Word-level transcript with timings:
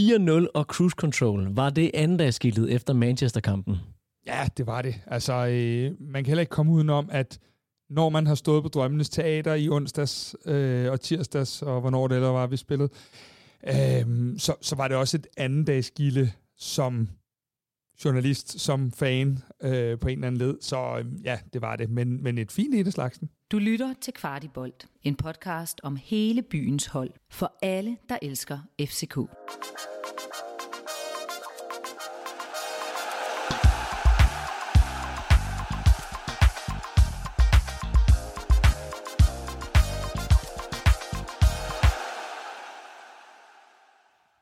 4-0 0.00 0.46
og 0.54 0.64
cruise 0.64 0.94
control. 0.98 1.48
Var 1.50 1.70
det 1.70 1.90
andendagsskiltet 1.94 2.72
efter 2.72 2.92
Manchester-kampen? 2.92 3.76
Ja, 4.26 4.48
det 4.56 4.66
var 4.66 4.82
det. 4.82 4.94
Altså, 5.06 5.32
øh, 5.32 5.92
man 6.00 6.24
kan 6.24 6.26
heller 6.26 6.40
ikke 6.40 6.50
komme 6.50 6.72
udenom, 6.72 7.08
at 7.12 7.38
når 7.90 8.08
man 8.08 8.26
har 8.26 8.34
stået 8.34 8.62
på 8.62 8.68
Drømmenes 8.68 9.10
Teater 9.10 9.54
i 9.54 9.68
onsdags 9.68 10.36
øh, 10.46 10.92
og 10.92 11.00
tirsdags, 11.00 11.62
og 11.62 11.80
hvornår 11.80 12.08
det 12.08 12.14
ellers 12.14 12.32
var, 12.32 12.46
vi 12.46 12.56
spillede, 12.56 12.88
øh, 13.66 14.38
så, 14.38 14.54
så 14.60 14.76
var 14.76 14.88
det 14.88 14.96
også 14.96 15.16
et 15.16 15.26
andendagsskilde 15.36 16.32
som 16.56 17.08
journalist, 18.04 18.60
som 18.60 18.92
fan 18.92 19.38
øh, 19.62 19.98
på 19.98 20.08
en 20.08 20.18
eller 20.18 20.26
anden 20.26 20.36
led. 20.36 20.56
Så 20.60 20.98
øh, 20.98 21.24
ja, 21.24 21.38
det 21.52 21.62
var 21.62 21.76
det. 21.76 21.90
Men, 21.90 22.22
men 22.22 22.38
et 22.38 22.52
fint 22.52 22.74
et 22.74 22.86
af 22.86 22.92
slagsen. 22.92 23.30
Du 23.52 23.58
lytter 23.58 23.94
til 24.00 24.14
Kvartibolt, 24.14 24.88
en 25.02 25.14
podcast 25.14 25.80
om 25.82 25.96
hele 25.96 26.42
byens 26.42 26.86
hold 26.86 27.10
for 27.30 27.52
alle, 27.62 27.96
der 28.08 28.18
elsker 28.22 28.58
FCK. 28.80 29.18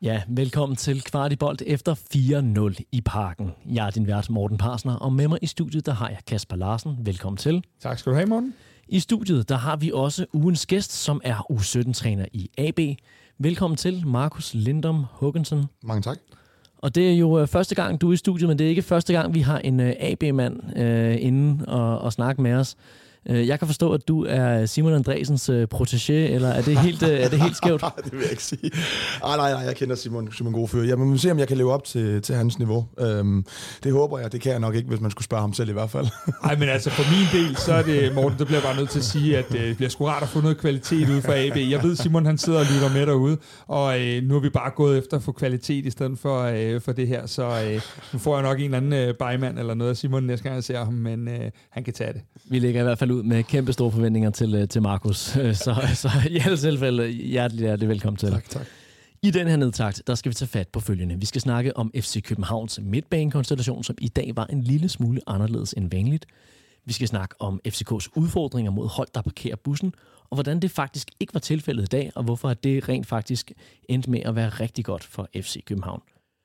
Ja, 0.03 0.23
velkommen 0.29 0.77
til 0.77 1.03
Kvartibolt 1.03 1.63
efter 1.67 1.95
4-0 1.95 2.83
i 2.93 3.01
parken. 3.01 3.51
Jeg 3.67 3.87
er 3.87 3.91
din 3.91 4.07
vært 4.07 4.31
Morten 4.31 4.59
Parsner, 4.59 4.95
og 4.95 5.13
med 5.13 5.29
mig 5.29 5.39
i 5.43 5.47
studiet, 5.47 5.87
der 5.87 5.93
har 5.93 6.09
jeg 6.09 6.19
Kasper 6.27 6.57
Larsen. 6.57 6.97
Velkommen 7.01 7.37
til. 7.37 7.65
Tak 7.81 7.99
skal 7.99 8.13
du 8.13 8.17
have, 8.17 8.27
Morten. 8.27 8.55
I 8.89 9.01
studiet, 9.01 9.49
der 9.49 9.57
har 9.57 9.77
vi 9.77 9.91
også 9.95 10.27
ugens 10.33 10.67
gæst, 10.67 10.93
som 10.93 11.21
er 11.25 11.47
U17-træner 11.53 12.27
i 12.33 12.51
AB. 12.59 12.81
Velkommen 13.39 13.77
til, 13.77 14.07
Markus 14.07 14.55
Lindom 14.55 15.05
Huggensen. 15.11 15.65
Mange 15.83 16.03
tak. 16.03 16.19
Og 16.79 16.95
det 16.95 17.11
er 17.11 17.15
jo 17.15 17.41
øh, 17.41 17.47
første 17.47 17.75
gang, 17.75 18.01
du 18.01 18.09
er 18.09 18.13
i 18.13 18.17
studiet, 18.17 18.49
men 18.49 18.59
det 18.59 18.65
er 18.65 18.69
ikke 18.69 18.83
første 18.83 19.13
gang, 19.13 19.35
vi 19.35 19.41
har 19.41 19.59
en 19.59 19.81
øh, 19.81 19.95
AB-mand 20.01 20.79
øh, 20.79 21.17
inde 21.21 21.65
og, 21.67 21.99
og 21.99 22.13
snakke 22.13 22.43
med 22.43 22.53
os. 22.53 22.77
Øh, 23.31 23.49
jeg 23.49 23.59
kan 23.59 23.69
forstå, 23.69 23.93
at 23.93 24.09
du 24.09 24.25
er 24.25 24.67
Simon 24.67 24.95
Andresens 24.95 25.49
øh, 25.49 25.69
protégé, 25.75 26.13
eller 26.13 26.49
er 26.49 26.63
det 26.63 26.79
helt, 26.79 27.03
øh, 27.03 27.21
er 27.21 27.29
det 27.29 27.43
helt 27.43 27.57
skævt? 27.57 27.85
det 28.05 28.13
vil 28.13 28.21
jeg 28.21 28.31
ikke 28.31 28.45
sige. 28.45 28.71
Ah, 29.25 29.37
nej, 29.39 29.53
nej, 29.53 29.61
jeg 29.61 29.77
kender 29.77 29.97
Simon 29.97 30.33
som 30.33 30.47
en 30.47 30.53
god 30.53 30.69
fyr. 30.69 30.83
Jeg 30.83 30.99
må 30.99 31.17
se, 31.17 31.31
om 31.31 31.39
jeg 31.39 31.49
kan 31.49 31.57
leve 31.57 31.73
op 31.73 31.85
til, 31.85 32.23
til 32.23 32.35
hans 32.35 32.59
niveau. 32.59 32.87
Øhm, 33.01 33.45
det 33.85 33.93
håber 33.93 34.19
jeg. 34.19 34.33
Det 34.33 34.41
kan 34.41 34.53
jeg 34.53 34.61
nok 34.61 34.75
ikke, 34.75 34.89
hvis 34.89 35.01
man 35.01 35.11
skulle 35.11 35.25
spørge 35.25 35.41
ham 35.41 35.53
selv 35.53 35.69
i 35.69 35.73
hvert 35.73 35.91
fald. 35.91 36.07
Nej, 36.45 36.57
men 36.57 36.69
altså 36.69 36.91
for 36.91 37.03
min 37.11 37.45
del, 37.45 37.57
så 37.57 37.73
er 37.73 37.83
det, 37.83 38.15
Morten, 38.15 38.39
det 38.39 38.47
bliver 38.47 38.63
bare 38.63 38.77
nødt 38.77 38.91
til 38.91 38.99
at 38.99 39.05
sige, 39.05 39.39
at 39.39 39.49
det 39.49 39.77
bliver 39.77 39.91
sgu 39.91 40.07
rart 40.07 40.23
at 40.23 40.29
få 40.29 40.41
noget 40.41 40.59
kvalitet 40.59 41.09
ud 41.09 41.23
fra 41.23 41.35
AB. 41.37 41.57
Jeg 41.71 41.83
ved, 41.83 41.97
Simon 41.97 42.27
han 42.27 42.39
sidder 42.39 42.59
og 42.59 42.67
lytter 42.75 42.93
med 42.93 43.07
derude, 43.07 43.37
og 43.67 44.01
øh, 44.01 44.23
nu 44.23 44.37
er 44.37 44.41
vi 44.41 44.49
bare 44.49 44.71
gået 44.71 44.99
efter 44.99 45.17
at 45.17 45.23
få 45.23 45.33
kvalitet 45.33 45.87
i 45.87 45.91
stedet 45.91 46.19
for, 46.19 46.43
øh, 46.43 46.81
for 46.81 46.93
det 46.93 47.09
her, 47.09 47.27
så 47.27 47.43
øh, 47.45 47.81
nu 48.13 48.19
får 48.19 48.35
jeg 48.37 48.43
nok 48.43 48.59
en 48.59 48.65
eller 48.65 48.77
anden 48.77 48.93
øh, 48.93 49.15
bejmand 49.15 49.59
eller 49.59 49.75
noget 49.75 49.91
af 49.91 49.97
Simon 49.97 50.25
næste 50.25 50.43
gang, 50.43 50.55
jeg 50.55 50.65
ser 50.65 50.85
ham, 50.85 50.95
men 50.95 51.29
øh, 51.29 51.51
han 51.71 51.85
kan 51.85 51.95
tage 51.95 52.13
det. 52.13 52.21
Vi 52.51 52.59
lægger 52.59 52.81
i 52.81 52.85
hvert 52.85 52.99
fald 52.99 53.11
ud 53.11 53.18
med 53.25 53.45
kæmpe 53.45 53.73
store 53.73 53.93
forventninger 53.93 54.31
til, 54.31 54.55
øh, 54.55 54.69
til 54.69 54.83
Markus. 54.83 55.17
Så, 55.65 55.75
så 55.95 56.11
i 56.31 56.39
alle 56.39 56.57
tilfælde, 56.57 57.09
hjertelig, 57.09 57.63
hjertelig 57.63 57.89
velkommen 57.89 58.17
til. 58.17 58.31
Tak, 58.31 58.49
tak. 58.51 58.67
I 59.23 59.31
den 59.31 59.47
her 59.47 59.57
nedtagt, 59.57 60.03
der 60.07 60.15
skal 60.15 60.31
vi 60.31 60.35
tage 60.35 60.49
fat 60.49 60.69
på 60.69 60.81
følgende. 60.81 61.21
Vi 61.21 61.27
skal 61.27 61.41
snakke 61.41 61.77
om 61.77 61.93
FC 61.97 62.23
Københavns 62.23 62.81
midtbanekonstellation, 62.83 63.85
som 63.85 63.97
i 64.01 64.09
dag 64.09 64.33
var 64.37 64.47
en 64.47 64.63
lille 64.63 64.89
smule 64.89 65.21
anderledes 65.27 65.73
end 65.73 65.91
vanligt. 65.91 66.27
Vi 66.85 66.93
skal 66.93 67.09
snakke 67.09 67.35
om 67.39 67.61
FCK's 67.69 68.09
udfordringer 68.17 68.71
mod 68.71 68.89
hold, 68.89 69.09
der 69.15 69.23
parkerer 69.23 69.57
bussen, 69.57 69.95
og 70.31 70.37
hvordan 70.37 70.61
det 70.61 70.71
faktisk 70.71 71.11
ikke 71.21 71.35
var 71.35 71.41
tilfældet 71.41 71.83
i 71.83 71.87
dag, 71.87 72.13
og 72.15 72.25
hvorfor 72.25 72.55
det 72.55 72.89
rent 72.89 73.07
faktisk 73.07 73.53
endte 73.89 74.11
med 74.11 74.21
at 74.21 74.35
være 74.37 74.49
rigtig 74.49 74.85
godt 74.85 75.05
for 75.05 75.29
FC 75.37 75.65
København. 75.65 76.03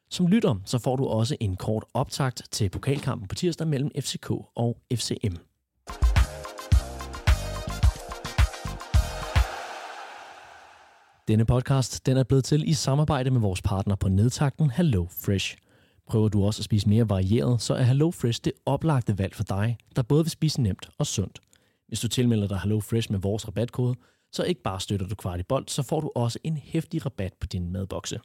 Som 0.09 0.27
lytter, 0.27 0.55
så 0.65 0.79
får 0.79 0.95
du 0.95 1.05
også 1.05 1.37
en 1.39 1.55
kort 1.55 1.83
optakt 1.93 2.43
til 2.51 2.69
pokalkampen 2.69 3.27
på 3.27 3.35
tirsdag 3.35 3.67
mellem 3.67 3.91
FCK 3.99 4.31
og 4.55 4.77
FCM. 4.93 5.35
Denne 11.27 11.45
podcast 11.45 12.05
den 12.05 12.17
er 12.17 12.23
blevet 12.23 12.43
til 12.43 12.69
i 12.69 12.73
samarbejde 12.73 13.31
med 13.31 13.41
vores 13.41 13.61
partner 13.61 13.95
på 13.95 14.09
nedtakten 14.09 14.71
Hello 14.71 15.07
Fresh. 15.25 15.57
Prøver 16.07 16.29
du 16.29 16.43
også 16.43 16.59
at 16.59 16.65
spise 16.65 16.89
mere 16.89 17.09
varieret, 17.09 17.61
så 17.61 17.73
er 17.73 17.83
Hello 17.83 18.11
Fresh 18.11 18.41
det 18.43 18.53
oplagte 18.65 19.17
valg 19.17 19.35
for 19.35 19.43
dig, 19.43 19.77
der 19.95 20.01
både 20.01 20.23
vil 20.23 20.31
spise 20.31 20.61
nemt 20.61 20.89
og 20.97 21.05
sundt. 21.05 21.41
Hvis 21.87 21.99
du 21.99 22.07
tilmelder 22.07 22.47
dig 22.47 22.59
Hello 22.59 22.79
Fresh 22.79 23.11
med 23.11 23.19
vores 23.19 23.47
rabatkode, 23.47 23.95
så 24.31 24.43
ikke 24.43 24.61
bare 24.61 24.79
støtter 24.79 25.07
du 25.07 25.15
Kvartibolt, 25.15 25.71
så 25.71 25.83
får 25.83 26.01
du 26.01 26.11
også 26.15 26.39
en 26.43 26.57
hæftig 26.57 27.05
rabat 27.05 27.33
på 27.39 27.47
din 27.47 27.71
madbokse. 27.71 28.19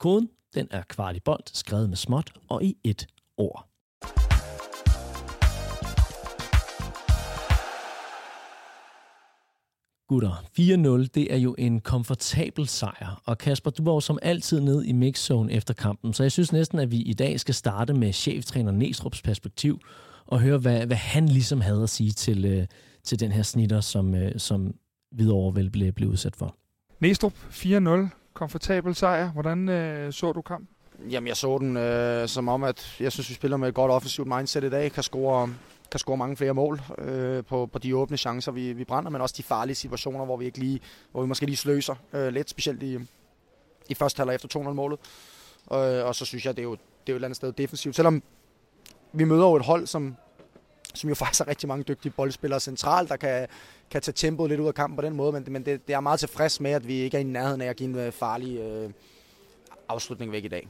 Koden 0.00 0.28
den 0.54 0.68
er 0.70 0.82
Kvartibolt, 0.82 1.56
skrevet 1.56 1.88
med 1.88 1.96
småt 1.96 2.32
og 2.48 2.64
i 2.64 2.76
et 2.84 3.06
ord. 3.36 3.68
Gutter, 10.14 10.44
4-0, 11.04 11.08
det 11.14 11.34
er 11.34 11.36
jo 11.36 11.54
en 11.58 11.80
komfortabel 11.80 12.68
sejr. 12.68 13.22
Og 13.24 13.38
Kasper, 13.38 13.70
du 13.70 13.84
var 13.84 13.92
jo 13.92 14.00
som 14.00 14.18
altid 14.22 14.60
ned 14.60 14.84
i 14.84 14.92
mixzone 14.92 15.52
efter 15.52 15.74
kampen, 15.74 16.12
så 16.12 16.22
jeg 16.22 16.32
synes 16.32 16.52
næsten, 16.52 16.78
at 16.78 16.90
vi 16.90 16.96
i 16.96 17.12
dag 17.12 17.40
skal 17.40 17.54
starte 17.54 17.94
med 17.94 18.12
cheftræner 18.12 18.72
Næstrup's 18.72 19.20
perspektiv 19.24 19.80
og 20.26 20.40
høre, 20.40 20.58
hvad, 20.58 20.86
hvad 20.86 20.96
han 20.96 21.28
ligesom 21.28 21.60
havde 21.60 21.82
at 21.82 21.90
sige 21.90 22.12
til, 22.12 22.44
øh, 22.44 22.66
til 23.04 23.20
den 23.20 23.32
her 23.32 23.42
snitter, 23.42 23.80
som, 23.80 24.14
øh, 24.14 24.32
som 24.36 24.74
Hvidovre 25.12 25.54
vel 25.54 25.70
blev, 25.70 25.92
blev 25.92 26.08
udsat 26.08 26.36
for. 26.36 26.56
Næstrup, 27.00 27.34
4-0, 27.50 28.08
komfortabel 28.34 28.94
sejr. 28.94 29.32
Hvordan 29.32 29.68
øh, 29.68 30.12
så 30.12 30.32
du 30.32 30.42
kampen? 30.42 30.68
Jamen, 31.10 31.28
jeg 31.28 31.36
så 31.36 31.58
den 31.58 31.76
øh, 31.76 32.28
som 32.28 32.48
om, 32.48 32.64
at 32.64 32.96
jeg 33.00 33.12
synes, 33.12 33.28
vi 33.28 33.34
spiller 33.34 33.56
med 33.56 33.68
et 33.68 33.74
godt 33.74 33.92
offensivt 33.92 34.28
mindset 34.28 34.64
i 34.64 34.70
dag. 34.70 34.92
Kan 34.92 35.02
score 35.02 35.48
kan 35.90 35.98
score 36.00 36.16
mange 36.16 36.36
flere 36.36 36.54
mål 36.54 36.80
øh, 36.98 37.44
på, 37.44 37.66
på 37.66 37.78
de 37.78 37.96
åbne 37.96 38.16
chancer, 38.16 38.52
vi, 38.52 38.72
vi 38.72 38.84
brænder, 38.84 39.10
men 39.10 39.20
også 39.20 39.34
de 39.38 39.42
farlige 39.42 39.74
situationer, 39.74 40.24
hvor 40.24 40.36
vi 40.36 40.44
ikke 40.44 40.58
lige, 40.58 40.80
hvor 41.12 41.22
vi 41.22 41.28
måske 41.28 41.46
lige 41.46 41.56
sløser 41.56 41.94
øh, 42.12 42.28
lidt, 42.28 42.50
specielt 42.50 42.82
i, 42.82 42.98
i 43.88 43.94
første 43.94 44.20
halvleg 44.20 44.34
efter 44.34 44.60
2-0-målet. 44.60 44.98
Øh, 45.72 46.06
og 46.06 46.14
så 46.14 46.24
synes 46.24 46.46
jeg, 46.46 46.56
det 46.56 46.62
er, 46.62 46.66
jo, 46.66 46.72
det 46.72 46.80
er 46.80 46.84
jo 47.08 47.12
et 47.12 47.14
eller 47.14 47.28
andet 47.28 47.36
sted 47.36 47.52
defensivt. 47.52 47.96
Selvom 47.96 48.22
vi 49.12 49.24
møder 49.24 49.46
jo 49.46 49.56
et 49.56 49.64
hold, 49.64 49.86
som, 49.86 50.16
som 50.94 51.08
jo 51.08 51.14
faktisk 51.24 51.40
har 51.40 51.48
rigtig 51.48 51.68
mange 51.68 51.84
dygtige 51.84 52.12
boldspillere 52.12 52.60
centralt, 52.60 53.08
der 53.08 53.16
kan, 53.16 53.46
kan 53.90 54.02
tage 54.02 54.14
tempoet 54.14 54.50
lidt 54.50 54.60
ud 54.60 54.66
af 54.66 54.74
kampen 54.74 54.96
på 54.96 55.02
den 55.02 55.16
måde, 55.16 55.32
men, 55.32 55.44
men 55.48 55.66
det, 55.66 55.86
det 55.88 55.94
er 55.94 56.00
meget 56.00 56.20
tilfreds 56.20 56.60
med, 56.60 56.70
at 56.70 56.88
vi 56.88 56.94
ikke 56.94 57.16
er 57.16 57.20
i 57.20 57.24
nærheden 57.24 57.60
af 57.60 57.66
at 57.66 57.76
give 57.76 57.88
en 57.88 57.98
øh, 57.98 58.12
farlig 58.12 58.58
øh, 58.58 58.90
afslutning 59.88 60.32
væk 60.32 60.44
i 60.44 60.48
dag. 60.48 60.68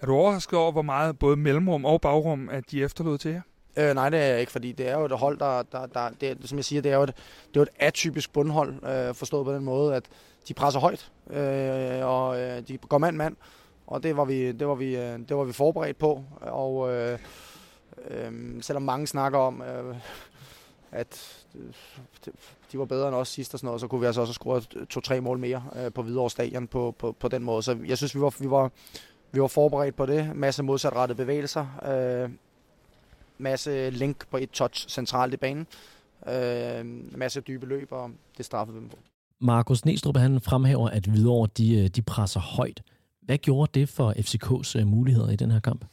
Er 0.00 0.06
du 0.06 0.14
overrasket 0.14 0.58
over, 0.58 0.72
hvor 0.72 0.82
meget 0.82 1.18
både 1.18 1.36
mellemrum 1.36 1.84
og 1.84 2.00
bagrum, 2.00 2.48
at 2.48 2.70
de 2.70 2.82
efterlod 2.82 3.18
til 3.18 3.30
jer? 3.30 3.40
Øh, 3.76 3.94
nej, 3.94 4.10
det 4.10 4.20
er 4.20 4.24
jeg 4.24 4.40
ikke, 4.40 4.52
fordi 4.52 4.72
det 4.72 4.88
er 4.88 4.98
jo 4.98 5.04
et 5.04 5.12
hold, 5.12 5.38
der, 5.38 5.62
der, 5.62 5.86
der 5.86 6.10
det, 6.20 6.38
som 6.44 6.58
jeg 6.58 6.64
siger, 6.64 6.82
det 6.82 6.92
er 6.92 6.96
jo 6.96 7.02
et, 7.02 7.08
det 7.48 7.56
er 7.56 7.60
jo 7.60 7.62
et 7.62 7.68
atypisk 7.78 8.32
bundhold, 8.32 8.84
øh, 8.84 9.14
forstået 9.14 9.44
på 9.44 9.52
den 9.52 9.64
måde, 9.64 9.94
at 9.94 10.04
de 10.48 10.54
presser 10.54 10.80
højt, 10.80 11.12
øh, 11.30 12.06
og 12.06 12.40
øh, 12.40 12.68
de 12.68 12.78
går 12.78 12.98
mand 12.98 13.16
mand, 13.16 13.36
og 13.86 14.02
det 14.02 14.16
var 14.16 14.24
vi, 14.24 14.52
det 14.52 14.68
var 14.68 14.74
vi, 14.74 14.96
øh, 14.96 15.18
det 15.28 15.36
var 15.36 15.44
vi 15.44 15.52
forberedt 15.52 15.98
på, 15.98 16.24
og 16.40 16.92
øh, 16.92 17.18
øh, 18.10 18.32
selvom 18.62 18.82
mange 18.82 19.06
snakker 19.06 19.38
om, 19.38 19.62
øh, 19.62 19.96
at 20.92 21.44
øh, 21.54 22.32
de 22.72 22.78
var 22.78 22.84
bedre 22.84 23.08
end 23.08 23.16
os 23.16 23.28
sidst 23.28 23.54
og 23.54 23.60
sådan 23.60 23.66
noget, 23.66 23.80
så 23.80 23.86
kunne 23.86 24.00
vi 24.00 24.06
altså 24.06 24.20
også 24.20 24.32
score 24.32 24.60
to-tre 24.90 25.20
mål 25.20 25.38
mere 25.38 25.62
øh, 25.76 25.92
på 25.92 26.02
Hvidovre 26.02 26.30
Stadion 26.30 26.66
på, 26.66 26.94
på, 26.98 27.12
på 27.12 27.28
den 27.28 27.42
måde. 27.42 27.62
Så 27.62 27.78
jeg 27.86 27.96
synes, 27.96 28.14
vi 28.14 28.20
var, 28.20 28.34
vi 28.38 28.50
var, 28.50 28.70
vi 29.32 29.40
var 29.40 29.46
forberedt 29.46 29.96
på 29.96 30.06
det. 30.06 30.36
Masse 30.36 30.62
modsatrettede 30.62 31.16
bevægelser. 31.16 31.66
Øh, 31.86 32.30
masse 33.42 33.90
link 33.90 34.28
på 34.30 34.36
et 34.36 34.50
touch 34.50 34.88
centralt 34.88 35.34
i 35.34 35.36
banen. 35.36 35.66
Øh, 36.28 37.18
masse 37.18 37.40
dybe 37.40 37.66
løb, 37.66 37.88
og 37.92 38.10
det 38.38 38.46
straffede 38.46 38.74
vi 38.74 38.80
dem 38.80 38.88
på. 38.88 38.98
Markus 39.40 39.84
Næstrup, 39.84 40.16
han 40.16 40.40
fremhæver, 40.40 40.88
at 40.88 41.06
Hvidovre 41.06 41.48
de, 41.56 41.74
øh, 41.74 41.88
de 41.88 42.02
presser 42.02 42.40
højt. 42.40 42.82
Hvad 43.22 43.38
gjorde 43.38 43.80
det 43.80 43.88
for 43.88 44.12
FCK's 44.12 44.78
øh, 44.78 44.86
muligheder 44.86 45.30
i 45.30 45.36
den 45.36 45.50
her 45.50 45.60
kamp? 45.60 45.84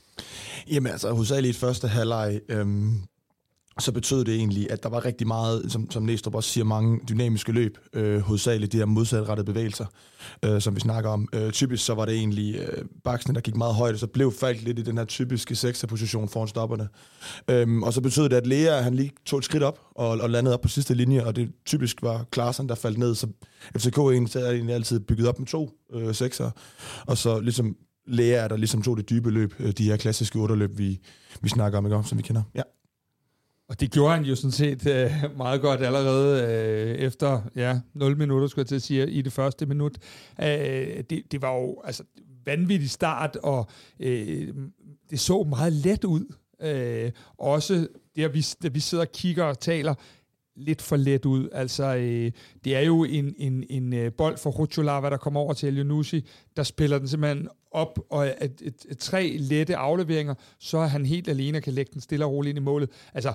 Jamen 0.72 0.92
altså, 0.92 1.12
hovedsageligt 1.12 1.58
første 1.58 1.88
halvleg, 1.88 2.42
øhm, 2.50 3.02
så 3.82 3.92
betød 3.92 4.26
det 4.26 4.36
egentlig, 4.36 4.72
at 4.72 4.84
der 4.84 4.90
var 4.90 5.06
rigtig 5.06 5.28
meget, 5.28 5.72
som, 5.72 5.92
som 5.92 6.04
Næstrup 6.04 6.36
også 6.36 6.50
siger, 6.50 6.66
mange 6.66 7.00
dynamiske 7.10 7.52
løb, 7.52 7.78
øh, 7.94 8.20
hovedsageligt 8.20 8.72
de 8.72 8.78
her 8.78 8.86
modsatrettede 8.86 9.46
bevægelser, 9.46 9.86
øh, 10.46 10.62
som 10.62 10.76
vi 10.76 10.80
snakker 10.80 11.10
om. 11.10 11.28
Øh, 11.34 11.52
typisk 11.52 11.86
så 11.86 11.94
var 11.94 12.06
det 12.06 12.16
egentlig 12.16 12.56
øh, 12.56 12.86
baksen, 13.04 13.36
der 13.36 13.42
gik 13.42 13.56
meget 13.56 13.76
højt, 13.76 13.94
og 13.94 14.00
så 14.00 14.08
blev 14.08 14.34
Falk 14.40 14.62
lidt 14.62 14.80
i 14.80 14.82
den 14.82 14.98
her 14.98 15.06
typiske 15.06 15.56
sekserposition 15.56 16.30
foran 16.30 16.48
stopperne. 16.48 16.88
Øhm, 17.48 17.84
og 17.84 17.94
så 17.94 18.02
betød 18.02 18.30
det, 18.30 18.36
at 18.36 18.48
Lea 18.48 18.82
han 18.82 18.94
lige 18.94 19.12
tog 19.26 19.40
et 19.40 19.46
skridt 19.46 19.64
op 19.64 19.80
og, 19.96 20.10
og 20.10 20.30
landede 20.30 20.54
op 20.54 20.62
på 20.62 20.68
sidste 20.68 20.94
linje, 20.94 21.26
og 21.26 21.36
det 21.36 21.52
typisk 21.66 22.02
var 22.02 22.26
Klaassen, 22.32 22.70
der 22.70 22.76
faldt 22.76 22.98
ned, 22.98 23.16
så 23.16 23.28
FCK 23.78 23.98
egentlig, 23.98 24.36
er 24.36 24.52
egentlig 24.52 24.76
altid 24.76 25.00
bygget 25.00 25.28
op 25.28 25.40
med 25.40 25.48
to 25.48 25.70
øh, 25.94 26.16
sekser, 26.16 26.52
og 27.06 27.18
så 27.18 27.40
ligesom 27.40 27.76
Lea, 28.08 28.48
der 28.48 28.58
ligesom 28.58 28.82
tog 28.82 28.98
det 28.98 29.10
dybe 29.10 29.32
løb, 29.32 29.54
øh, 29.60 29.72
de 29.72 29.84
her 29.84 29.98
klassiske 29.98 30.40
otterløb, 30.40 30.78
vi, 30.78 31.00
vi 31.42 31.50
snakker 31.50 31.78
om, 31.78 31.86
ikke, 31.86 32.02
som 32.06 32.18
vi 32.18 32.24
kender. 32.24 32.44
Ja. 32.56 32.62
Og 33.70 33.80
det 33.80 33.92
gjorde 33.92 34.16
han 34.16 34.24
jo 34.24 34.36
sådan 34.36 34.52
set 34.52 34.88
øh, 34.88 35.38
meget 35.38 35.62
godt 35.62 35.82
allerede 35.82 36.44
øh, 36.44 36.96
efter 36.96 37.42
ja, 37.56 37.80
0 37.94 38.18
minutter, 38.18 38.48
skulle 38.48 38.64
jeg 38.64 38.68
til 38.68 38.76
at 38.76 38.82
sige, 38.82 39.12
i 39.12 39.22
det 39.22 39.34
første 39.34 39.66
minut. 39.66 39.98
Øh, 40.42 40.48
det, 41.10 41.32
det 41.32 41.42
var 41.42 41.54
jo 41.56 41.82
altså, 41.84 42.04
vanvittig 42.46 42.90
start, 42.90 43.36
og 43.36 43.70
øh, 44.00 44.54
det 45.10 45.20
så 45.20 45.44
meget 45.44 45.74
let 45.74 46.04
ud. 46.04 46.34
Øh, 46.62 47.12
også 47.38 47.88
der, 48.16 48.28
vi, 48.28 48.46
der 48.62 48.70
vi 48.70 48.80
sidder 48.80 49.04
og 49.04 49.12
kigger 49.12 49.44
og 49.44 49.60
taler, 49.60 49.94
lidt 50.56 50.82
for 50.82 50.96
let 50.96 51.26
ud. 51.26 51.50
Altså, 51.52 51.96
øh, 51.96 52.32
det 52.64 52.76
er 52.76 52.82
jo 52.82 53.04
en, 53.04 53.36
en, 53.38 53.64
en 53.70 53.94
øh, 53.94 54.14
bold 54.14 54.38
for 54.38 54.50
Rucholava, 54.50 55.10
der 55.10 55.18
kommer 55.18 55.40
over 55.40 55.54
til 55.54 55.68
Elionusi, 55.68 56.26
der 56.58 56.64
spiller 56.64 57.00
den 57.00 57.08
simpelthen 57.08 57.48
op, 57.72 58.00
og 58.10 58.28
et, 58.28 58.36
et, 58.42 58.62
et, 58.62 58.86
et, 58.90 58.98
tre 58.98 59.36
lette 59.40 59.76
afleveringer, 59.76 60.34
så 60.60 60.78
er 60.78 60.88
han 60.88 61.06
helt 61.06 61.28
alene 61.28 61.58
og 61.58 61.64
kan 61.64 61.74
lægge 61.74 61.94
den 61.94 62.02
stille 62.02 62.26
og 62.26 62.32
roligt 62.32 62.50
ind 62.50 62.58
i 62.58 62.66
målet. 62.66 62.90
Altså, 63.14 63.34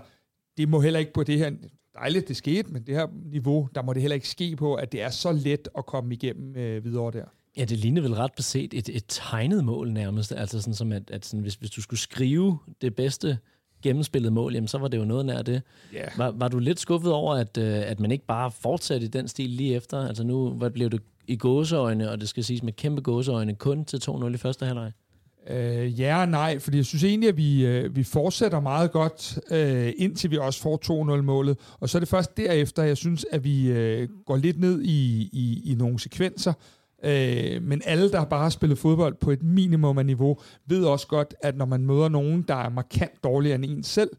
det 0.57 0.69
må 0.69 0.81
heller 0.81 1.01
ikke 1.01 1.13
på 1.13 1.23
det 1.23 1.39
her, 1.39 1.51
dejligt 1.99 2.29
det 2.29 2.37
skete, 2.37 2.73
men 2.73 2.83
det 2.83 2.95
her 2.95 3.07
niveau, 3.25 3.69
der 3.75 3.83
må 3.83 3.93
det 3.93 4.03
heller 4.03 4.15
ikke 4.15 4.29
ske 4.29 4.57
på, 4.57 4.75
at 4.75 4.93
det 4.93 5.03
er 5.03 5.11
så 5.11 5.33
let 5.33 5.69
at 5.79 5.87
komme 5.87 6.15
igennem 6.15 6.57
øh, 6.57 6.85
videre 6.85 7.11
der. 7.11 7.25
Ja, 7.57 7.65
det 7.65 7.79
ligner 7.79 8.03
vel 8.03 8.15
ret 8.15 8.33
beset 8.37 8.75
et, 8.75 8.89
et 8.89 9.05
tegnet 9.09 9.65
mål 9.65 9.93
nærmest. 9.93 10.33
Altså 10.33 10.61
sådan 10.61 10.75
som, 10.75 10.93
at, 10.93 11.11
at 11.11 11.27
sådan, 11.27 11.41
hvis, 11.41 11.55
hvis 11.55 11.71
du 11.71 11.83
skulle 11.83 12.01
skrive 12.01 12.59
det 12.81 12.95
bedste 12.95 13.39
gennemspillet 13.83 14.33
mål, 14.33 14.55
jamen, 14.55 14.69
så 14.69 14.79
var 14.79 14.89
det 14.89 14.99
jo 14.99 15.05
noget 15.05 15.27
nær 15.27 15.43
det. 15.43 15.63
Yeah. 15.95 16.11
Var, 16.17 16.31
var 16.31 16.49
du 16.49 16.59
lidt 16.59 16.81
skuffet 16.81 17.13
over, 17.13 17.35
at, 17.35 17.59
øh, 17.59 17.91
at 17.91 18.01
man 18.01 18.11
ikke 18.11 18.27
bare 18.27 18.51
fortsatte 18.51 19.07
i 19.07 19.09
den 19.09 19.29
stil 19.29 19.51
lige 19.51 19.75
efter? 19.75 20.09
Altså 20.09 20.25
nu 20.25 20.51
hvad 20.51 20.71
blev 20.71 20.91
det 20.91 21.01
i 21.27 21.37
gåseøjne, 21.37 22.11
og 22.11 22.21
det 22.21 22.29
skal 22.29 22.45
siges 22.45 22.63
med 22.63 22.73
kæmpe 22.73 23.03
gåseøjne, 23.03 23.55
kun 23.55 23.85
til 23.85 23.97
2-0 23.97 24.27
i 24.27 24.37
første 24.37 24.67
halvleg? 24.67 24.93
Øh, 25.51 26.01
ja 26.01 26.21
og 26.21 26.29
nej, 26.29 26.59
fordi 26.59 26.77
jeg 26.77 26.85
synes 26.85 27.05
egentlig, 27.05 27.29
at 27.29 27.37
vi, 27.37 27.67
øh, 27.67 27.97
vi 27.97 28.03
fortsætter 28.03 28.61
meget 28.61 28.93
godt, 28.93 29.39
øh, 29.51 29.93
indtil 29.97 30.31
vi 30.31 30.39
også 30.39 30.61
får 30.61 30.81
2-0-målet. 30.85 31.59
Og 31.81 31.89
så 31.89 31.99
er 31.99 32.01
det 32.01 32.09
først 32.09 32.37
derefter, 32.37 32.83
jeg 32.83 32.97
synes, 32.97 33.27
at 33.33 33.45
vi 33.45 33.71
øh, 33.71 34.09
går 34.27 34.37
lidt 34.37 34.61
ned 34.61 34.83
i, 34.83 35.29
i, 35.33 35.63
i 35.73 35.75
nogle 35.75 35.99
sekvenser, 35.99 36.53
Øh, 37.05 37.63
men 37.63 37.83
alle, 37.85 38.11
der 38.11 38.25
bare 38.25 38.43
har 38.43 38.51
spillet 38.51 38.79
fodbold 38.79 39.15
på 39.21 39.31
et 39.31 39.43
minimum 39.43 39.99
af 39.99 40.07
niveau, 40.07 40.37
ved 40.67 40.85
også 40.85 41.07
godt, 41.07 41.35
at 41.43 41.57
når 41.57 41.65
man 41.65 41.87
møder 41.87 42.09
nogen, 42.09 42.45
der 42.49 42.55
er 42.55 42.69
markant 42.69 43.25
dårligere 43.25 43.55
end 43.55 43.65
en 43.65 43.83
selv, 43.83 44.11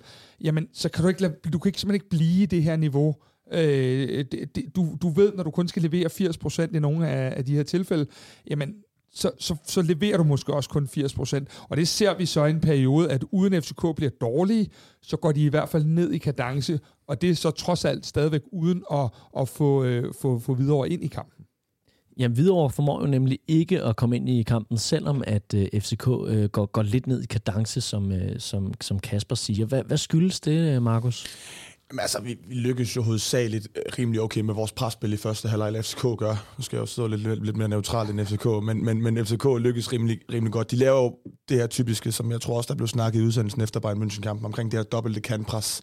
jamen, 0.41 0.67
så 0.73 0.89
kan 0.89 1.03
du, 1.03 1.07
ikke 1.07 1.21
lade, 1.21 1.33
du 1.53 1.59
kan 1.59 1.69
ikke, 1.69 1.79
simpelthen 1.79 1.95
ikke 1.95 2.09
blive 2.09 2.43
i 2.43 2.45
det 2.45 2.63
her 2.63 2.75
niveau. 2.75 3.15
Øh, 3.53 4.25
det, 4.31 4.55
det, 4.55 4.75
du, 4.75 4.97
du 5.01 5.09
ved, 5.09 5.33
når 5.33 5.43
du 5.43 5.51
kun 5.51 5.67
skal 5.67 5.81
levere 5.81 6.05
80% 6.05 6.75
i 6.75 6.79
nogle 6.79 7.09
af, 7.09 7.33
af 7.37 7.45
de 7.45 7.55
her 7.55 7.63
tilfælde, 7.63 8.07
jamen, 8.49 8.75
så, 9.15 9.31
så, 9.39 9.55
så 9.65 9.81
leverer 9.81 10.17
du 10.17 10.23
måske 10.23 10.53
også 10.53 10.69
kun 10.69 10.89
80%. 10.97 11.67
Og 11.69 11.77
det 11.77 11.87
ser 11.87 12.17
vi 12.17 12.25
så 12.25 12.45
i 12.45 12.49
en 12.49 12.61
periode, 12.61 13.11
at 13.11 13.23
uden 13.31 13.61
FCK 13.61 13.95
bliver 13.95 14.11
dårlige, 14.21 14.69
så 15.01 15.17
går 15.17 15.31
de 15.31 15.45
i 15.45 15.47
hvert 15.47 15.69
fald 15.69 15.85
ned 15.85 16.11
i 16.11 16.17
kadence, 16.17 16.79
og 17.07 17.21
det 17.21 17.29
er 17.29 17.35
så 17.35 17.51
trods 17.51 17.85
alt 17.85 18.05
stadigvæk 18.05 18.41
uden 18.51 18.83
at, 18.91 19.09
at 19.39 19.49
få, 19.49 19.83
øh, 19.83 20.13
få, 20.21 20.39
få 20.39 20.53
videre 20.53 20.89
ind 20.89 21.03
i 21.03 21.07
kampen. 21.07 21.45
Jamen, 22.17 22.35
Hvidovre 22.35 22.69
formår 22.69 23.01
jo 23.01 23.07
nemlig 23.07 23.39
ikke 23.47 23.81
at 23.81 23.95
komme 23.95 24.15
ind 24.15 24.29
i 24.29 24.43
kampen, 24.43 24.77
selvom 24.77 25.23
at 25.27 25.53
øh, 25.53 25.81
FCK 25.81 26.07
øh, 26.27 26.49
går, 26.49 26.65
går 26.65 26.81
lidt 26.81 27.07
ned 27.07 27.23
i 27.23 27.25
kadence, 27.25 27.81
som, 27.81 28.11
øh, 28.11 28.39
som, 28.39 28.73
som 28.81 28.99
Kasper 28.99 29.35
siger. 29.35 29.65
Hvad, 29.65 29.83
hvad 29.83 29.97
skyldes 29.97 30.39
det, 30.39 30.75
øh, 30.75 30.81
Markus? 30.81 31.25
Jamen, 31.91 31.99
altså, 31.99 32.21
vi, 32.21 32.37
vi 32.47 32.55
lykkedes 32.55 32.95
jo 32.95 33.01
hovedsageligt 33.01 33.67
øh, 33.75 33.81
rimelig 33.99 34.21
okay 34.21 34.41
med 34.41 34.53
vores 34.53 34.71
presspil 34.71 35.13
i 35.13 35.17
første 35.17 35.47
halvleg, 35.49 35.85
FCK 35.85 36.01
gør. 36.17 36.53
Nu 36.57 36.63
skal 36.63 36.77
jeg 36.77 36.81
jo 36.81 36.85
stå 36.85 37.07
lidt, 37.07 37.21
lidt, 37.21 37.45
lidt 37.45 37.57
mere 37.57 37.69
neutralt 37.69 38.09
end 38.09 38.25
FCK, 38.25 38.45
men, 38.45 38.85
men, 38.85 39.01
men 39.01 39.25
FCK 39.25 39.45
lykkes 39.59 39.93
rimelig, 39.93 40.19
rimelig 40.33 40.53
godt. 40.53 40.71
De 40.71 40.75
laver 40.75 41.03
jo 41.03 41.17
det 41.49 41.57
her 41.57 41.67
typiske, 41.67 42.11
som 42.11 42.31
jeg 42.31 42.41
tror 42.41 42.57
også, 42.57 42.67
der 42.67 42.75
blev 42.75 42.87
snakket 42.87 43.19
i 43.19 43.23
udsendelsen 43.23 43.61
efter 43.61 43.79
Bayern 43.79 44.03
München-kampen, 44.03 44.45
omkring 44.45 44.71
det 44.71 44.79
her 44.79 44.83
dobbelte 44.83 45.21
kantpres 45.21 45.81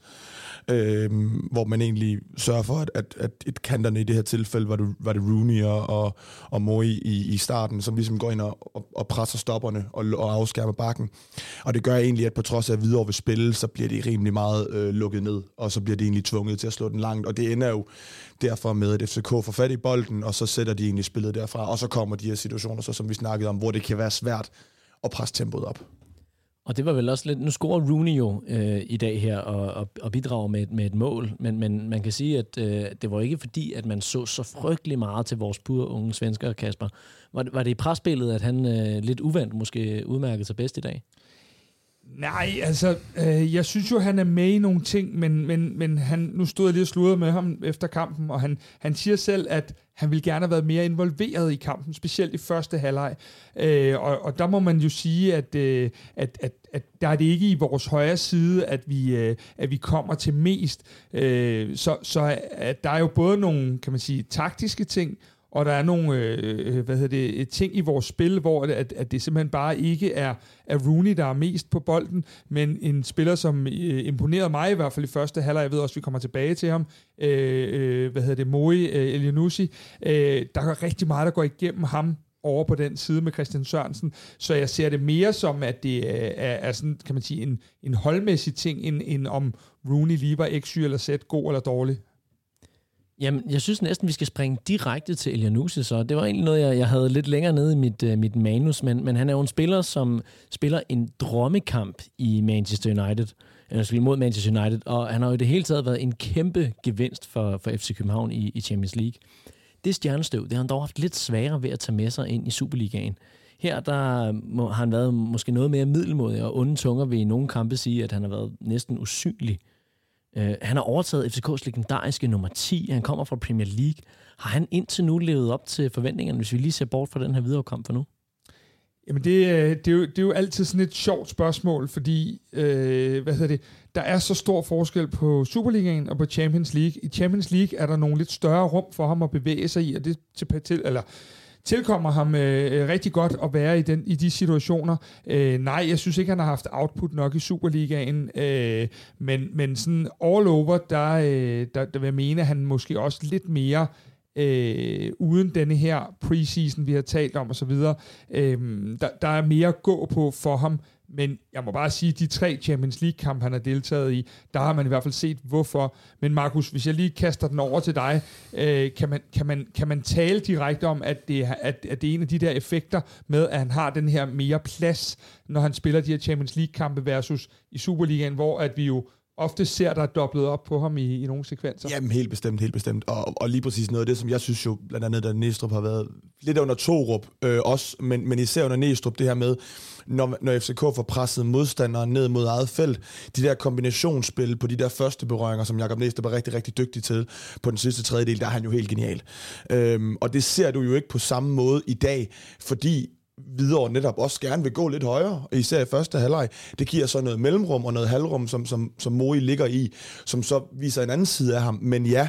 øh, 0.71 1.11
hvor 1.51 1.65
man 1.65 1.83
egentlig 1.83 2.19
sørger 2.37 2.63
for, 2.63 2.79
at, 2.79 2.91
at, 2.95 3.15
at 3.21 3.31
et 3.47 3.63
kanterne 3.63 4.01
i 4.01 4.05
det 4.05 4.17
her 4.17 4.23
tilfælde 4.23 4.69
var 4.69 4.77
det, 4.77 4.95
var 4.99 5.13
det 5.13 5.23
Rooney 5.23 5.63
og, 5.63 5.91
og 5.91 6.17
og 6.53 6.63
Moi 6.63 6.87
i, 6.87 7.35
i 7.35 7.37
starten, 7.37 7.83
som 7.83 7.95
ligesom 7.97 8.19
går 8.19 8.31
ind 8.31 8.41
og, 8.41 8.77
og, 8.77 8.87
og 8.97 9.09
presser 9.09 9.39
stopperne 9.39 9.85
og, 9.93 10.05
og 10.19 10.33
afskærmer 10.35 10.73
bakken. 10.73 11.11
Og 11.65 11.75
det 11.75 11.83
gør 11.83 11.97
egentlig, 11.97 12.27
at 12.27 12.35
på 12.35 12.43
trods 12.43 12.71
af 12.71 12.73
at 12.73 12.83
videre 12.83 13.05
vil 13.05 13.15
spille, 13.15 13.55
så 13.55 13.67
bliver 13.67 13.89
det 13.89 14.07
rimelig 14.07 14.33
meget 14.33 14.71
øh, 14.71 14.95
lukket 14.95 15.23
ned, 15.23 15.43
og 15.57 15.73
så 15.73 15.81
bliver 15.81 15.97
det 15.97 16.05
egentlig 16.05 16.25
tvunget 16.25 16.59
til 16.59 16.67
at 16.67 16.73
slå 16.73 16.89
den 16.89 17.01
langt. 17.01 17.27
Og 17.27 17.37
det 17.37 17.53
ender 17.53 17.69
jo 17.69 17.87
derfor 18.41 18.73
med, 18.73 19.03
at 19.03 19.09
FCK 19.09 19.29
får 19.29 19.53
fat 19.53 19.71
i 19.71 19.77
bolden, 19.77 20.25
og 20.25 20.35
så 20.35 20.47
sætter 20.47 20.75
de 20.75 20.85
egentlig 20.85 21.05
spillet 21.05 21.35
derfra, 21.35 21.71
og 21.71 21.79
så 21.79 21.89
kommer 21.89 22.17
de 22.17 22.27
her 22.27 22.35
situationer, 22.35 22.83
så 22.83 22.93
som 22.93 23.09
vi 23.09 23.15
snakkede 23.15 23.49
om, 23.49 23.57
hvor 23.57 23.71
det 23.71 23.83
kan 23.83 23.99
være 23.99 24.11
svært 24.11 24.51
at 25.05 25.11
presse 25.11 25.35
tempoet 25.35 25.65
op. 25.65 25.79
Og 26.65 26.77
det 26.77 26.85
var 26.85 26.93
vel 26.93 27.09
også 27.09 27.29
lidt... 27.29 27.41
Nu 27.41 27.51
scorer 27.51 27.81
Rooney 27.91 28.13
jo 28.13 28.43
øh, 28.49 28.83
i 28.87 28.97
dag 28.97 29.21
her 29.21 29.39
og, 29.39 29.75
og, 29.75 29.89
og 30.03 30.13
bidrager 30.13 30.47
med, 30.47 30.67
med 30.67 30.87
et 30.87 30.95
mål, 30.95 31.33
men, 31.39 31.59
men 31.59 31.89
man 31.89 32.03
kan 32.03 32.13
sige, 32.13 32.39
at 32.39 32.59
øh, 32.59 32.85
det 33.03 33.11
var 33.11 33.21
ikke 33.21 33.39
fordi, 33.39 33.73
at 33.73 33.87
man 33.87 34.01
så 34.01 34.27
så 34.27 34.43
frygtelig 34.43 34.99
meget 34.99 35.27
til 35.27 35.39
vores 35.39 35.59
pure 35.59 35.89
unge 35.89 36.13
svensker, 36.13 36.53
Kasper. 36.53 36.89
Var, 37.33 37.47
var 37.53 37.63
det 37.63 37.71
i 37.71 37.75
presbilledet, 37.75 38.35
at 38.35 38.43
han 38.43 38.67
øh, 38.67 39.03
lidt 39.03 39.21
uvandt 39.21 39.55
måske 39.55 40.03
udmærkede 40.07 40.45
sig 40.45 40.57
bedst 40.57 40.79
i 40.79 40.81
dag? 40.81 41.03
Nej, 42.17 42.61
altså, 42.63 42.97
øh, 43.17 43.55
jeg 43.55 43.65
synes 43.65 43.91
jo, 43.91 43.99
han 43.99 44.19
er 44.19 44.25
med 44.25 44.49
i 44.49 44.59
nogle 44.59 44.81
ting, 44.81 45.19
men, 45.19 45.47
men, 45.47 45.79
men 45.79 45.99
han, 45.99 46.19
nu 46.35 46.47
stod 46.47 46.67
jeg 46.67 46.73
lige 46.73 46.83
og 46.83 46.87
sludrede 46.87 47.17
med 47.17 47.31
ham 47.31 47.59
efter 47.65 47.87
kampen, 47.87 48.31
og 48.31 48.41
han, 48.41 48.59
han 48.79 48.95
siger 48.95 49.17
selv, 49.17 49.47
at 49.51 49.75
han 49.95 50.11
ville 50.11 50.23
gerne 50.23 50.45
have 50.45 50.51
været 50.51 50.67
mere 50.67 50.85
involveret 50.85 51.53
i 51.53 51.57
kampen, 51.57 51.95
specielt 51.95 52.35
i 52.35 52.39
første 52.39 52.79
halvleg. 52.79 53.17
Øh, 53.57 54.01
og, 54.01 54.25
og 54.25 54.39
der 54.39 54.47
må 54.47 54.59
man 54.59 54.79
jo 54.79 54.89
sige, 54.89 55.35
at, 55.35 55.55
øh, 55.55 55.91
at, 56.17 56.39
at, 56.41 56.53
at 56.73 56.83
der 57.01 57.09
er 57.09 57.17
det 57.17 57.25
ikke 57.25 57.49
i 57.49 57.55
vores 57.55 57.87
højre 57.87 58.17
side, 58.17 58.65
at 58.65 58.81
vi, 58.87 59.17
øh, 59.17 59.37
at 59.59 59.71
vi 59.71 59.77
kommer 59.77 60.15
til 60.15 60.35
mest. 60.35 60.83
Øh, 61.13 61.77
så 61.77 61.97
så 62.03 62.39
at 62.51 62.85
der 62.85 62.91
er 62.91 62.99
jo 62.99 63.07
både 63.07 63.39
nogle, 63.39 63.79
kan 63.79 63.93
man 63.93 64.01
sige, 64.01 64.23
taktiske 64.23 64.85
ting, 64.85 65.19
og 65.53 65.65
der 65.65 65.73
er 65.73 65.83
nogle 65.83 66.19
øh, 66.19 66.77
øh 66.77 66.85
hvad 66.85 66.97
hedder 66.97 67.09
det, 67.09 67.35
øh, 67.35 67.47
ting 67.47 67.77
i 67.77 67.81
vores 67.81 68.05
spil, 68.05 68.41
hvor 68.41 68.67
det, 68.67 68.73
at, 68.73 68.93
at 68.93 69.13
det 69.13 69.23
simpelthen 69.23 69.51
bare 69.51 69.79
ikke 69.79 70.13
er, 70.13 70.35
er 70.67 70.79
Rooney, 70.79 71.17
der 71.17 71.25
er 71.25 71.33
mest 71.33 71.71
på 71.71 71.81
bolden, 71.81 72.25
men 72.49 72.79
en 72.81 73.05
spiller, 73.05 73.35
som 73.35 73.67
øh, 73.67 74.07
imponerede 74.07 74.51
mig 74.51 74.71
i 74.71 74.75
hvert 74.75 74.93
fald 74.93 75.05
i 75.05 75.09
første 75.09 75.43
halvleg, 75.43 75.63
jeg 75.63 75.73
ved 75.73 75.79
også, 75.79 75.93
at 75.93 75.97
vi 75.97 76.01
kommer 76.01 76.21
tilbage 76.21 76.55
til 76.55 76.71
ham, 76.71 76.87
øh, 77.21 77.69
øh, 77.73 78.13
hvad 78.13 78.23
hedder 78.23 78.37
det, 78.37 78.47
Moe 78.47 78.77
øh, 78.77 79.15
Elianusi, 79.15 79.71
øh, 80.07 80.47
der 80.55 80.61
er 80.61 80.83
rigtig 80.83 81.09
meget, 81.09 81.27
der 81.27 81.33
går 81.33 81.43
igennem 81.43 81.85
ham 81.85 82.17
over 82.43 82.65
på 82.65 82.75
den 82.75 82.97
side 82.97 83.21
med 83.21 83.33
Christian 83.33 83.65
Sørensen, 83.65 84.13
så 84.39 84.55
jeg 84.55 84.69
ser 84.69 84.89
det 84.89 85.03
mere 85.03 85.33
som, 85.33 85.63
at 85.63 85.83
det 85.83 85.97
øh, 85.97 86.11
er, 86.15 86.55
er, 86.55 86.73
sådan, 86.73 86.99
kan 87.07 87.15
man 87.15 87.23
sige, 87.23 87.43
en, 87.43 87.59
en 87.83 87.95
holdmæssig 87.95 88.55
ting, 88.55 88.79
end, 88.81 89.03
end 89.05 89.27
om 89.27 89.55
Rooney 89.91 90.17
lige 90.17 90.39
var 90.39 90.49
x, 90.61 90.77
eller 90.77 90.99
z, 90.99 91.11
god 91.29 91.51
eller 91.51 91.61
dårlig. 91.61 91.97
Jamen, 93.23 93.43
jeg 93.51 93.63
synes 93.63 93.83
næsten, 93.83 94.09
vi 94.09 94.13
skal 94.13 94.27
springe 94.27 94.59
direkte 94.69 95.15
til 95.15 95.33
Elianusi, 95.33 95.83
så 95.83 96.03
det 96.03 96.17
var 96.17 96.25
egentlig 96.25 96.45
noget, 96.45 96.61
jeg, 96.61 96.79
jeg 96.79 96.89
havde 96.89 97.09
lidt 97.09 97.29
længere 97.29 97.53
nede 97.53 97.73
i 97.73 97.77
mit, 97.77 98.03
uh, 98.03 98.19
mit 98.19 98.37
manus, 98.37 98.83
men, 98.83 99.05
men 99.05 99.17
han 99.17 99.29
er 99.29 99.33
jo 99.33 99.41
en 99.41 99.47
spiller, 99.47 99.83
som 99.83 100.23
spiller 100.51 100.81
en 100.89 101.09
drømmekamp 101.21 102.03
i 102.19 102.41
Manchester 102.41 103.05
United, 103.05 103.27
eller 103.71 104.01
mod 104.01 104.17
Manchester 104.17 104.61
United, 104.61 104.81
og 104.87 105.09
han 105.09 105.23
har 105.23 105.29
jo 105.29 105.35
i 105.35 105.37
det 105.37 105.47
hele 105.47 105.63
taget 105.63 105.85
været 105.85 106.03
en 106.03 106.13
kæmpe 106.13 106.73
gevinst 106.85 107.27
for, 107.27 107.59
for 107.59 107.71
FC 107.71 107.97
København 107.97 108.33
i, 108.33 108.51
i 108.55 108.61
Champions 108.61 108.97
League. 108.97 109.15
Det 109.85 109.95
stjernestøv, 109.95 110.43
det 110.43 110.53
har 110.53 110.59
han 110.59 110.67
dog 110.67 110.83
haft 110.83 110.99
lidt 110.99 111.17
sværere 111.17 111.63
ved 111.63 111.71
at 111.71 111.79
tage 111.79 111.97
med 111.97 112.11
sig 112.11 112.29
ind 112.29 112.47
i 112.47 112.51
Superligaen. 112.51 113.19
Her 113.59 113.81
der 113.81 114.33
må, 114.33 114.69
har 114.69 114.75
han 114.75 114.93
været 114.93 115.15
måske 115.15 115.53
noget 115.53 115.71
mere 115.71 115.87
middelmodig, 115.87 116.43
og 116.43 116.57
onde 116.57 116.77
tunger 116.77 117.05
vil 117.05 117.19
i 117.19 117.25
nogle 117.25 117.49
kampe 117.49 117.77
sige, 117.77 118.05
at 118.05 118.13
han 118.13 118.23
har 118.23 118.29
været 118.29 118.53
næsten 118.61 118.99
usynlig 118.99 119.59
Øh, 120.37 120.55
han 120.63 120.77
har 120.77 120.85
overtaget 120.85 121.37
FCK's 121.37 121.63
legendariske 121.65 122.27
nummer 122.27 122.49
10. 122.49 122.89
Han 122.91 123.03
kommer 123.03 123.25
fra 123.25 123.37
Premier 123.37 123.67
League. 123.67 124.03
Har 124.39 124.51
han 124.51 124.69
indtil 124.71 125.05
nu 125.05 125.19
levet 125.19 125.53
op 125.53 125.67
til 125.67 125.91
forventningerne, 125.91 126.37
hvis 126.37 126.53
vi 126.53 126.59
lige 126.59 126.73
ser 126.73 126.85
bort 126.85 127.09
fra 127.09 127.25
den 127.25 127.35
her 127.35 127.41
videre 127.41 127.63
kamp 127.63 127.87
for 127.87 127.93
nu? 127.93 128.05
Jamen 129.09 129.25
det, 129.25 129.47
øh, 129.47 129.77
det, 129.77 129.89
er 129.89 129.93
jo, 129.93 130.01
det 130.03 130.19
er 130.19 130.23
jo 130.23 130.33
altid 130.33 130.65
sådan 130.65 130.87
et 130.87 130.95
sjovt 130.95 131.29
spørgsmål, 131.29 131.89
fordi 131.89 132.41
øh, 132.53 133.23
hvad 133.23 133.33
hedder 133.33 133.47
det, 133.47 133.61
der 133.95 134.01
er 134.01 134.19
så 134.19 134.35
stor 134.35 134.63
forskel 134.63 135.09
på 135.09 135.45
Superligaen 135.45 136.09
og 136.09 136.19
på 136.19 136.25
Champions 136.25 136.75
League. 136.75 137.01
I 137.03 137.09
Champions 137.09 137.51
League 137.51 137.79
er 137.79 137.87
der 137.87 137.97
nogle 137.97 138.19
lidt 138.19 138.33
større 138.33 138.69
rum 138.69 138.85
for 138.93 139.09
ham 139.09 139.23
at 139.23 139.31
bevæge 139.31 139.69
sig 139.69 139.85
i, 139.85 139.95
og 139.95 140.05
det 140.05 140.19
til, 140.37 140.61
til 140.61 140.83
eller 140.85 141.03
tilkommer 141.65 142.11
ham 142.11 142.35
øh, 142.35 142.83
øh, 142.83 142.89
rigtig 142.89 143.13
godt 143.13 143.37
at 143.43 143.55
være 143.55 143.79
i, 143.79 143.83
den, 143.83 144.03
i 144.07 144.15
de 144.15 144.31
situationer. 144.31 144.97
Øh, 145.27 145.61
nej, 145.61 145.87
jeg 145.89 145.99
synes 145.99 146.19
ikke, 146.19 146.31
han 146.31 146.39
har 146.39 146.47
haft 146.47 146.69
output 146.73 147.13
nok 147.13 147.35
i 147.35 147.39
Superligaen, 147.39 148.31
øh, 148.35 148.89
men, 149.19 149.49
men 149.55 149.77
sådan 149.77 150.09
all 150.25 150.49
over, 150.49 150.79
der, 150.79 151.11
øh, 151.13 151.67
der, 151.75 151.85
der 151.85 151.99
vil 151.99 152.07
jeg 152.07 152.15
mene, 152.15 152.41
at 152.41 152.47
han 152.47 152.65
måske 152.65 153.01
også 153.01 153.19
lidt 153.23 153.49
mere 153.49 153.87
øh, 154.37 155.13
uden 155.19 155.49
denne 155.55 155.75
her 155.75 156.15
preseason, 156.21 156.87
vi 156.87 156.93
har 156.93 157.03
talt 157.03 157.37
om 157.37 157.51
osv., 157.51 157.71
øh, 158.31 158.59
der, 159.01 159.09
der 159.23 159.29
er 159.29 159.47
mere 159.47 159.69
at 159.69 159.83
gå 159.83 160.07
på 160.07 160.31
for 160.31 160.57
ham, 160.57 160.81
men 161.13 161.39
jeg 161.53 161.65
må 161.65 161.73
bare 161.73 161.91
sige, 161.91 162.11
at 162.11 162.19
de 162.19 162.27
tre 162.27 162.59
Champions 162.63 163.01
League-kampe, 163.01 163.43
han 163.43 163.53
har 163.53 163.59
deltaget 163.59 164.13
i, 164.13 164.29
der 164.55 164.61
har 164.61 164.73
man 164.73 164.87
i 164.87 164.89
hvert 164.89 165.03
fald 165.03 165.15
set, 165.15 165.39
hvorfor. 165.45 165.95
Men 166.21 166.35
Markus, 166.35 166.71
hvis 166.71 166.87
jeg 166.87 166.95
lige 166.95 167.11
kaster 167.11 167.49
den 167.49 167.61
over 167.61 167.81
til 167.81 167.95
dig, 167.95 168.23
øh, 168.53 168.91
kan, 168.95 169.09
man, 169.09 169.21
kan, 169.33 169.47
man, 169.47 169.67
kan 169.75 169.89
man 169.89 170.03
tale 170.03 170.41
direkte 170.41 170.87
om, 170.87 171.03
at 171.03 171.29
det, 171.29 171.49
at, 171.61 171.87
at 171.89 172.03
det 172.03 172.11
er 172.11 172.15
en 172.15 172.23
af 172.23 172.29
de 172.29 172.39
der 172.39 172.51
effekter 172.51 173.01
med, 173.29 173.49
at 173.49 173.59
han 173.59 173.71
har 173.71 173.91
den 173.91 174.09
her 174.09 174.27
mere 174.27 174.61
plads, 174.61 175.17
når 175.49 175.61
han 175.61 175.73
spiller 175.73 176.01
de 176.01 176.11
her 176.11 176.19
Champions 176.19 176.57
League-kampe 176.57 177.07
versus 177.07 177.49
i 177.71 177.79
Superligaen, 177.79 178.35
hvor 178.35 178.59
at 178.59 178.77
vi 178.77 178.85
jo 178.85 179.05
ofte 179.37 179.67
ser, 179.67 179.95
der 179.95 180.03
er 180.03 180.07
dobblet 180.07 180.47
op 180.47 180.65
på 180.65 180.81
ham 180.81 180.97
i, 180.97 181.23
i 181.23 181.27
nogle 181.27 181.45
sekvenser. 181.45 181.89
Jamen, 181.89 182.11
helt 182.11 182.31
bestemt, 182.31 182.61
helt 182.61 182.73
bestemt. 182.73 183.05
Og, 183.07 183.43
og 183.43 183.51
lige 183.51 183.63
præcis 183.63 183.91
noget 183.91 184.03
af 184.03 184.07
det, 184.07 184.19
som 184.19 184.29
jeg 184.29 184.41
synes 184.41 184.67
jo, 184.67 184.79
blandt 184.89 185.05
andet, 185.07 185.23
da 185.23 185.33
Næstrup 185.33 185.73
har 185.73 185.81
været 185.81 186.09
lidt 186.43 186.59
under 186.59 186.75
Torup 186.75 187.27
øh, 187.45 187.61
også, 187.65 187.97
men, 188.01 188.29
men 188.29 188.39
især 188.39 188.65
under 188.65 188.77
Næstrup, 188.77 189.19
det 189.19 189.27
her 189.27 189.35
med, 189.35 189.57
når, 190.07 190.37
når 190.41 190.59
FCK 190.59 190.81
får 190.81 191.03
presset 191.09 191.47
modstandere 191.47 192.07
ned 192.07 192.29
mod 192.29 192.47
eget 192.47 192.69
felt, 192.69 193.01
de 193.37 193.43
der 193.43 193.55
kombinationsspil 193.55 194.57
på 194.57 194.67
de 194.67 194.77
der 194.77 194.89
første 194.89 195.27
berøringer, 195.27 195.65
som 195.65 195.79
Jakob 195.79 195.99
Næstrup 195.99 196.27
er 196.27 196.33
rigtig, 196.33 196.55
rigtig 196.55 196.79
dygtig 196.79 197.03
til 197.05 197.29
på 197.63 197.71
den 197.71 197.79
sidste 197.79 198.03
tredjedel, 198.03 198.41
der 198.41 198.47
er 198.47 198.51
han 198.51 198.65
jo 198.65 198.71
helt 198.71 198.89
genial. 198.89 199.23
Øhm, 199.71 200.17
og 200.21 200.33
det 200.33 200.45
ser 200.45 200.71
du 200.71 200.81
jo 200.81 200.95
ikke 200.95 201.09
på 201.09 201.19
samme 201.19 201.51
måde 201.51 201.83
i 201.87 201.95
dag, 201.95 202.29
fordi 202.61 203.11
videre 203.39 203.93
netop 203.93 204.19
også 204.19 204.41
gerne 204.41 204.63
vil 204.63 204.73
gå 204.73 204.89
lidt 204.89 205.05
højere, 205.05 205.45
især 205.53 205.81
i 205.83 205.85
første 205.85 206.19
halvleg. 206.19 206.49
Det 206.79 206.89
giver 206.89 207.07
så 207.07 207.21
noget 207.21 207.41
mellemrum 207.41 207.85
og 207.85 207.93
noget 207.93 208.09
halvrum, 208.09 208.49
som, 208.49 208.67
som, 208.67 208.93
som 208.99 209.13
Mori 209.13 209.41
ligger 209.41 209.67
i, 209.67 209.93
som 210.25 210.43
så 210.43 210.63
viser 210.73 211.03
en 211.03 211.11
anden 211.11 211.27
side 211.27 211.57
af 211.57 211.63
ham. 211.63 211.79
Men 211.83 212.07
ja, 212.07 212.29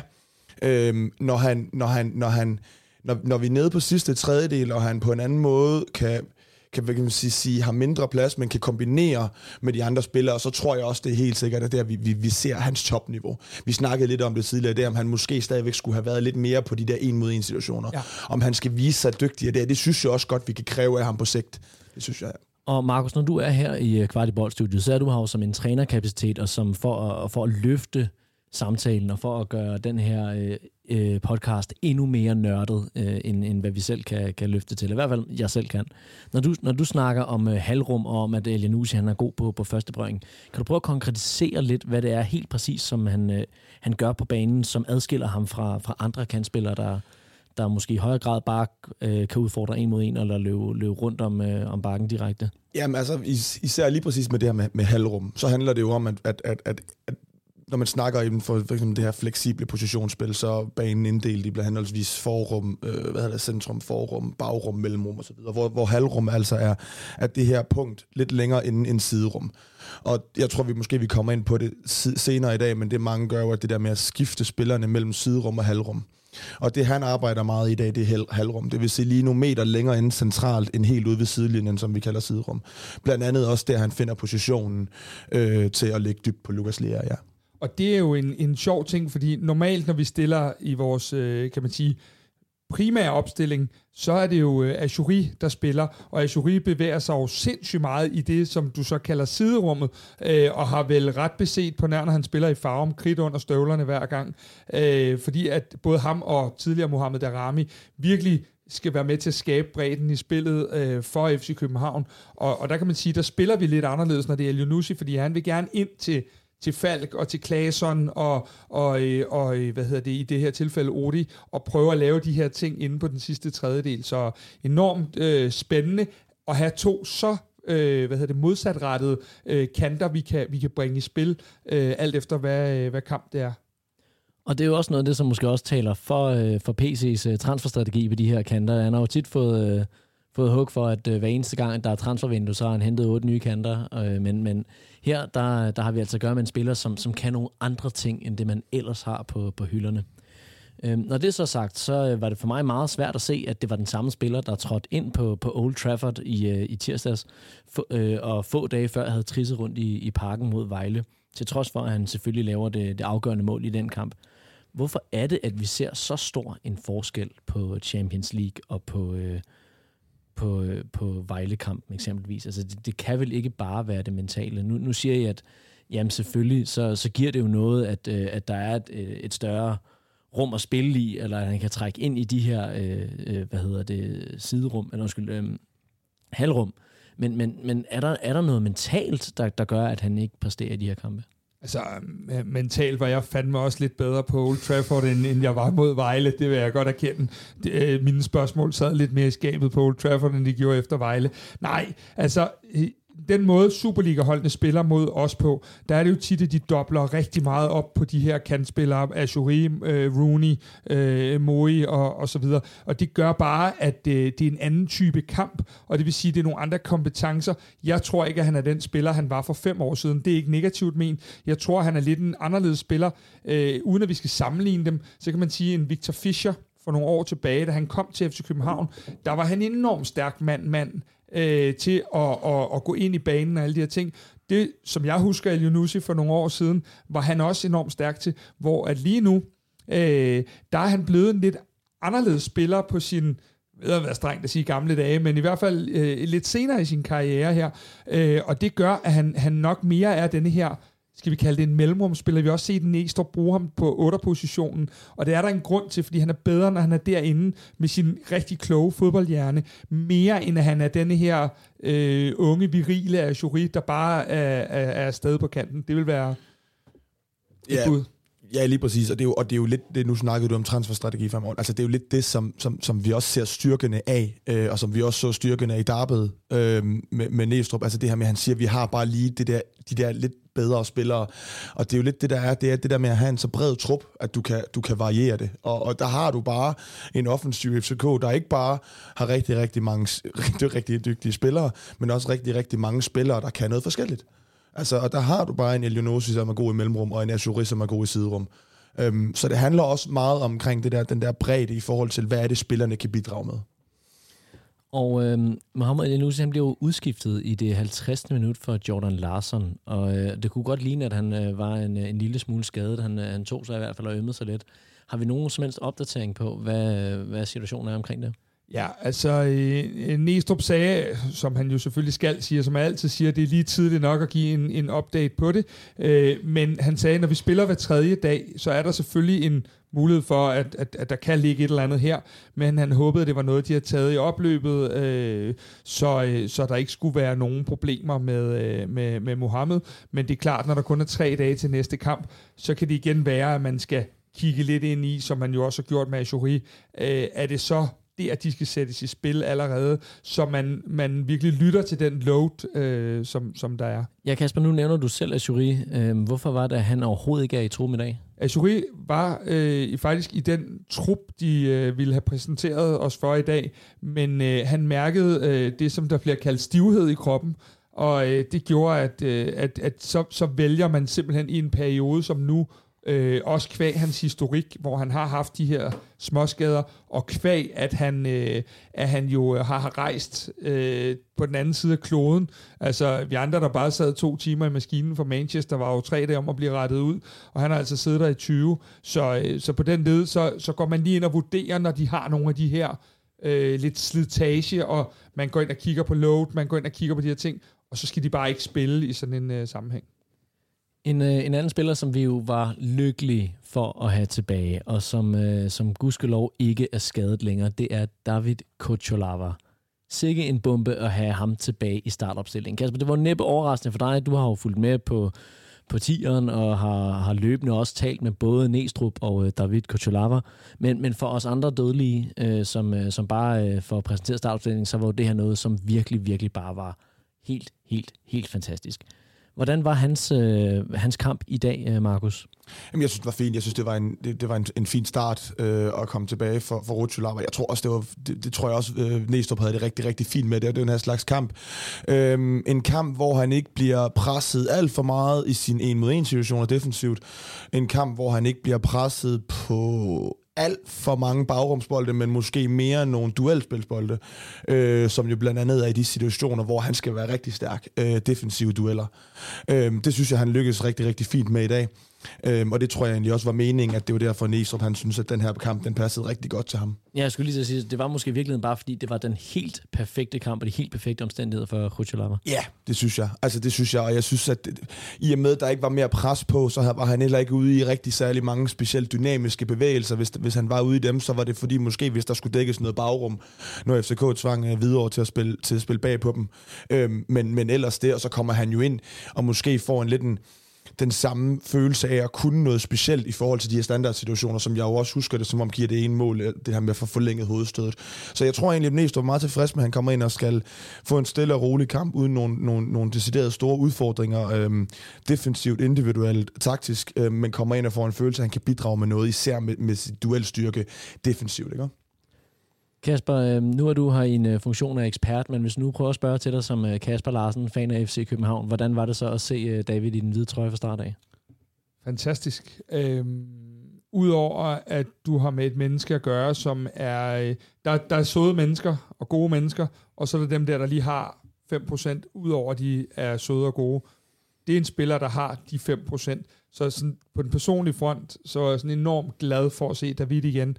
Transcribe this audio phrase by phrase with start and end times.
[0.62, 2.60] øhm, når, han, når, han, når, han,
[3.04, 6.26] når, når vi er nede på sidste tredjedel, og han på en anden måde kan
[6.74, 9.30] kan, kan man sige, sige, har mindre plads, men kan kombinere
[9.62, 11.96] med de andre spillere, så tror jeg også, det er helt sikkert, at der vi,
[11.96, 13.38] vi, vi ser hans topniveau.
[13.66, 16.36] Vi snakkede lidt om det tidligere, det om han måske stadigvæk skulle have været lidt
[16.36, 17.90] mere på de der en mod en situationer.
[17.94, 18.02] Ja.
[18.30, 21.00] Om han skal vise sig dygtigere der, det synes jeg også godt, vi kan kræve
[21.00, 21.62] af ham på sigt.
[21.96, 22.32] Det synes jeg.
[22.66, 25.54] Og Markus, når du er her i øh, Kvartibold-studiet, så er du her som en
[25.54, 28.10] trænerkapacitet, og som for at, for at løfte
[28.54, 30.58] samtalen, og for at gøre den her øh,
[30.90, 34.92] øh, podcast endnu mere nørdet, øh, end, end hvad vi selv kan, kan løfte til.
[34.92, 35.86] I hvert fald jeg selv kan.
[36.34, 39.14] Når du, når du snakker om øh, halvrum, og om at øh, Elianusi han er
[39.14, 40.22] god på, på første brøring,
[40.54, 43.44] kan du prøve at konkretisere lidt, hvad det er helt præcis, som han, øh,
[43.82, 47.00] han gør på banen, som adskiller ham fra, fra andre kantspillere, der,
[47.58, 48.68] der måske i højere grad bare
[49.02, 52.50] øh, kan udfordre en mod en, eller løbe, løbe rundt om, øh, om bakken direkte?
[52.76, 55.82] Jamen altså, is, især lige præcis med det her med, med halvrum, så handler det
[55.82, 57.16] jo om, at, at, at, at, at
[57.68, 61.46] når man snakker inden for, for eksempel det her fleksible positionsspil, så er banen inddelt
[61.46, 65.86] i blandt henholdsvis forrum, øh, hvad hedder det, centrum, forrum, bagrum, mellemrum osv., hvor, hvor
[65.86, 66.76] halvrum altså er
[67.18, 69.52] at det her punkt lidt længere inden en siderum.
[70.04, 71.74] Og jeg tror, vi måske vi kommer ind på det
[72.16, 74.88] senere i dag, men det mange gør jo, at det der med at skifte spillerne
[74.88, 76.04] mellem siderum og halvrum.
[76.60, 78.70] Og det han arbejder meget i dag, det er halvrum.
[78.70, 81.96] Det vil sige lige nogle meter længere inde centralt, end helt ude ved sidelinjen, som
[81.96, 82.62] vi kalder siderum.
[83.04, 84.90] Blandt andet også der, han finder positionen
[85.32, 87.16] øh, til at ligge dybt på Lukas Lea, ja.
[87.64, 91.14] Og det er jo en, en sjov ting, fordi normalt, når vi stiller i vores,
[91.14, 91.98] øh, kan man sige,
[92.70, 97.28] primære opstilling, så er det jo øh, Azuri, der spiller, og Ashuri bevæger sig jo
[97.28, 99.90] sindssygt meget i det, som du så kalder siderummet,
[100.26, 103.40] øh, og har vel ret beset på nær, når han spiller i farve kridt under
[103.40, 104.36] støvlerne hver gang,
[104.74, 109.34] øh, fordi at både ham og tidligere Mohamed Darami virkelig skal være med til at
[109.34, 112.06] skabe bredden i spillet øh, for FC København,
[112.36, 114.94] og, og der kan man sige, der spiller vi lidt anderledes, når det er Elionussi,
[114.94, 116.24] fordi han vil gerne ind til
[116.64, 120.40] til Falk og til Klason og, og, øh, og øh, hvad hedder det, i det
[120.40, 124.04] her tilfælde Odi, og prøve at lave de her ting inde på den sidste tredjedel.
[124.04, 124.32] Så
[124.64, 126.06] enormt øh, spændende
[126.48, 130.70] at have to så øh, hvad hedder det, modsatrettede øh, kanter, vi kan, vi kan
[130.70, 131.40] bringe i spil,
[131.72, 133.52] øh, alt efter hvad, øh, hvad kamp det er.
[134.46, 136.76] Og det er jo også noget af det, som måske også taler for, øh, for
[136.82, 138.82] PC's øh, transferstrategi på de her kanter.
[138.82, 139.86] Han har jo tit fået, øh,
[140.36, 143.06] fået hug for, at øh, hver eneste gang, der er transfervindue, så har han hentet
[143.06, 143.88] otte nye kanter.
[143.94, 144.66] Øh, men, men
[145.02, 147.50] her, der, der har vi altså at gøre med en spiller, som, som kan nogle
[147.62, 150.04] andre ting, end det man ellers har på, på hylderne.
[150.84, 153.22] Øh, når det er så sagt, så øh, var det for mig meget svært at
[153.22, 156.50] se, at det var den samme spiller, der trådte ind på, på Old Trafford i,
[156.50, 157.26] øh, i tirsdags,
[157.68, 161.46] for, øh, og få dage før havde trisset rundt i, i parken mod Vejle, til
[161.46, 164.16] trods for, at han selvfølgelig laver det, det afgørende mål i den kamp.
[164.74, 169.14] Hvorfor er det, at vi ser så stor en forskel på Champions League og på,
[169.14, 169.42] øh,
[170.36, 172.46] på, øh, på Vejlekampen eksempelvis.
[172.46, 174.64] Altså det, det kan vel ikke bare være det mentale.
[174.64, 175.44] Nu, nu siger jeg, at
[175.90, 179.00] jamen selvfølgelig, så, så giver det jo noget, at, øh, at der er et, øh,
[179.00, 179.78] et større
[180.38, 183.60] rum at spille i, eller at han kan trække ind i de her, øh, hvad
[183.60, 185.44] hedder det, siderum, eller undskyld, øh,
[186.32, 186.74] halvrum.
[187.18, 190.38] Men, men, men er, der, er der noget mentalt, der, der gør, at han ikke
[190.40, 191.24] præsterer i de her kampe?
[191.64, 191.82] Altså,
[192.32, 195.72] øh, mentalt var jeg fandme også lidt bedre på Old Trafford, end, end jeg var
[195.72, 196.34] mod Vejle.
[196.40, 197.28] Det vil jeg godt erkende.
[197.64, 200.78] Det, øh, mine spørgsmål sad lidt mere i skabet på Old Trafford, end de gjorde
[200.78, 201.30] efter Vejle.
[201.62, 202.50] Nej, altså,
[203.28, 207.14] den måde Superliga-holdene spiller mod os på, der er det jo tit, at de dobler
[207.14, 210.56] rigtig meget op på de her kantspillere, Ashuri, øh, Rooney,
[210.90, 212.62] øh, Moi og, og så videre.
[212.86, 216.14] Og det gør bare, at øh, det er en anden type kamp, og det vil
[216.14, 217.54] sige, at det er nogle andre kompetencer.
[217.84, 220.20] Jeg tror ikke, at han er den spiller, han var for fem år siden.
[220.20, 221.20] Det er ikke negativt men.
[221.46, 223.10] Jeg tror, at han er lidt en anderledes spiller.
[223.46, 226.54] Øh, uden at vi skal sammenligne dem, så kan man sige, en Victor Fischer,
[226.84, 228.88] for nogle år tilbage, da han kom til FC København,
[229.26, 231.02] der var han en enormt stærk mand-mand
[231.36, 234.14] øh, til at, at, at gå ind i banen og alle de her ting.
[234.50, 238.20] Det, som jeg husker El Yunusi for nogle år siden, var han også enormt stærk
[238.20, 239.44] til, hvor at lige nu,
[239.92, 241.58] øh, der er han blevet en lidt
[242.02, 243.40] anderledes spiller på sin,
[243.80, 246.48] jeg ved at være strengt at sige gamle dage, men i hvert fald øh, lidt
[246.48, 247.70] senere i sin karriere her.
[248.08, 250.76] Øh, og det gør, at han, han nok mere er denne her
[251.16, 252.42] skal vi kalde det en mellemrumspiller.
[252.42, 255.90] Vi har også set Næstrup bruge ham på 8-positionen, og det er der en grund
[255.90, 260.44] til, fordi han er bedre, når han er derinde med sin rigtig kloge fodboldhjerne, mere
[260.46, 261.48] end at han er denne her
[261.84, 265.84] øh, unge, virile Ajuri, der bare er, er, er afsted på kanten.
[265.88, 266.36] Det vil være
[267.70, 267.88] et Ja.
[267.88, 268.04] bud.
[268.54, 270.50] Ja, lige præcis, og det er jo, og det er jo lidt, det, nu snakkede
[270.50, 273.30] du om transferstrategi fremover, altså det er jo lidt det, som, som, som vi også
[273.30, 277.30] ser styrkene af, øh, og som vi også så styrkene af i Darbet øh, med,
[277.30, 279.48] med Næstrup, altså det her med, at han siger, at vi har bare lige det
[279.48, 281.28] der, de der lidt bedre spillere,
[281.76, 283.30] og det er jo lidt det, der er, det er det der med at have
[283.30, 286.32] en så bred trup, at du kan, du kan variere det, og, og der har
[286.32, 286.74] du bare
[287.14, 288.78] en offensiv FCK, der ikke bare
[289.16, 290.04] har rigtig, rigtig mange
[290.46, 294.26] rigtig, rigtig dygtige spillere, men også rigtig, rigtig mange spillere, der kan noget forskelligt.
[294.76, 297.30] Altså, og der har du bare en Elionosi, som er god i mellemrum, og en
[297.30, 298.48] Azuri, som er god i siderum.
[299.00, 302.26] Øhm, så det handler også meget omkring det der, den der bredde i forhold til,
[302.26, 303.56] hvad er det, spillerne kan bidrage med.
[304.94, 305.40] Og øh,
[305.74, 308.30] Mohamed El han blev udskiftet i det 50.
[308.30, 311.98] minut for Jordan Larson, og øh, det kunne godt ligne, at han øh, var en,
[311.98, 313.02] en lille smule skadet.
[313.02, 314.64] Han, øh, han tog sig i hvert fald og ømmede sig lidt.
[315.08, 318.34] Har vi nogen som helst opdatering på, hvad, hvad situationen er omkring det?
[318.74, 323.10] Ja, altså øh, øh, Næstrup sagde, som han jo selvfølgelig skal sige, som jeg altid
[323.10, 325.66] siger, det er lige tidligt nok at give en, en update på det,
[326.00, 329.66] øh, men han sagde, når vi spiller hver tredje dag, så er der selvfølgelig en
[329.92, 332.20] mulighed for, at, at, at der kan ligge et eller andet her,
[332.56, 335.54] men han håbede, at det var noget, de havde taget i opløbet, øh,
[335.84, 339.80] så, øh, så der ikke skulle være nogen problemer med, øh, med, med Mohammed,
[340.12, 342.90] men det er klart, når der kun er tre dage til næste kamp, så kan
[342.90, 344.06] det igen være, at man skal
[344.38, 346.56] kigge lidt ind i, som man jo også har gjort med Ajuri,
[346.98, 347.88] øh, er det så
[348.18, 352.20] det, at de skal sættes i spil allerede, så man, man virkelig lytter til den
[352.20, 354.04] load, øh, som, som der er.
[354.26, 355.78] Ja, Kasper, nu nævner du selv Azuri.
[355.94, 358.22] Øh, hvorfor var det, at han overhovedet ikke er i truppen i dag?
[358.38, 363.42] Azuri var øh, faktisk i den trup, de øh, ville have præsenteret os for i
[363.42, 367.56] dag, men øh, han mærkede øh, det, som der bliver kaldt stivhed i kroppen,
[367.94, 371.70] og øh, det gjorde, at, øh, at, at så, så vælger man simpelthen i en
[371.70, 372.68] periode som nu,
[373.08, 377.94] øh, også kvæg hans historik, hvor han har haft de her småskader, og kvæg, at
[377.94, 382.00] han, øh, at han jo øh, har, har rejst øh, på den anden side af
[382.00, 382.50] kloden.
[382.80, 386.26] Altså, vi andre, der bare sad to timer i maskinen for Manchester, var jo tre
[386.26, 387.20] dage om at blive rettet ud,
[387.54, 388.78] og han har altså siddet der i 20.
[389.04, 391.92] Så, øh, så på den led, så, så går man lige ind og vurderer, når
[391.92, 392.96] de har nogle af de her
[393.44, 396.92] øh, lidt slitage, og man går ind og kigger på load, man går ind og
[396.92, 399.52] kigger på de her ting, og så skal de bare ikke spille i sådan en
[399.52, 400.04] øh, sammenhæng.
[401.06, 405.02] En, øh, en anden spiller, som vi jo var lykkelige for at have tilbage, og
[405.02, 409.52] som, øh, som gudskelov ikke er skadet længere, det er David Kocholava.
[410.10, 412.78] Sikke en bombe at have ham tilbage i startopstillingen.
[412.78, 414.26] Kasper, det var næppe overraskende for dig.
[414.26, 415.32] Du har jo fulgt med på,
[415.90, 420.40] på tieren og har, har løbende også talt med både Næstrup og øh, David Kocholava.
[420.80, 424.86] Men, men for os andre dødelige, øh, som, øh, som bare øh, får præsenteret startopstillingen,
[424.86, 426.98] så var jo det her noget, som virkelig, virkelig bare var
[427.48, 429.04] helt, helt, helt fantastisk.
[429.56, 432.48] Hvordan var hans, øh, hans kamp i dag, øh, Markus?
[432.94, 433.56] Jamen, jeg synes, det var fint.
[433.56, 436.28] Jeg synes, det var en, det, det var en, en fin start øh, at komme
[436.28, 437.40] tilbage for, for Rutschulava.
[437.40, 440.06] Jeg tror også, det var, det, det tror jeg også, øh, Næstrup havde det rigtig,
[440.06, 440.62] rigtig fint med.
[440.62, 441.54] Det er den her slags kamp.
[442.08, 446.12] Øhm, en kamp, hvor han ikke bliver presset alt for meget i sin en mod
[446.12, 447.20] en situationer defensivt.
[447.74, 453.06] En kamp, hvor han ikke bliver presset på alt for mange bagrumsbolde, men måske mere
[453.06, 454.18] nogle duelspilsbolde,
[454.68, 457.88] øh, som jo blandt andet er i de situationer, hvor han skal være rigtig stærk.
[457.98, 459.06] Øh, defensive dueller.
[459.70, 461.88] Øh, det synes jeg, han lykkedes rigtig, rigtig fint med i dag.
[462.44, 464.96] Øhm, og det tror jeg egentlig også var meningen, at det var derfor Næstrup, han
[464.96, 466.96] synes, at den her kamp, den passede rigtig godt til ham.
[467.16, 469.18] Ja, jeg skulle lige så sige, det var måske i virkeligheden bare, fordi det var
[469.18, 472.36] den helt perfekte kamp, og de helt perfekte omstændigheder for Kutsulava.
[472.46, 473.30] Ja, det synes jeg.
[473.42, 474.80] Altså, det synes jeg, og jeg synes, at det,
[475.20, 477.54] i og med, at der ikke var mere pres på, så var han heller ikke
[477.54, 480.16] ude i rigtig særlig mange specielt dynamiske bevægelser.
[480.16, 482.60] Hvis, hvis han var ude i dem, så var det fordi måske, hvis der skulle
[482.60, 483.40] dækkes noget bagrum,
[483.86, 486.50] når FCK tvang øh, videre til at spille, til at spille bag på dem.
[486.90, 489.00] Øhm, men, men ellers det, og så kommer han jo ind,
[489.36, 490.40] og måske får en lidt en,
[491.00, 494.78] den samme følelse af at kunne noget specielt i forhold til de her standardsituationer, som
[494.78, 496.90] jeg jo også husker det, som om giver det ene mål, øh, det her med
[496.90, 497.96] at få forlænget hovedstødet.
[498.34, 500.32] Så jeg tror egentlig, at Næstrup er meget tilfreds med, at han kommer ind og
[500.32, 500.64] skal
[501.06, 504.88] få en stille og rolig kamp, uden nogle, nogle, nogle deciderede store udfordringer, øhm,
[505.28, 508.98] defensivt, individuelt, taktisk, øhm, men kommer ind og får en følelse, at han kan bidrage
[508.98, 510.86] med noget, især med, med sit duelstyrke
[511.26, 511.88] defensivt, ikke?
[513.04, 515.92] Kasper, øhm, nu er du her i en øh, funktion af ekspert, men hvis nu
[515.92, 519.06] prøver at spørge til dig som øh, Kasper Larsen, fan af FC København, hvordan var
[519.06, 521.16] det så at se øh, David i den hvide trøje fra start af?
[522.04, 522.82] Fantastisk.
[522.92, 523.48] Øhm,
[524.16, 527.54] Udover at du har med et menneske at gøre, som er...
[527.86, 529.88] Der, der er søde mennesker og gode mennesker,
[530.18, 533.66] og så er der dem der, der lige har 5%, udover at de er søde
[533.66, 534.04] og gode.
[534.68, 536.70] Det er en spiller, der har de 5%.
[536.72, 540.14] Så sådan, på den personlige front, så er jeg sådan enormt glad for at se
[540.14, 540.78] David igen.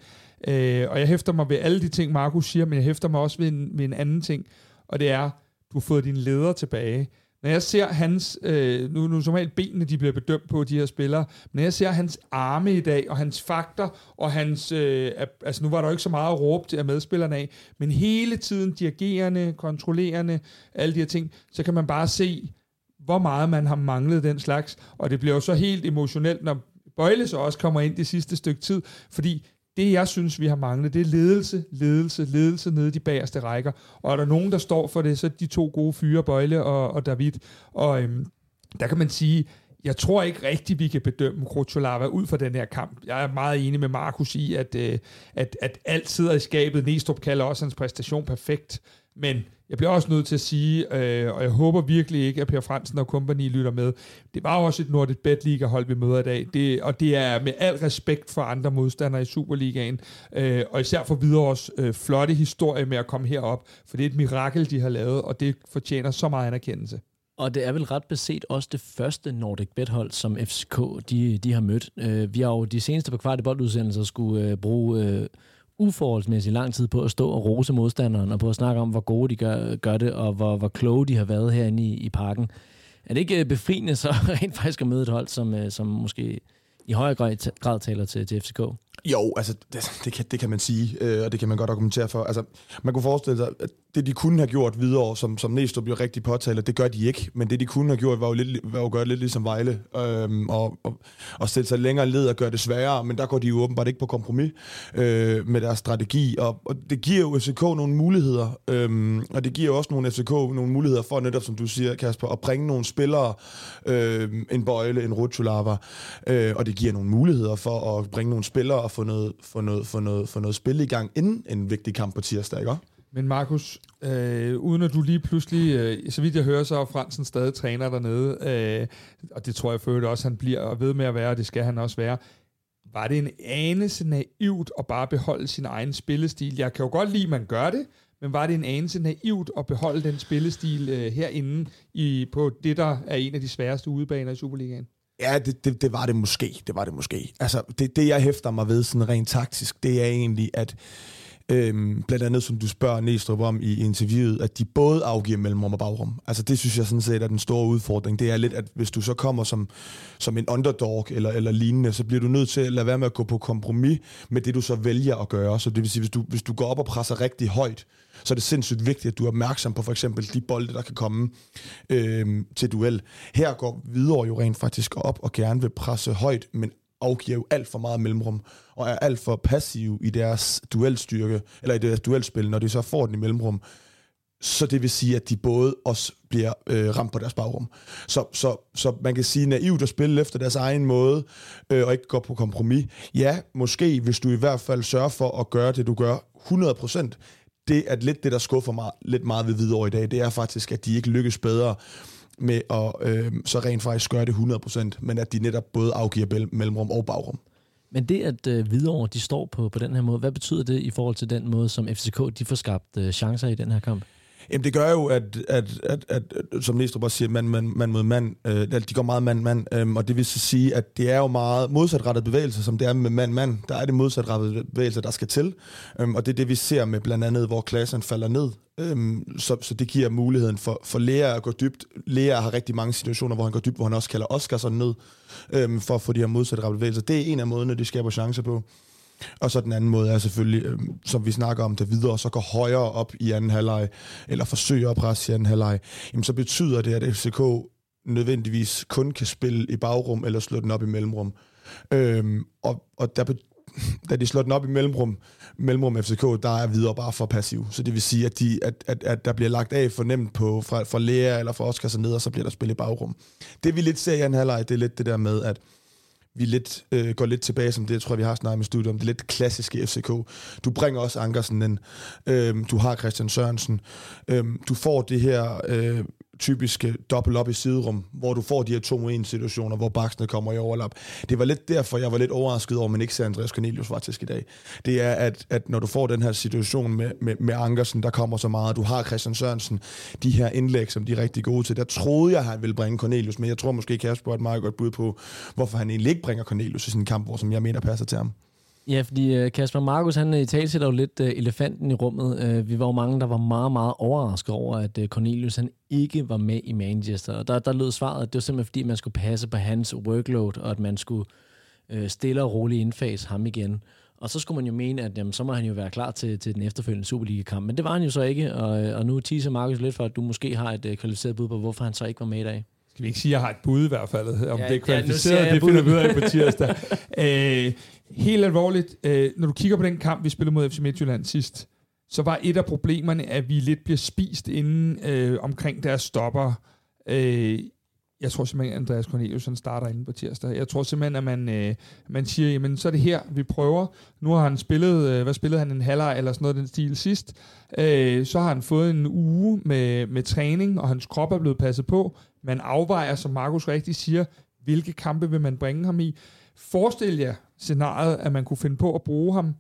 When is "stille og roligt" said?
312.07-312.81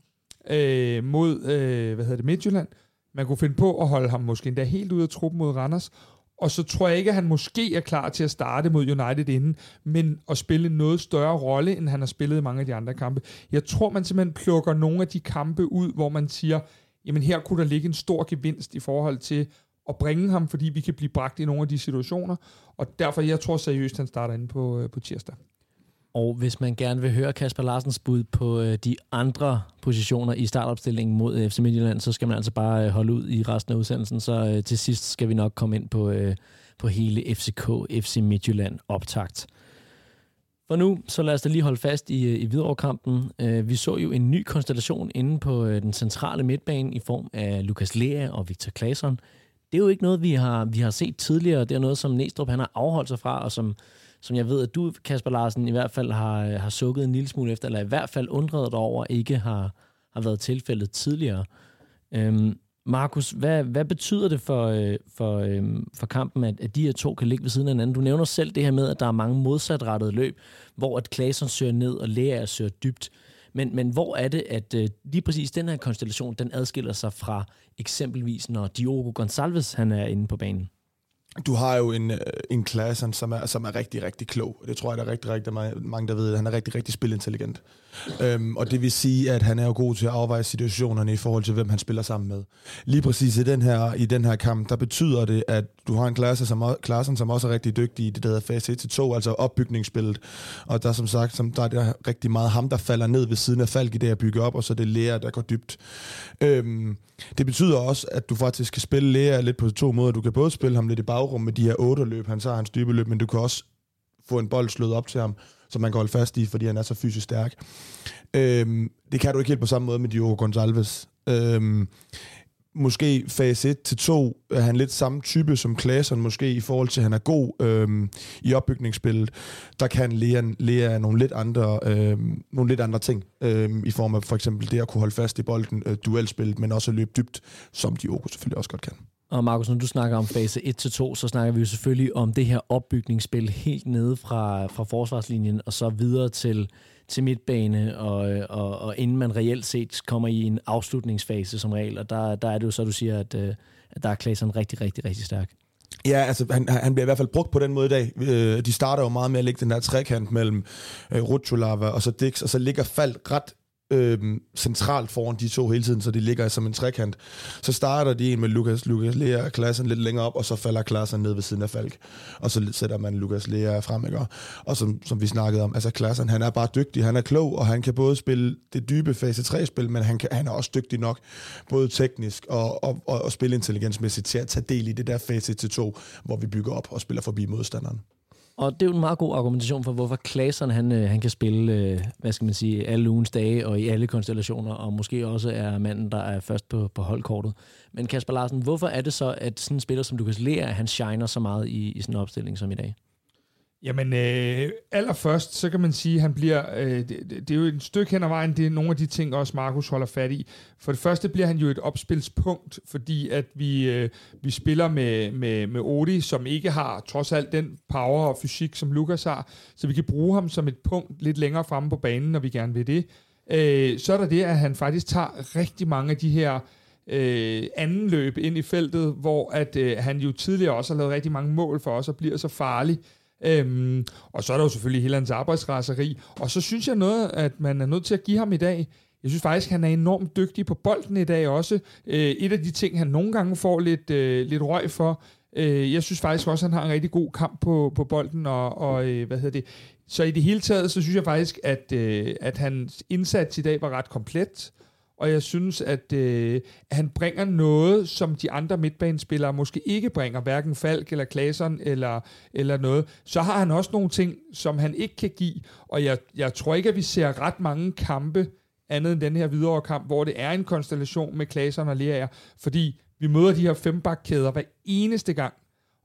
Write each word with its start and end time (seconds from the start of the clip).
øh, 0.50 1.04
mod, 1.04 1.42
øh, 1.42 1.94
hvad 1.94 2.04
hedder 2.04 2.16
det, 2.16 2.24
Midtjylland. 2.24 2.68
Man 3.14 3.26
kunne 3.26 3.38
finde 3.38 3.54
på 3.54 3.80
at 3.80 3.88
holde 3.88 4.08
ham 4.08 4.20
måske 4.20 4.48
endda 4.48 4.64
helt 4.64 4.92
ud 4.92 5.02
af 5.02 5.08
truppen 5.08 5.38
mod 5.38 5.56
Randers. 5.56 5.90
Og 6.38 6.50
så 6.50 6.62
tror 6.62 6.88
jeg 6.88 6.98
ikke, 6.98 7.10
at 7.10 7.14
han 7.14 7.24
måske 7.24 7.74
er 7.74 7.80
klar 7.80 8.08
til 8.08 8.24
at 8.24 8.30
starte 8.30 8.70
mod 8.70 8.82
United 8.82 9.28
inden, 9.28 9.56
men 9.84 10.18
at 10.30 10.38
spille 10.38 10.66
en 10.66 10.76
noget 10.76 11.00
større 11.00 11.38
rolle, 11.38 11.76
end 11.76 11.88
han 11.88 12.00
har 12.00 12.06
spillet 12.06 12.38
i 12.38 12.40
mange 12.40 12.60
af 12.60 12.66
de 12.66 12.74
andre 12.74 12.94
kampe. 12.94 13.20
Jeg 13.52 13.64
tror, 13.64 13.90
man 13.90 14.04
simpelthen 14.04 14.34
plukker 14.34 14.74
nogle 14.74 15.00
af 15.00 15.08
de 15.08 15.20
kampe 15.20 15.72
ud, 15.72 15.92
hvor 15.92 16.08
man 16.08 16.28
siger, 16.28 16.60
jamen 17.04 17.22
her 17.22 17.40
kunne 17.40 17.62
der 17.62 17.68
ligge 17.68 17.86
en 17.86 17.92
stor 17.92 18.26
gevinst 18.28 18.74
i 18.74 18.80
forhold 18.80 19.18
til 19.18 19.46
at 19.88 19.96
bringe 19.96 20.30
ham, 20.30 20.48
fordi 20.48 20.68
vi 20.68 20.80
kan 20.80 20.94
blive 20.94 21.08
bragt 21.08 21.40
i 21.40 21.44
nogle 21.44 21.62
af 21.62 21.68
de 21.68 21.78
situationer. 21.78 22.36
Og 22.76 22.98
derfor, 22.98 23.20
jeg 23.22 23.40
tror 23.40 23.56
seriøst, 23.56 23.96
han 23.96 24.06
starter 24.06 24.34
inde 24.34 24.48
på, 24.48 24.80
øh, 24.80 24.90
på 24.90 25.00
tirsdag. 25.00 25.34
Og 26.14 26.34
hvis 26.34 26.60
man 26.60 26.74
gerne 26.74 27.00
vil 27.00 27.12
høre 27.12 27.32
Kasper 27.32 27.62
Larsens 27.62 27.98
bud 27.98 28.24
på 28.24 28.60
øh, 28.60 28.78
de 28.84 28.96
andre 29.12 29.62
positioner 29.82 30.32
i 30.32 30.46
startopstillingen 30.46 31.16
mod 31.16 31.38
øh, 31.38 31.50
FC 31.50 31.58
Midtjylland, 31.58 32.00
så 32.00 32.12
skal 32.12 32.28
man 32.28 32.36
altså 32.36 32.50
bare 32.50 32.84
øh, 32.84 32.90
holde 32.90 33.12
ud 33.12 33.28
i 33.28 33.42
resten 33.42 33.72
af 33.72 33.78
udsendelsen. 33.78 34.20
Så 34.20 34.32
øh, 34.32 34.64
til 34.64 34.78
sidst 34.78 35.10
skal 35.10 35.28
vi 35.28 35.34
nok 35.34 35.52
komme 35.54 35.76
ind 35.76 35.88
på, 35.88 36.10
øh, 36.10 36.36
på 36.78 36.88
hele 36.88 37.34
FCK, 37.34 37.70
FC 38.02 38.16
Midtjylland 38.16 38.78
optakt. 38.88 39.46
For 40.68 40.76
nu, 40.76 40.98
så 41.08 41.22
lad 41.22 41.34
os 41.34 41.42
da 41.42 41.48
lige 41.48 41.62
holde 41.62 41.80
fast 41.80 42.10
i, 42.10 42.24
øh, 42.24 42.40
i 42.40 42.46
Hvidovre-kampen. 42.46 43.30
Øh, 43.40 43.68
vi 43.68 43.76
så 43.76 43.96
jo 43.96 44.12
en 44.12 44.30
ny 44.30 44.42
konstellation 44.42 45.10
inde 45.14 45.38
på 45.40 45.64
øh, 45.64 45.82
den 45.82 45.92
centrale 45.92 46.42
midtbane 46.42 46.94
i 46.94 46.98
form 46.98 47.28
af 47.32 47.66
Lukas 47.66 47.94
Lea 47.94 48.30
og 48.30 48.48
Victor 48.48 48.70
Claesson. 48.78 49.20
Det 49.74 49.78
er 49.80 49.84
jo 49.84 49.88
ikke 49.88 50.02
noget, 50.02 50.22
vi 50.22 50.34
har, 50.34 50.64
vi 50.64 50.78
har 50.78 50.90
set 50.90 51.16
tidligere. 51.16 51.64
Det 51.64 51.74
er 51.74 51.78
noget, 51.78 51.98
som 51.98 52.10
Næstrup 52.10 52.48
han 52.48 52.58
har 52.58 52.70
afholdt 52.74 53.08
sig 53.08 53.18
fra, 53.18 53.44
og 53.44 53.52
som, 53.52 53.76
som 54.20 54.36
jeg 54.36 54.48
ved, 54.48 54.62
at 54.62 54.74
du, 54.74 54.92
Kasper 55.04 55.30
Larsen, 55.30 55.68
i 55.68 55.70
hvert 55.70 55.90
fald 55.90 56.10
har, 56.12 56.44
har 56.44 56.70
sukket 56.70 57.04
en 57.04 57.12
lille 57.12 57.28
smule 57.28 57.52
efter, 57.52 57.68
eller 57.68 57.80
i 57.80 57.86
hvert 57.86 58.10
fald 58.10 58.28
undret 58.30 58.72
dig 58.72 58.78
over, 58.78 59.04
ikke 59.10 59.38
har, 59.38 59.74
har 60.12 60.20
været 60.20 60.40
tilfældet 60.40 60.90
tidligere. 60.90 61.44
Øhm, 62.14 62.58
Markus, 62.86 63.30
hvad, 63.30 63.64
hvad 63.64 63.84
betyder 63.84 64.28
det 64.28 64.40
for, 64.40 64.66
øh, 64.66 64.96
for, 65.16 65.38
øhm, 65.38 65.88
for 65.94 66.06
kampen, 66.06 66.44
at, 66.44 66.60
at 66.60 66.76
de 66.76 66.82
her 66.82 66.92
to 66.92 67.14
kan 67.14 67.28
ligge 67.28 67.42
ved 67.42 67.50
siden 67.50 67.68
af 67.68 67.74
hinanden? 67.74 67.94
Du 67.94 68.00
nævner 68.00 68.24
selv 68.24 68.50
det 68.50 68.62
her 68.64 68.70
med, 68.70 68.88
at 68.88 69.00
der 69.00 69.06
er 69.06 69.12
mange 69.12 69.42
modsatrettede 69.42 70.12
løb, 70.12 70.38
hvor 70.76 70.98
at 70.98 71.08
Claesson 71.14 71.48
søger 71.48 71.72
ned, 71.72 71.94
og 71.94 72.08
Lea 72.08 72.46
søger 72.46 72.70
dybt. 72.70 73.10
Men, 73.54 73.76
men 73.76 73.90
hvor 73.90 74.16
er 74.16 74.28
det, 74.28 74.44
at 74.50 74.74
øh, 74.74 74.88
lige 75.04 75.22
præcis 75.22 75.50
den 75.50 75.68
her 75.68 75.76
konstellation, 75.76 76.34
den 76.34 76.50
adskiller 76.52 76.92
sig 76.92 77.12
fra 77.12 77.44
eksempelvis, 77.78 78.50
når 78.50 78.66
Diogo 78.66 79.12
Gonçalves 79.20 79.76
han 79.76 79.92
er 79.92 80.06
inde 80.06 80.26
på 80.26 80.36
banen? 80.36 80.70
Du 81.46 81.54
har 81.54 81.76
jo 81.76 81.92
en, 81.92 82.10
øh, 82.10 82.18
en 82.50 82.64
klasse, 82.64 83.12
som 83.12 83.32
er, 83.32 83.46
som 83.46 83.64
er 83.64 83.74
rigtig, 83.74 84.02
rigtig 84.02 84.26
klog. 84.26 84.62
Det 84.66 84.76
tror 84.76 84.90
jeg, 84.90 84.98
der 84.98 85.04
er 85.04 85.10
rigtig, 85.10 85.30
rigtig 85.30 85.52
mange, 85.82 86.08
der 86.08 86.14
ved. 86.14 86.36
Han 86.36 86.46
er 86.46 86.52
rigtig, 86.52 86.74
rigtig 86.74 86.94
spilintelligent. 86.94 87.62
Øhm, 88.20 88.56
og 88.56 88.70
det 88.70 88.82
vil 88.82 88.92
sige, 88.92 89.32
at 89.32 89.42
han 89.42 89.58
er 89.58 89.66
jo 89.66 89.72
god 89.72 89.94
til 89.94 90.06
at 90.06 90.12
afveje 90.12 90.42
situationerne 90.42 91.12
i 91.12 91.16
forhold 91.16 91.44
til, 91.44 91.54
hvem 91.54 91.68
han 91.68 91.78
spiller 91.78 92.02
sammen 92.02 92.28
med. 92.28 92.44
Lige 92.84 93.02
præcis 93.02 93.36
i 93.36 93.42
den 93.42 93.62
her, 93.62 93.94
i 93.94 94.06
den 94.06 94.24
her 94.24 94.36
kamp, 94.36 94.68
der 94.68 94.76
betyder 94.76 95.24
det, 95.24 95.44
at 95.48 95.64
du 95.86 95.94
har 95.94 96.06
en 96.06 96.14
klasse, 96.14 96.46
som, 96.46 96.64
klassen, 96.82 97.16
som 97.16 97.30
også 97.30 97.48
er 97.48 97.52
rigtig 97.52 97.76
dygtig 97.76 98.06
i 98.06 98.10
det, 98.10 98.22
der 98.22 98.28
hedder 98.28 98.40
fase 98.40 98.72
1-2, 98.72 99.14
altså 99.14 99.32
opbygningsspillet. 99.32 100.18
Og 100.66 100.82
der 100.82 100.92
som 100.92 101.06
sagt, 101.06 101.36
som 101.36 101.52
der 101.52 101.62
er 101.62 101.68
det 101.68 101.94
rigtig 102.06 102.30
meget 102.30 102.50
ham, 102.50 102.68
der 102.68 102.76
falder 102.76 103.06
ned 103.06 103.26
ved 103.26 103.36
siden 103.36 103.60
af 103.60 103.68
Falk 103.68 103.94
i 103.94 103.98
det 103.98 104.08
at 104.08 104.18
bygge 104.18 104.42
op, 104.42 104.54
og 104.54 104.64
så 104.64 104.72
er 104.72 104.76
det 104.76 104.86
Lea, 104.86 105.18
der 105.18 105.30
går 105.30 105.42
dybt. 105.42 105.76
Øhm, 106.40 106.96
det 107.38 107.46
betyder 107.46 107.76
også, 107.76 108.06
at 108.12 108.28
du 108.28 108.34
faktisk 108.34 108.72
kan 108.72 108.80
spille 108.80 109.12
Lea 109.12 109.40
lidt 109.40 109.56
på 109.56 109.70
to 109.70 109.92
måder. 109.92 110.12
Du 110.12 110.20
kan 110.20 110.32
både 110.32 110.50
spille 110.50 110.76
ham 110.76 110.88
lidt 110.88 110.98
i 110.98 111.02
bagrum 111.02 111.40
med 111.40 111.52
de 111.52 111.62
her 111.62 111.74
otte 111.78 112.04
løb, 112.04 112.26
han 112.26 112.40
tager 112.40 112.56
hans 112.56 112.70
dybe 112.70 112.92
løb, 112.92 113.08
men 113.08 113.18
du 113.18 113.26
kan 113.26 113.40
også 113.40 113.64
få 114.28 114.38
en 114.38 114.48
bold 114.48 114.68
slået 114.68 114.94
op 114.94 115.06
til 115.06 115.20
ham, 115.20 115.36
som 115.68 115.82
man 115.82 115.92
kan 115.92 115.98
holde 115.98 116.12
fast 116.12 116.36
i, 116.36 116.46
fordi 116.46 116.66
han 116.66 116.76
er 116.76 116.82
så 116.82 116.94
fysisk 116.94 117.24
stærk. 117.24 117.54
Øhm, 118.34 118.90
det 119.12 119.20
kan 119.20 119.32
du 119.32 119.38
ikke 119.38 119.48
helt 119.48 119.60
på 119.60 119.66
samme 119.66 119.86
måde 119.86 119.98
med 119.98 120.08
Diogo 120.08 120.46
Gonçalves. 120.46 121.08
Øhm, 121.28 121.88
måske 122.74 123.24
fase 123.28 123.70
1 123.70 123.82
til 123.82 123.96
2 123.96 124.36
er 124.50 124.60
han 124.60 124.76
lidt 124.76 124.92
samme 124.92 125.20
type 125.20 125.56
som 125.56 125.76
Klaasen, 125.76 126.20
måske 126.20 126.52
i 126.52 126.60
forhold 126.60 126.88
til, 126.88 127.00
at 127.00 127.02
han 127.02 127.12
er 127.12 127.18
god 127.18 127.52
øhm, 127.60 128.10
i 128.42 128.54
opbygningsspillet. 128.54 129.30
Der 129.80 129.86
kan 129.86 130.12
Lea, 130.12 130.42
Lea 130.58 130.98
nogle 130.98 131.18
lidt 131.18 131.32
andre, 131.32 131.78
øhm, 131.82 132.42
nogle 132.52 132.68
lidt 132.68 132.80
andre 132.80 132.98
ting, 132.98 133.24
øhm, 133.40 133.84
i 133.84 133.90
form 133.90 134.14
af 134.14 134.24
for 134.24 134.36
eksempel 134.36 134.70
det 134.70 134.80
at 134.80 134.88
kunne 134.88 135.00
holde 135.00 135.14
fast 135.14 135.38
i 135.38 135.42
bolden, 135.42 135.82
øh, 135.86 135.96
duelspillet, 136.06 136.58
men 136.58 136.72
også 136.72 136.90
at 136.90 136.94
løbe 136.94 137.10
dybt, 137.16 137.40
som 137.72 137.96
Diogo 137.96 138.28
selvfølgelig 138.28 138.58
også 138.58 138.70
godt 138.70 138.82
kan. 138.82 138.92
Og 139.34 139.44
Markus, 139.44 139.68
når 139.68 139.76
du 139.76 139.86
snakker 139.86 140.16
om 140.16 140.26
fase 140.26 140.60
1-2, 140.60 141.14
så 141.14 141.28
snakker 141.28 141.52
vi 141.52 141.60
jo 141.60 141.66
selvfølgelig 141.66 142.16
om 142.16 142.32
det 142.32 142.46
her 142.46 142.60
opbygningsspil 142.68 143.48
helt 143.48 143.86
nede 143.86 144.16
fra, 144.16 144.66
fra 144.66 144.84
forsvarslinjen 144.84 145.60
og 145.66 145.72
så 145.72 145.88
videre 145.88 146.28
til, 146.28 146.70
til 147.08 147.24
midtbane, 147.24 147.98
og, 147.98 148.46
og, 148.50 148.78
og 148.78 148.94
inden 148.98 149.16
man 149.16 149.36
reelt 149.36 149.66
set 149.66 150.00
kommer 150.06 150.28
i 150.28 150.42
en 150.42 150.60
afslutningsfase 150.66 151.58
som 151.58 151.72
regel. 151.72 151.98
Og 151.98 152.10
der, 152.10 152.34
der 152.34 152.50
er 152.50 152.58
det 152.58 152.66
jo 152.66 152.70
så, 152.70 152.84
du 152.84 152.92
siger, 152.92 153.18
at, 153.18 153.34
øh, 153.34 153.54
at 153.90 154.02
der 154.02 154.08
er 154.08 154.14
Klaasen 154.14 154.56
rigtig, 154.56 154.80
rigtig, 154.80 155.04
rigtig 155.04 155.24
stærk. 155.24 155.50
Ja, 156.06 156.18
altså 156.18 156.46
han, 156.50 156.68
han 156.68 156.94
bliver 156.94 157.04
i 157.04 157.08
hvert 157.08 157.18
fald 157.18 157.28
brugt 157.28 157.50
på 157.50 157.58
den 157.58 157.72
måde 157.72 157.86
i 157.86 157.88
dag. 157.88 158.12
Øh, 158.16 158.60
de 158.60 158.72
starter 158.72 159.02
jo 159.02 159.08
meget 159.08 159.30
med 159.30 159.38
at 159.38 159.44
lægge 159.44 159.60
den 159.60 159.70
der 159.70 159.80
trekant 159.80 160.32
mellem 160.32 160.64
øh, 161.10 161.22
Rutschulava 161.22 161.86
og 161.86 162.02
så 162.02 162.10
Dix, 162.10 162.42
og 162.42 162.48
så 162.48 162.58
ligger 162.58 162.82
Falk 162.82 163.30
ret 163.30 163.54
øh, 163.94 164.18
centralt 164.56 165.10
foran 165.10 165.36
de 165.40 165.48
to 165.48 165.68
hele 165.68 165.84
tiden, 165.84 166.00
så 166.00 166.10
de 166.10 166.20
ligger 166.20 166.48
som 166.48 166.66
en 166.66 166.72
trekant. 166.72 167.16
Så 167.62 167.72
starter 167.72 168.14
de 168.14 168.32
en 168.32 168.40
med 168.40 168.48
Lukas, 168.48 168.86
Lukas 168.86 169.14
Lea 169.14 169.48
klassen 169.48 169.86
lidt 169.86 169.98
længere 169.98 170.26
op, 170.26 170.36
og 170.36 170.44
så 170.44 170.56
falder 170.56 170.82
klassen 170.82 171.20
ned 171.20 171.32
ved 171.32 171.42
siden 171.42 171.62
af 171.62 171.70
Falk. 171.70 171.96
Og 172.38 172.50
så 172.50 172.68
sætter 172.72 172.98
man 172.98 173.14
Lukas 173.14 173.48
Lea 173.48 173.78
frem, 173.78 174.04
ikke? 174.04 174.18
Og 174.64 174.76
som, 174.76 175.00
som 175.04 175.20
vi 175.20 175.26
snakkede 175.26 175.62
om, 175.62 175.74
altså 175.74 175.90
klassen, 175.90 176.28
han 176.28 176.42
er 176.42 176.50
bare 176.50 176.68
dygtig, 176.74 177.04
han 177.04 177.16
er 177.16 177.20
klog, 177.20 177.58
og 177.58 177.66
han 177.66 177.82
kan 177.82 177.94
både 177.94 178.16
spille 178.16 178.56
det 178.72 178.88
dybe 178.88 179.14
fase 179.14 179.42
3-spil, 179.42 179.90
men 179.90 180.02
han, 180.02 180.18
kan, 180.18 180.28
han 180.32 180.46
er 180.46 180.50
også 180.50 180.70
dygtig 180.74 180.98
nok, 180.98 181.18
både 181.70 181.88
teknisk 181.88 182.46
og, 182.48 182.84
og, 182.84 183.02
og, 183.06 183.22
og 183.22 183.32
spilintelligensmæssigt 183.32 184.26
til 184.26 184.38
at 184.38 184.48
tage 184.48 184.64
del 184.68 184.88
i 184.88 184.92
det 184.92 185.06
der 185.06 185.18
fase 185.18 185.54
til 185.54 185.70
2, 185.70 185.98
hvor 186.24 186.36
vi 186.36 186.46
bygger 186.46 186.72
op 186.72 186.88
og 186.90 187.00
spiller 187.00 187.22
forbi 187.22 187.46
modstanderen. 187.46 188.00
Og 188.56 188.72
det 188.72 188.82
er 188.82 188.86
jo 188.86 188.94
en 188.94 189.00
meget 189.00 189.18
god 189.18 189.36
argumentation 189.36 189.84
for, 189.84 189.92
hvorfor 189.92 190.16
Klaasen 190.16 190.70
han, 190.70 190.92
øh, 190.92 191.08
han 191.10 191.20
kan 191.20 191.30
spille, 191.30 191.72
øh, 191.72 192.00
hvad 192.18 192.32
skal 192.32 192.44
man 192.44 192.54
sige, 192.54 192.86
alle 192.86 193.10
ugens 193.10 193.30
dage 193.30 193.66
og 193.66 193.80
i 193.80 193.88
alle 193.88 194.06
konstellationer, 194.06 194.74
og 194.74 194.92
måske 194.92 195.26
også 195.26 195.50
er 195.50 195.78
manden, 195.78 196.10
der 196.12 196.18
er 196.18 196.40
først 196.40 196.68
på, 196.68 196.88
på 196.94 197.02
holdkortet. 197.02 197.52
Men 197.92 198.06
Kasper 198.06 198.32
Larsen, 198.32 198.62
hvorfor 198.62 198.86
er 198.86 199.00
det 199.00 199.12
så, 199.12 199.34
at 199.38 199.60
sådan 199.60 199.76
en 199.76 199.80
spiller 199.80 200.02
som 200.02 200.18
Lukas 200.18 200.40
Lea, 200.40 200.66
han 200.66 200.86
shiner 200.86 201.26
så 201.26 201.40
meget 201.40 201.68
i, 201.68 201.92
i 201.92 202.02
sådan 202.02 202.14
en 202.14 202.20
opstilling 202.20 202.58
som 202.58 202.72
i 202.72 202.74
dag? 202.74 202.94
Jamen, 203.84 204.12
øh, 204.12 204.70
allerførst, 204.92 205.54
så 205.54 205.70
kan 205.70 205.80
man 205.80 205.92
sige, 205.92 206.14
at 206.14 206.20
han 206.20 206.34
bliver, 206.34 206.64
øh, 206.76 206.90
det, 206.90 207.48
det 207.48 207.50
er 207.50 207.54
jo 207.54 207.62
et 207.62 207.82
stykke 207.82 208.10
hen 208.10 208.22
ad 208.22 208.28
vejen, 208.28 208.52
det 208.56 208.66
er 208.66 208.70
nogle 208.70 208.90
af 208.90 208.96
de 208.96 209.06
ting, 209.06 209.34
også 209.34 209.52
Markus 209.56 209.88
holder 209.88 210.06
fat 210.06 210.32
i. 210.32 210.46
For 210.78 210.92
det 210.92 210.98
første 210.98 211.28
bliver 211.28 211.46
han 211.46 211.56
jo 211.56 211.68
et 211.68 211.78
opspilspunkt, 211.78 212.80
fordi 212.86 213.28
at 213.28 213.44
vi, 213.54 213.90
øh, 213.90 214.08
vi 214.42 214.50
spiller 214.50 214.88
med, 214.88 215.32
med, 215.32 215.66
med 215.66 215.80
Odi, 215.80 216.20
som 216.20 216.46
ikke 216.46 216.70
har 216.70 217.00
trods 217.08 217.32
alt 217.32 217.52
den 217.52 217.78
power 217.88 218.26
og 218.26 218.38
fysik, 218.42 218.76
som 218.76 218.92
Lukas 218.92 219.24
har, 219.24 219.48
så 219.76 219.86
vi 219.86 219.92
kan 219.92 220.04
bruge 220.04 220.34
ham 220.34 220.48
som 220.48 220.68
et 220.68 220.78
punkt 220.84 221.22
lidt 221.22 221.38
længere 221.38 221.64
fremme 221.64 221.90
på 221.90 221.96
banen, 221.96 222.32
når 222.32 222.40
vi 222.40 222.48
gerne 222.48 222.74
vil 222.74 222.86
det. 222.86 223.06
Øh, 223.50 223.98
så 223.98 224.12
er 224.12 224.18
der 224.18 224.28
det, 224.28 224.42
at 224.42 224.58
han 224.58 224.74
faktisk 224.74 225.06
tager 225.06 225.56
rigtig 225.56 225.88
mange 225.88 226.10
af 226.10 226.16
de 226.16 226.30
her 226.30 226.60
øh, 227.06 227.66
anden 227.76 228.10
løb 228.10 228.38
ind 228.38 228.58
i 228.58 228.62
feltet, 228.62 229.14
hvor 229.20 229.50
at 229.50 229.76
øh, 229.76 229.96
han 229.98 230.18
jo 230.18 230.32
tidligere 230.32 230.74
også 230.74 230.94
har 230.94 230.98
lavet 230.98 231.12
rigtig 231.12 231.32
mange 231.32 231.54
mål 231.54 231.80
for 231.80 231.90
os 231.90 232.08
og 232.08 232.16
bliver 232.16 232.36
så 232.36 232.48
farlig. 232.48 232.98
Øhm, 233.44 234.06
og 234.32 234.44
så 234.44 234.52
er 234.52 234.56
der 234.56 234.64
jo 234.64 234.68
selvfølgelig 234.68 235.02
hele 235.02 235.14
hans 235.14 235.30
arbejdsraseri. 235.30 236.18
Og 236.40 236.50
så 236.50 236.60
synes 236.60 236.88
jeg 236.88 236.96
noget, 236.96 237.30
at 237.34 237.52
man 237.58 237.80
er 237.80 237.86
nødt 237.86 238.04
til 238.04 238.14
at 238.14 238.24
give 238.24 238.38
ham 238.38 238.52
i 238.52 238.56
dag. 238.56 238.88
Jeg 239.22 239.30
synes 239.30 239.42
faktisk, 239.42 239.70
han 239.70 239.84
er 239.84 239.88
enormt 239.88 240.36
dygtig 240.36 240.66
på 240.66 240.74
bolden 240.74 241.16
i 241.16 241.24
dag 241.24 241.48
også. 241.48 241.78
Øh, 242.06 242.18
et 242.18 242.52
af 242.52 242.58
de 242.58 242.70
ting, 242.70 242.98
han 242.98 243.06
nogle 243.06 243.32
gange 243.32 243.56
får 243.56 243.78
lidt, 243.80 244.10
øh, 244.10 244.46
lidt 244.46 244.62
røg 244.62 244.90
for. 244.90 245.22
Øh, 245.56 245.92
jeg 245.92 246.02
synes 246.02 246.20
faktisk 246.20 246.48
også, 246.48 246.66
at 246.66 246.72
han 246.72 246.78
har 246.78 246.86
en 246.86 246.92
rigtig 246.92 247.10
god 247.10 247.30
kamp 247.30 247.60
på, 247.60 247.92
på 247.94 248.04
bolden. 248.04 248.46
Og, 248.46 248.78
og 248.78 249.08
øh, 249.08 249.26
hvad 249.26 249.36
hedder 249.36 249.60
det? 249.60 249.64
Så 250.08 250.22
i 250.22 250.30
det 250.30 250.42
hele 250.42 250.60
taget, 250.60 250.90
så 250.90 251.02
synes 251.02 251.16
jeg 251.16 251.24
faktisk, 251.24 251.58
at, 251.62 251.92
øh, 251.92 252.34
at 252.40 252.58
hans 252.58 253.04
indsats 253.10 253.58
i 253.58 253.62
dag 253.62 253.80
var 253.80 253.90
ret 253.90 254.08
komplet 254.08 254.72
og 255.18 255.30
jeg 255.30 255.42
synes, 255.42 255.80
at, 255.80 256.12
øh, 256.12 256.60
han 256.90 257.10
bringer 257.10 257.44
noget, 257.44 258.08
som 258.08 258.34
de 258.34 258.50
andre 258.50 258.76
midtbanespillere 258.76 259.52
måske 259.52 259.88
ikke 259.88 260.10
bringer, 260.10 260.40
hverken 260.40 260.74
Falk 260.74 261.12
eller 261.12 261.24
Klaseren 261.24 261.80
eller, 261.82 262.20
eller 262.54 262.76
noget. 262.76 263.20
Så 263.24 263.42
har 263.42 263.58
han 263.58 263.70
også 263.70 263.90
nogle 263.92 264.08
ting, 264.08 264.34
som 264.52 264.78
han 264.78 264.94
ikke 264.94 265.16
kan 265.16 265.30
give, 265.36 265.54
og 265.88 266.04
jeg, 266.04 266.18
jeg 266.36 266.54
tror 266.54 266.74
ikke, 266.74 266.88
at 266.88 266.96
vi 266.96 267.02
ser 267.02 267.40
ret 267.40 267.60
mange 267.60 267.92
kampe, 267.92 268.46
andet 268.88 269.12
end 269.12 269.20
den 269.20 269.36
her 269.36 269.46
videre 269.46 269.82
kamp, 269.82 270.06
hvor 270.06 270.24
det 270.24 270.34
er 270.36 270.50
en 270.50 270.64
konstellation 270.64 271.38
med 271.38 271.46
Klaseren 271.46 271.88
og 271.88 271.96
Lerager, 271.96 272.28
fordi 272.58 273.00
vi 273.20 273.26
møder 273.26 273.54
de 273.54 273.60
her 273.60 273.74
fembakkæder 273.74 274.50
hver 274.50 274.62
eneste 274.84 275.32
gang, 275.32 275.54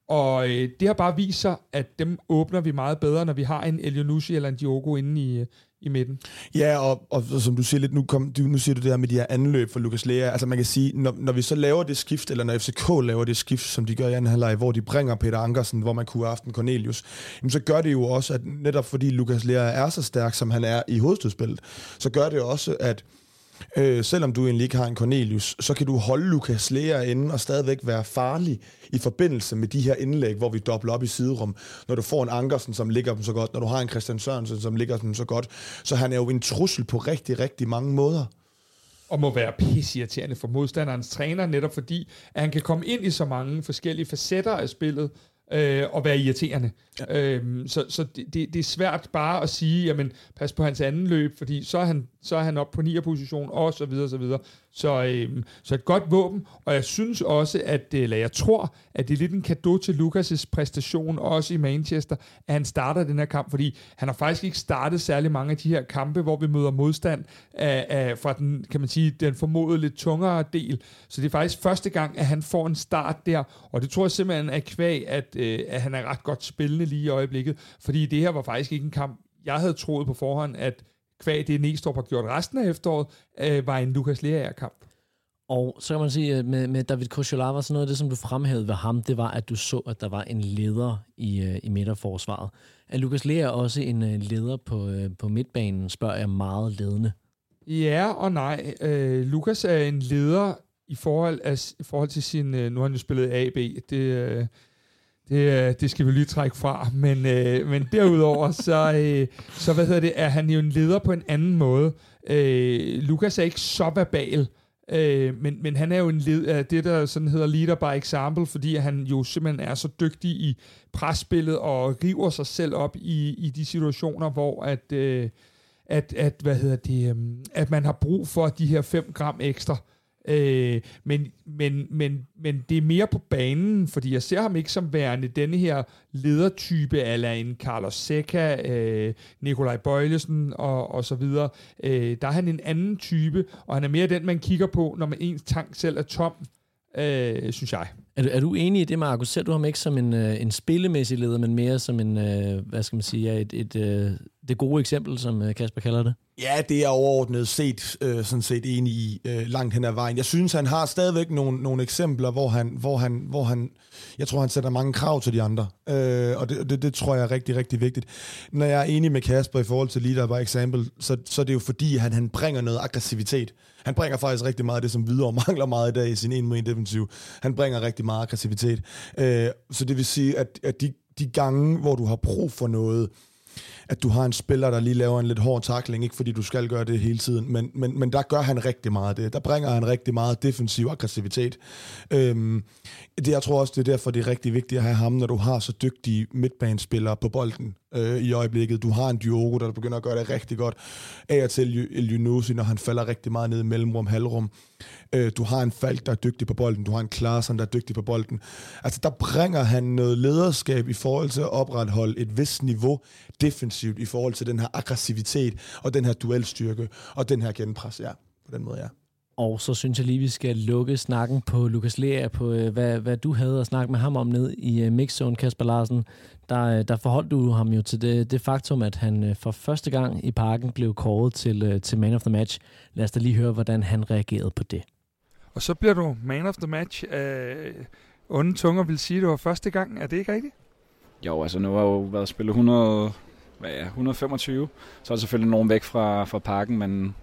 og 0.10 0.50
øh, 0.50 0.70
det 0.80 0.88
har 0.88 0.94
bare 0.94 1.16
vist 1.16 1.40
sig, 1.40 1.56
at 1.74 2.00
dem 2.00 2.20
åbner 2.30 2.62
vi 2.62 2.72
meget 2.72 3.00
bedre, 3.00 3.26
når 3.26 3.34
vi 3.34 3.44
har 3.44 3.62
en 3.62 3.80
Elionucci 3.80 4.36
eller 4.36 4.50
en 4.50 4.56
Diogo 4.56 4.96
inde 4.96 5.22
i, 5.22 5.46
i 5.82 5.90
midten. 5.90 6.20
Ja, 6.56 6.78
og, 6.78 7.08
og, 7.10 7.24
og 7.32 7.42
som 7.42 7.56
du 7.56 7.64
siger 7.64 7.82
lidt, 7.82 7.94
nu, 7.94 8.04
kom, 8.04 8.32
du, 8.32 8.42
nu 8.42 8.58
siger 8.58 8.76
du 8.76 8.82
det 8.82 8.90
her 8.90 8.98
med 8.98 9.08
de 9.08 9.16
her 9.16 9.26
anløb 9.30 9.72
for 9.72 9.80
Lukas 9.80 10.06
Lea. 10.06 10.30
Altså 10.32 10.46
man 10.46 10.58
kan 10.58 10.66
sige, 10.66 10.92
når, 10.96 11.16
når 11.18 11.32
vi 11.32 11.42
så 11.42 11.56
laver 11.56 11.84
det 11.84 11.98
skift, 11.98 12.32
eller 12.32 12.44
når 12.44 12.58
FCK 12.58 12.90
laver 13.04 13.26
det 13.26 13.38
skift, 13.38 13.66
som 13.66 13.86
de 13.86 13.96
gør 13.96 14.08
i 14.08 14.14
anden 14.14 14.32
halvleg, 14.32 14.56
hvor 14.56 14.72
de 14.72 14.82
bringer 14.82 15.16
Peter 15.16 15.40
Ankersen, 15.40 15.82
hvor 15.82 15.94
man 15.94 16.06
kunne 16.06 16.24
have 16.24 16.30
haft 16.30 16.44
en 16.44 16.54
Cornelius, 16.54 17.04
jamen 17.42 17.50
så 17.50 17.60
gør 17.60 17.82
det 17.82 17.92
jo 17.92 18.04
også, 18.04 18.34
at 18.34 18.42
netop 18.46 18.86
fordi 18.86 19.10
Lukas 19.10 19.46
Lea 19.46 19.72
er 19.72 19.90
så 19.90 20.02
stærk, 20.02 20.34
som 20.34 20.52
han 20.52 20.64
er 20.64 20.84
i 20.88 21.00
hovedstødspillet, 21.00 21.60
så 22.00 22.10
gør 22.10 22.30
det 22.30 22.42
også, 22.42 22.76
at 22.80 23.04
Øh, 23.78 24.04
selvom 24.04 24.34
du 24.34 24.46
egentlig 24.46 24.64
ikke 24.64 24.78
har 24.78 24.86
en 24.86 24.96
Cornelius, 24.96 25.56
så 25.60 25.74
kan 25.74 25.86
du 25.86 25.98
holde 25.98 26.26
Lukas 26.26 26.72
Lea 26.72 27.02
inde 27.02 27.34
og 27.34 27.40
stadigvæk 27.40 27.80
være 27.84 28.04
farlig 28.04 28.60
i 28.90 28.98
forbindelse 28.98 29.56
med 29.56 29.68
de 29.68 29.82
her 29.82 29.96
indlæg, 29.96 30.36
hvor 30.36 30.50
vi 30.50 30.60
dobler 30.60 30.94
op 30.94 31.04
i 31.04 31.08
siderum. 31.08 31.56
Når 31.88 31.96
du 31.96 32.02
får 32.02 32.24
en 32.24 32.30
Ankersen, 32.30 32.74
som 32.74 32.90
ligger 32.90 33.14
dem 33.14 33.24
så 33.24 33.34
godt, 33.34 33.54
når 33.54 33.60
du 33.60 33.66
har 33.66 33.80
en 33.80 33.90
Christian 33.90 34.20
Sørensen, 34.20 34.62
som 34.62 34.76
ligger 34.76 34.98
dem 34.98 35.14
så 35.14 35.26
godt. 35.26 35.48
Så 35.84 35.96
han 35.96 36.12
er 36.12 36.16
jo 36.16 36.30
en 36.30 36.40
trussel 36.40 36.84
på 36.84 36.98
rigtig, 36.98 37.40
rigtig 37.40 37.70
mange 37.70 37.94
måder 37.94 38.26
og 39.10 39.20
må 39.20 39.34
være 39.34 39.52
pissirriterende 39.60 40.36
for 40.36 40.48
modstanderens 40.48 41.10
træner, 41.10 41.46
netop 41.46 41.74
fordi, 41.74 42.10
at 42.36 42.42
han 42.42 42.52
kan 42.52 42.62
komme 42.62 42.86
ind 42.86 43.06
i 43.06 43.12
så 43.12 43.26
mange 43.26 43.64
forskellige 43.64 44.06
facetter 44.06 44.52
af 44.52 44.70
spillet, 44.70 45.12
øh, 45.52 45.84
og 45.92 46.06
være 46.06 46.18
irriterende. 46.18 46.72
Ja. 47.00 47.36
Øhm, 47.36 47.68
så 47.68 47.86
så 47.90 48.04
det, 48.04 48.34
det, 48.34 48.54
det 48.54 48.60
er 48.60 48.64
svært 48.64 49.10
bare 49.14 49.44
at 49.44 49.50
sige, 49.50 49.86
jamen, 49.86 50.12
pas 50.36 50.54
på 50.54 50.64
hans 50.64 50.82
anden 50.82 51.08
løb, 51.08 51.38
fordi 51.38 51.64
så 51.64 51.78
er 51.78 51.86
han, 51.86 52.08
så 52.22 52.36
er 52.36 52.44
han 52.44 52.58
op 52.58 52.72
på 52.72 52.82
9. 52.82 53.02
position, 53.02 53.50
og 53.52 53.74
så 53.74 53.86
videre, 53.86 54.10
så 54.10 54.18
videre. 54.18 54.40
Så, 54.72 55.04
øhm, 55.04 55.44
så 55.64 55.76
et 55.76 55.86
godt 55.86 56.04
våben, 56.12 56.46
og 56.66 56.74
jeg 56.74 56.84
synes 56.84 57.22
også, 57.22 57.62
at, 57.66 57.94
øh, 57.94 58.02
eller 58.02 58.18
jeg 58.18 58.32
tror, 58.32 58.76
at 58.94 59.08
det 59.08 59.14
er 59.14 59.18
lidt 59.18 59.32
en 59.32 59.42
gave 59.42 59.80
til 59.80 59.94
Lukas' 59.94 60.46
præstation, 60.52 61.20
også 61.20 61.54
i 61.54 61.58
Manchester, 61.58 62.16
at 62.48 62.54
han 62.54 62.66
starter 62.66 63.04
den 63.04 63.20
her 63.20 63.26
kamp, 63.26 63.50
fordi 63.50 63.78
han 63.96 64.08
har 64.08 64.14
faktisk 64.14 64.44
ikke 64.44 64.58
startet 64.58 65.02
særlig 65.02 65.32
mange 65.32 65.52
af 65.52 65.58
de 65.58 65.70
her 65.70 65.82
kampe, 65.82 66.22
hvor 66.22 66.36
vi 66.36 66.48
møder 66.48 66.72
modstand 66.72 67.26
af, 67.54 67.86
af, 67.90 68.18
fra 68.18 68.34
den, 68.34 68.66
kan 68.72 68.80
man 68.82 68.88
sige, 68.88 69.12
den 69.12 69.36
formodede 69.36 69.82
lidt 69.82 69.96
tungere 69.96 70.44
del. 70.54 70.82
Så 71.08 71.22
det 71.22 71.28
er 71.28 71.32
faktisk 71.32 71.62
første 71.62 71.90
gang, 71.90 72.18
at 72.18 72.26
han 72.26 72.42
får 72.42 72.68
en 72.68 72.76
start 72.76 73.26
der, 73.26 73.44
og 73.72 73.82
det 73.82 73.90
tror 73.90 74.04
jeg 74.04 74.12
simpelthen 74.12 74.50
er 74.50 74.60
kvæg, 74.60 75.08
at, 75.08 75.36
øh, 75.36 75.60
at 75.68 75.82
han 75.82 75.96
er 75.96 76.04
ret 76.04 76.24
godt 76.24 76.44
spillende 76.44 76.86
lige 76.86 77.04
i 77.04 77.10
øjeblikket, 77.10 77.58
fordi 77.80 78.06
det 78.06 78.20
her 78.20 78.30
var 78.30 78.42
faktisk 78.42 78.72
ikke 78.72 78.86
en 78.86 78.92
kamp, 78.92 79.20
jeg 79.46 79.56
havde 79.56 79.74
troet 79.74 80.08
på 80.08 80.14
forhånd, 80.14 80.58
at 80.58 80.84
kvæg 81.20 81.48
det 81.48 81.62
Næstrup 81.62 81.96
har 81.96 82.02
gjort 82.02 82.26
resten 82.26 82.58
af 82.58 82.70
efteråret, 82.70 83.08
øh, 83.40 83.68
var 83.68 83.78
en 83.78 83.94
Lukas 83.94 84.22
Lea-kamp. 84.24 84.86
Og 85.50 85.78
så 85.80 85.94
kan 85.94 86.02
man 86.02 86.12
sige, 86.12 86.36
at 86.36 86.46
med, 86.46 86.68
med 86.68 86.84
David 86.84 87.08
Koscielava, 87.08 87.62
så 87.62 87.74
noget 87.74 87.86
af 87.86 87.88
det, 87.88 87.98
som 87.98 88.10
du 88.10 88.16
fremhævede 88.16 88.68
ved 88.68 88.76
ham, 88.76 89.04
det 89.04 89.18
var, 89.18 89.32
at 89.32 89.50
du 89.50 89.56
så, 89.56 89.78
at 89.78 90.02
der 90.02 90.10
var 90.10 90.24
en 90.24 90.42
leder 90.42 90.98
i, 91.18 91.42
uh, 91.42 91.56
i 91.64 91.70
midterforsvaret. 91.70 92.50
Er 92.90 92.98
Lukas 92.98 93.26
Lea 93.26 93.48
også 93.48 93.82
en 93.82 94.02
uh, 94.02 94.10
leder 94.10 94.58
på, 94.58 94.90
på 95.20 95.28
midtbanen, 95.28 95.90
spørger 95.90 96.16
jeg 96.16 96.30
meget 96.30 96.80
ledende. 96.80 97.12
Ja 97.68 98.12
og 98.12 98.32
nej. 98.32 98.74
Uh, 98.84 99.22
Lukas 99.22 99.66
er 99.66 99.78
en 99.78 100.00
leder 100.00 100.54
i 100.88 100.96
forhold, 100.96 101.40
af, 101.44 101.72
i 101.80 101.84
forhold 101.84 102.10
til 102.10 102.24
sin... 102.24 102.46
Nu 102.46 102.80
har 102.80 102.82
han 102.82 102.92
jo 102.92 102.98
spillet 102.98 103.32
AB. 103.32 103.56
Det, 103.90 104.48
det, 105.30 105.82
det 105.82 105.92
skal 105.92 106.06
vi 106.06 106.12
lige 106.12 106.26
trække 106.26 106.58
fra. 106.58 106.88
Men, 106.94 107.26
øh, 107.26 107.68
men 107.68 107.88
derudover, 107.92 108.52
så, 108.66 108.94
øh, 108.94 109.28
så 109.52 109.74
hvad 109.74 109.86
hedder 109.86 110.02
det, 110.02 110.14
er 110.16 110.30
han 110.30 110.50
jo 110.50 110.60
en 110.60 110.70
leder 110.70 111.00
på 111.00 111.12
en 111.12 111.24
anden 111.28 111.56
måde. 111.56 111.94
Øh, 112.30 113.04
Lukas 113.04 113.40
er 113.40 113.44
ikke 113.44 113.62
så 113.62 113.92
verbal, 113.96 114.48
øh, 114.92 115.42
men, 115.42 115.64
men 115.64 115.76
han 115.76 115.92
er 115.92 115.98
jo 115.98 116.10
en 116.10 116.20
led, 116.20 116.64
det, 116.64 116.84
der 116.84 117.06
sådan 117.06 117.28
hedder 117.28 117.48
leader 117.48 117.76
by 117.76 117.98
example, 117.98 118.46
fordi 118.46 118.76
han 118.76 119.04
jo 119.04 119.24
simpelthen 119.24 119.70
er 119.70 119.76
så 119.76 119.88
dygtig 120.00 120.32
i 120.32 120.58
presspillet 120.94 121.58
og 121.58 121.96
river 122.04 122.30
sig 122.30 122.46
selv 122.46 122.76
op 122.76 122.96
i, 122.96 123.36
i 123.38 123.50
de 123.50 123.66
situationer, 123.66 124.30
hvor 124.30 124.64
at, 124.64 124.92
øh, 124.92 125.30
at, 125.86 126.14
at, 126.18 126.36
hvad 126.44 126.56
hedder 126.56 126.76
det, 126.76 127.10
øh, 127.10 127.16
at 127.54 127.72
man 127.72 127.86
har 127.86 127.98
brug 128.02 128.28
for 128.28 128.48
de 128.48 128.66
her 128.66 128.82
5 128.82 129.12
gram 129.14 129.36
ekstra. 129.40 129.74
Øh, 129.74 129.99
Øh, 130.30 130.82
men, 131.04 131.28
men, 131.46 131.88
men, 131.90 132.28
men 132.42 132.66
det 132.70 132.78
er 132.78 132.82
mere 132.82 133.08
på 133.08 133.18
banen, 133.18 133.88
fordi 133.88 134.14
jeg 134.14 134.24
ser 134.24 134.42
ham 134.42 134.56
ikke 134.56 134.72
som 134.72 134.94
værende 134.94 135.28
denne 135.28 135.58
her 135.58 135.84
ledertype, 136.12 137.02
eller 137.02 137.32
en 137.32 137.56
Carlos 137.60 137.96
Seca, 137.96 138.70
øh, 138.70 139.14
Nikolaj 139.42 139.78
Bøjlesen 139.78 140.54
og, 140.56 140.92
og 140.92 141.06
så 141.06 141.16
videre. 141.16 141.50
Øh, 141.84 142.18
der 142.22 142.28
er 142.28 142.32
han 142.32 142.48
en 142.48 142.60
anden 142.64 142.98
type, 142.98 143.46
og 143.68 143.76
han 143.76 143.84
er 143.84 143.88
mere 143.88 144.08
den, 144.08 144.26
man 144.26 144.40
kigger 144.40 144.68
på, 144.68 144.96
når 144.98 145.06
man 145.06 145.18
ens 145.22 145.42
tank 145.42 145.76
selv 145.76 145.98
er 145.98 146.02
tom, 146.02 146.34
øh, 146.98 147.52
synes 147.52 147.74
jeg. 147.74 147.88
Er 148.20 148.24
du, 148.24 148.30
er 148.32 148.40
du 148.40 148.54
enig 148.54 148.82
i 148.82 148.86
det, 148.86 149.00
Markus? 149.00 149.30
Ser 149.30 149.44
du 149.44 149.52
ham 149.52 149.66
ikke 149.66 149.80
som 149.80 149.98
en, 149.98 150.14
øh, 150.14 150.42
en 150.42 150.52
spillemæssig 150.52 151.20
leder, 151.20 151.38
men 151.38 151.56
mere 151.56 151.80
som 151.80 152.00
en, 152.00 152.18
øh, 152.18 152.68
hvad 152.68 152.84
skal 152.84 152.96
man 152.96 153.04
sige, 153.04 153.42
et, 153.42 153.54
et, 153.54 153.76
øh, 153.76 154.12
det 154.48 154.58
gode 154.58 154.80
eksempel, 154.80 155.20
som 155.20 155.42
øh, 155.42 155.56
Kasper 155.56 155.82
kalder 155.82 156.04
det? 156.04 156.14
Ja, 156.42 156.62
det 156.70 156.84
er 156.84 156.88
overordnet 156.88 157.48
set, 157.48 157.98
øh, 158.02 158.24
sådan 158.24 158.42
set 158.42 158.78
enig 158.78 158.94
i 158.94 159.22
øh, 159.26 159.48
langt 159.48 159.74
hen 159.74 159.86
ad 159.86 159.92
vejen. 159.92 160.18
Jeg 160.18 160.26
synes, 160.26 160.54
han 160.54 160.68
har 160.68 160.86
stadigvæk 160.86 161.32
nogle, 161.32 161.64
nogle 161.64 161.84
eksempler, 161.84 162.32
hvor 162.32 162.48
han, 162.48 162.74
hvor, 162.80 162.98
han, 162.98 163.26
hvor 163.30 163.44
han, 163.44 163.70
jeg 164.18 164.28
tror, 164.28 164.40
han 164.40 164.50
sætter 164.50 164.70
mange 164.70 164.94
krav 164.94 165.22
til 165.22 165.34
de 165.34 165.42
andre. 165.42 165.68
Øh, 165.90 166.38
og 166.38 166.50
det, 166.50 166.70
det, 166.70 166.82
det 166.82 166.94
tror 166.94 167.16
jeg 167.16 167.24
er 167.24 167.32
rigtig, 167.32 167.56
rigtig 167.56 167.82
vigtigt. 167.82 168.06
Når 168.52 168.66
jeg 168.66 168.80
er 168.80 168.84
enig 168.84 169.12
med 169.12 169.22
Kasper 169.22 169.60
i 169.60 169.64
forhold 169.64 169.88
til 169.88 170.02
leader 170.02 170.28
by 170.28 170.44
example, 170.44 170.86
så, 171.00 171.18
så 171.26 171.42
er 171.42 171.46
det 171.46 171.54
jo 171.54 171.60
fordi, 171.60 171.98
han, 171.98 172.14
han 172.14 172.30
bringer 172.30 172.62
noget 172.62 172.80
aggressivitet. 172.82 173.54
Han 173.86 173.94
bringer 173.94 174.18
faktisk 174.18 174.44
rigtig 174.44 174.66
meget 174.66 174.76
af 174.76 174.82
det, 174.82 174.92
som 174.92 175.08
videre 175.08 175.34
mangler 175.48 175.66
meget 175.66 175.90
i 175.90 175.94
dag 175.94 176.10
i 176.10 176.16
sin 176.16 176.32
1 176.32 176.44
mod 176.44 176.62
defensiv. 176.62 177.10
Han 177.42 177.56
bringer 177.56 177.82
rigtig 177.82 178.06
meget 178.10 178.24
aggressivitet. 178.24 178.82
Øh, 179.18 179.50
så 179.72 179.86
det 179.86 179.98
vil 179.98 180.06
sige, 180.06 180.38
at, 180.38 180.60
at 180.64 180.82
de, 180.82 180.94
de 181.20 181.28
gange, 181.28 181.78
hvor 181.78 181.96
du 181.96 182.06
har 182.06 182.16
brug 182.16 182.52
for 182.52 182.68
noget, 182.68 183.10
at 183.90 184.04
du 184.04 184.10
har 184.10 184.26
en 184.26 184.34
spiller, 184.34 184.72
der 184.72 184.80
lige 184.80 184.94
laver 184.94 185.20
en 185.20 185.26
lidt 185.26 185.40
hård 185.40 185.62
takling, 185.62 186.04
ikke 186.04 186.16
fordi 186.16 186.32
du 186.32 186.42
skal 186.42 186.68
gøre 186.68 186.84
det 186.84 187.00
hele 187.00 187.18
tiden, 187.18 187.54
men, 187.54 187.72
men, 187.74 188.00
men 188.00 188.12
der 188.14 188.22
gør 188.22 188.42
han 188.42 188.66
rigtig 188.66 188.92
meget 188.92 189.18
det. 189.18 189.34
Der 189.34 189.40
bringer 189.40 189.70
han 189.70 189.88
rigtig 189.88 190.14
meget 190.14 190.44
defensiv 190.44 190.88
aggressivitet. 190.88 191.58
Øhm, 192.14 192.64
det, 193.18 193.28
jeg 193.28 193.44
tror 193.44 193.60
også, 193.60 193.74
det 193.76 193.88
er 193.88 193.92
derfor, 193.92 194.12
det 194.12 194.20
er 194.20 194.28
rigtig 194.28 194.54
vigtigt 194.54 194.80
at 194.80 194.84
have 194.84 194.96
ham, 194.96 195.12
når 195.12 195.28
du 195.28 195.36
har 195.36 195.60
så 195.60 195.72
dygtige 195.82 196.28
midtbanespillere 196.34 197.18
på 197.18 197.30
bolden 197.30 197.76
øh, 197.96 198.18
i 198.18 198.34
øjeblikket. 198.34 198.84
Du 198.84 198.90
har 198.90 199.10
en 199.10 199.18
Diogo, 199.18 199.58
der 199.58 199.72
begynder 199.72 199.98
at 199.98 200.04
gøre 200.04 200.20
det 200.20 200.30
rigtig 200.30 200.58
godt. 200.58 200.76
Af 201.30 201.44
og 201.44 201.50
til 201.50 201.88
El 201.92 202.14
Yunusi, 202.14 202.54
når 202.54 202.64
han 202.64 202.78
falder 202.78 203.08
rigtig 203.08 203.32
meget 203.32 203.50
ned 203.50 203.60
i 203.60 203.64
mellemrum, 203.64 204.08
halvrum. 204.08 204.50
Øh, 205.16 205.32
du 205.38 205.44
har 205.44 205.62
en 205.62 205.72
Falk, 205.72 206.06
der 206.06 206.12
er 206.12 206.16
dygtig 206.16 206.48
på 206.48 206.54
bolden. 206.54 206.84
Du 206.84 206.92
har 206.92 207.00
en 207.00 207.08
Klaasen, 207.08 207.58
der 207.58 207.66
er 207.66 207.70
dygtig 207.70 207.96
på 207.96 208.02
bolden. 208.02 208.42
Altså, 208.84 209.00
der 209.04 209.10
bringer 209.10 209.64
han 209.64 209.84
noget 209.84 210.18
lederskab 210.18 210.90
i 210.90 210.94
forhold 210.94 211.30
til 211.30 211.42
at 211.42 211.52
opretholde 211.52 212.20
et 212.20 212.38
vist 212.38 212.64
niveau 212.64 213.00
defensivt 213.42 214.00
i 214.00 214.06
forhold 214.06 214.34
til 214.34 214.48
den 214.48 214.60
her 214.60 214.68
aggressivitet 214.74 215.54
og 215.84 215.94
den 215.94 216.06
her 216.06 216.14
duelstyrke 216.14 216.90
og 217.16 217.30
den 217.30 217.42
her 217.42 217.52
genpres, 217.52 218.00
ja. 218.00 218.12
På 218.46 218.58
den 218.58 218.64
måde, 218.64 218.80
ja. 218.80 218.88
Og 219.38 219.62
så 219.62 219.74
synes 219.74 219.98
jeg 219.98 220.06
lige, 220.06 220.20
vi 220.20 220.28
skal 220.28 220.58
lukke 220.58 220.98
snakken 220.98 221.42
på 221.42 221.68
Lukas 221.68 221.98
Lea, 221.98 222.28
på 222.28 222.52
øh, 222.52 222.74
hvad, 222.74 223.00
hvad 223.00 223.18
du 223.18 223.34
havde 223.34 223.60
at 223.60 223.68
snakke 223.68 223.92
med 223.92 224.00
ham 224.00 224.16
om 224.16 224.28
ned 224.28 224.54
i 224.58 224.82
øh, 224.82 224.92
mixzone, 224.92 225.36
Kasper 225.36 225.66
Larsen. 225.66 226.06
Der, 226.50 226.80
øh, 226.80 226.84
der 226.88 226.96
forholdt 226.96 227.32
du 227.32 227.52
ham 227.52 227.68
jo 227.68 227.82
til 227.82 228.02
det, 228.02 228.32
det 228.32 228.42
faktum, 228.42 228.82
at 228.82 228.96
han 228.96 229.36
for 229.40 229.52
første 229.52 229.92
gang 229.92 230.26
i 230.26 230.32
parken 230.32 230.72
blev 230.72 230.94
kåret 230.94 231.34
til, 231.34 231.82
til 231.82 231.98
man 231.98 232.14
of 232.14 232.22
the 232.22 232.32
match. 232.32 232.60
Lad 232.94 233.04
os 233.04 233.12
da 233.12 233.20
lige 233.20 233.36
høre, 233.36 233.52
hvordan 233.52 233.84
han 233.84 234.12
reagerede 234.12 234.52
på 234.52 234.64
det. 234.64 234.84
Og 235.54 235.62
så 235.62 235.74
bliver 235.74 235.94
du 235.94 236.16
man 236.24 236.46
of 236.46 236.56
the 236.56 236.68
match. 236.68 237.04
Uh, 237.14 237.86
onde 238.30 238.54
tunger 238.54 238.84
vil 238.84 239.00
sige, 239.00 239.18
at 239.18 239.22
det 239.22 239.30
var 239.30 239.38
første 239.38 239.70
gang. 239.70 240.02
Er 240.02 240.08
det 240.08 240.18
ikke 240.18 240.34
rigtigt? 240.34 240.54
Jo, 241.26 241.42
altså 241.42 241.60
nu 241.60 241.72
har 241.72 241.78
jeg 241.78 241.86
jo 241.86 242.00
været 242.00 242.28
spillet 242.28 242.52
100, 242.52 243.12
hvad 243.60 243.70
er, 243.72 243.86
125. 243.86 244.68
Så 245.04 245.14
er 245.14 245.16
der 245.16 245.20
selvfølgelig 245.20 245.52
nogen 245.52 245.70
væk 245.70 245.84
fra, 245.84 246.24
fra 246.24 246.40
parken, 246.40 246.78
men 246.78 247.16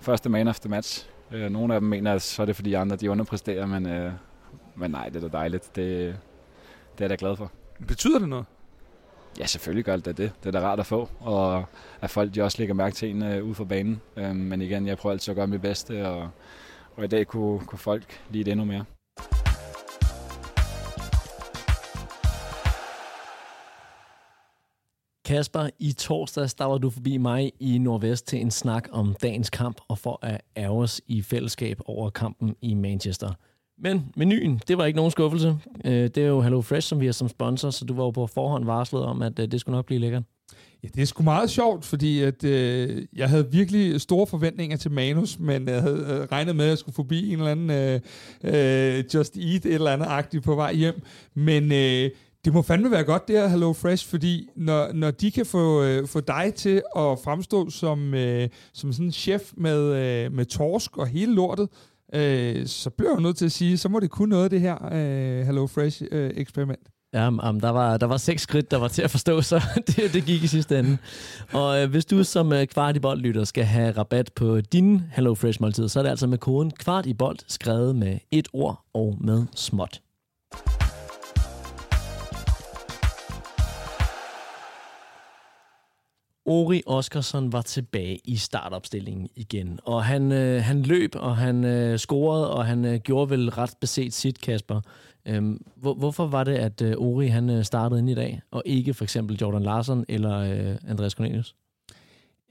første 0.00 0.28
man 0.28 0.48
of 0.48 0.60
the 0.60 0.70
match. 0.70 1.08
Øh, 1.32 1.50
nogle 1.50 1.74
af 1.74 1.80
dem 1.80 1.88
mener, 1.88 2.12
at 2.14 2.22
så 2.22 2.42
er 2.42 2.46
det 2.46 2.56
fordi 2.56 2.74
andre 2.74 2.96
de 2.96 3.10
underpresterer, 3.10 3.66
men, 3.66 3.86
øh, 3.86 4.12
men 4.76 4.90
nej, 4.90 5.08
det 5.08 5.24
er 5.24 5.28
da 5.28 5.38
dejligt. 5.38 5.76
Det, 5.76 6.16
det 6.98 7.04
er 7.04 7.04
jeg 7.04 7.10
da 7.10 7.16
glad 7.18 7.36
for. 7.36 7.52
Betyder 7.88 8.18
det 8.18 8.28
noget? 8.28 8.46
Ja, 9.38 9.46
selvfølgelig 9.46 9.84
gør 9.84 9.96
det 9.96 10.06
det. 10.06 10.32
Det 10.42 10.46
er 10.46 10.50
da 10.50 10.60
rart 10.60 10.80
at 10.80 10.86
få, 10.86 11.08
og 11.20 11.64
at 12.00 12.10
folk 12.10 12.34
de 12.34 12.42
også 12.42 12.58
lægger 12.58 12.74
mærke 12.74 12.96
til 12.96 13.10
en 13.10 13.22
øh, 13.22 13.44
ude 13.44 13.54
for 13.54 13.64
banen. 13.64 14.00
Øh, 14.16 14.36
men 14.36 14.62
igen, 14.62 14.86
jeg 14.86 14.98
prøver 14.98 15.12
altid 15.12 15.32
at 15.32 15.36
gøre 15.36 15.46
mit 15.46 15.60
bedste, 15.60 16.08
og, 16.08 16.30
og 16.96 17.04
i 17.04 17.06
dag 17.06 17.26
kunne, 17.26 17.60
kunne 17.60 17.78
folk 17.78 18.20
lide 18.30 18.44
det 18.44 18.50
endnu 18.50 18.64
mere. 18.64 18.84
Kasper, 25.24 25.68
i 25.78 25.92
torsdags, 25.92 26.54
der 26.54 26.64
var 26.64 26.78
du 26.78 26.90
forbi 26.90 27.16
mig 27.16 27.52
i 27.60 27.78
Nordvest 27.78 28.26
til 28.26 28.40
en 28.40 28.50
snak 28.50 28.88
om 28.92 29.16
dagens 29.22 29.50
kamp, 29.50 29.80
og 29.88 29.98
for 29.98 30.18
at 30.22 30.40
ære 30.56 30.70
os 30.70 31.00
i 31.06 31.22
fællesskab 31.22 31.80
over 31.86 32.10
kampen 32.10 32.56
i 32.60 32.74
Manchester. 32.74 33.32
Men 33.82 34.12
menuen, 34.16 34.60
det 34.68 34.78
var 34.78 34.84
ikke 34.84 34.96
nogen 34.96 35.10
skuffelse. 35.10 35.56
Øh, 35.84 35.92
det 35.92 36.18
er 36.18 36.26
jo 36.26 36.40
Hello 36.40 36.60
Fresh, 36.60 36.88
som 36.88 37.00
vi 37.00 37.06
har 37.06 37.12
som 37.12 37.28
sponsor, 37.28 37.70
så 37.70 37.84
du 37.84 37.94
var 37.94 38.04
jo 38.04 38.10
på 38.10 38.26
forhånd 38.26 38.64
varslet 38.64 39.02
om, 39.02 39.22
at 39.22 39.38
øh, 39.38 39.50
det 39.50 39.60
skulle 39.60 39.76
nok 39.76 39.86
blive 39.86 40.00
lækkert. 40.00 40.22
Ja, 40.82 40.88
det 40.94 41.02
er 41.02 41.06
sgu 41.06 41.22
meget 41.22 41.50
sjovt, 41.50 41.84
fordi 41.84 42.20
at, 42.20 42.44
øh, 42.44 43.06
jeg 43.16 43.28
havde 43.28 43.50
virkelig 43.52 44.00
store 44.00 44.26
forventninger 44.26 44.76
til 44.76 44.90
manus, 44.90 45.38
men 45.38 45.68
jeg 45.68 45.82
havde 45.82 46.06
øh, 46.10 46.28
regnet 46.32 46.56
med, 46.56 46.64
at 46.64 46.68
jeg 46.68 46.78
skulle 46.78 46.94
forbi 46.94 47.32
en 47.32 47.38
eller 47.38 47.50
anden 47.50 47.70
øh, 47.70 48.00
øh, 48.98 49.04
Just 49.14 49.36
Eat 49.36 49.66
et 49.66 49.74
eller 49.74 49.90
andet 49.90 50.06
agtigt 50.06 50.44
på 50.44 50.54
vej 50.54 50.74
hjem. 50.74 51.02
Men 51.34 51.72
øh, 51.72 52.10
det 52.44 52.52
må 52.52 52.62
fandme 52.62 52.90
være 52.90 53.04
godt, 53.04 53.28
det 53.28 53.38
her 53.38 53.48
Hello 53.48 53.72
Fresh, 53.72 54.08
fordi 54.08 54.48
når, 54.56 54.92
når 54.92 55.10
de 55.10 55.30
kan 55.30 55.46
få, 55.46 55.82
øh, 55.82 56.08
få 56.08 56.20
dig 56.20 56.52
til 56.56 56.82
at 56.96 57.18
fremstå 57.24 57.70
som, 57.70 58.14
øh, 58.14 58.48
som 58.72 58.92
sådan 58.92 59.06
en 59.06 59.12
chef 59.12 59.52
med, 59.56 59.80
øh, 59.80 60.32
med 60.32 60.44
torsk 60.44 60.98
og 60.98 61.06
hele 61.06 61.34
lortet, 61.34 61.68
øh, 62.12 62.66
så 62.66 62.90
bliver 62.90 63.12
jeg 63.12 63.20
nødt 63.20 63.36
til 63.36 63.44
at 63.44 63.52
sige, 63.52 63.78
så 63.78 63.88
må 63.88 64.00
det 64.00 64.10
kunne 64.10 64.30
noget, 64.30 64.50
det 64.50 64.60
her 64.60 64.88
øh, 64.92 65.46
Hello 65.46 65.66
Fresh 65.66 66.02
øh, 66.12 66.30
eksperiment. 66.36 66.88
Ja, 67.12 67.28
um, 67.28 67.60
der, 67.60 67.70
var, 67.70 67.96
der 67.96 68.06
var 68.06 68.16
seks 68.16 68.42
skridt, 68.42 68.70
der 68.70 68.76
var 68.76 68.88
til 68.88 69.02
at 69.02 69.10
forstå, 69.10 69.42
så 69.42 69.62
det, 69.86 70.12
det 70.12 70.24
gik 70.24 70.42
i 70.42 70.46
sidste 70.46 70.78
ende. 70.78 70.98
Og 71.52 71.82
øh, 71.82 71.90
hvis 71.90 72.04
du 72.04 72.24
som 72.24 72.52
øh, 72.52 72.66
kvart 72.66 72.96
i 72.96 73.00
bold 73.00 73.20
lytter 73.20 73.44
skal 73.44 73.64
have 73.64 73.90
rabat 73.90 74.32
på 74.32 74.60
din 74.60 75.02
HelloFresh 75.12 75.60
måltid, 75.60 75.88
så 75.88 75.98
er 75.98 76.02
det 76.02 76.10
altså 76.10 76.26
med 76.26 76.38
koden 76.38 76.70
kvart 76.70 77.06
i 77.06 77.14
bold 77.14 77.38
skrevet 77.48 77.96
med 77.96 78.18
et 78.30 78.48
ord 78.52 78.84
og 78.94 79.16
med 79.20 79.46
småt. 79.54 80.00
Ori 86.50 86.82
Oskarsson 86.86 87.52
var 87.52 87.62
tilbage 87.62 88.18
i 88.24 88.36
startopstillingen 88.36 89.28
igen, 89.36 89.80
og 89.84 90.04
han, 90.04 90.32
øh, 90.32 90.62
han 90.62 90.82
løb, 90.82 91.10
og 91.14 91.36
han 91.36 91.64
øh, 91.64 91.98
scorede, 91.98 92.54
og 92.54 92.66
han 92.66 92.84
øh, 92.84 92.98
gjorde 92.98 93.30
vel 93.30 93.50
ret 93.50 93.74
beset 93.80 94.12
sit, 94.12 94.40
Kasper. 94.40 94.80
Øhm, 95.26 95.64
hvor, 95.76 95.94
hvorfor 95.94 96.26
var 96.26 96.44
det, 96.44 96.54
at 96.54 96.82
øh, 96.82 96.96
Ori 96.96 97.26
han 97.26 97.50
øh, 97.50 97.64
startede 97.64 98.00
ind 98.00 98.10
i 98.10 98.14
dag, 98.14 98.40
og 98.50 98.62
ikke 98.66 98.94
for 98.94 99.04
eksempel 99.04 99.36
Jordan 99.36 99.62
Larsen 99.62 100.04
eller 100.08 100.38
øh, 100.38 100.76
Andreas 100.88 101.12
Cornelius? 101.12 101.56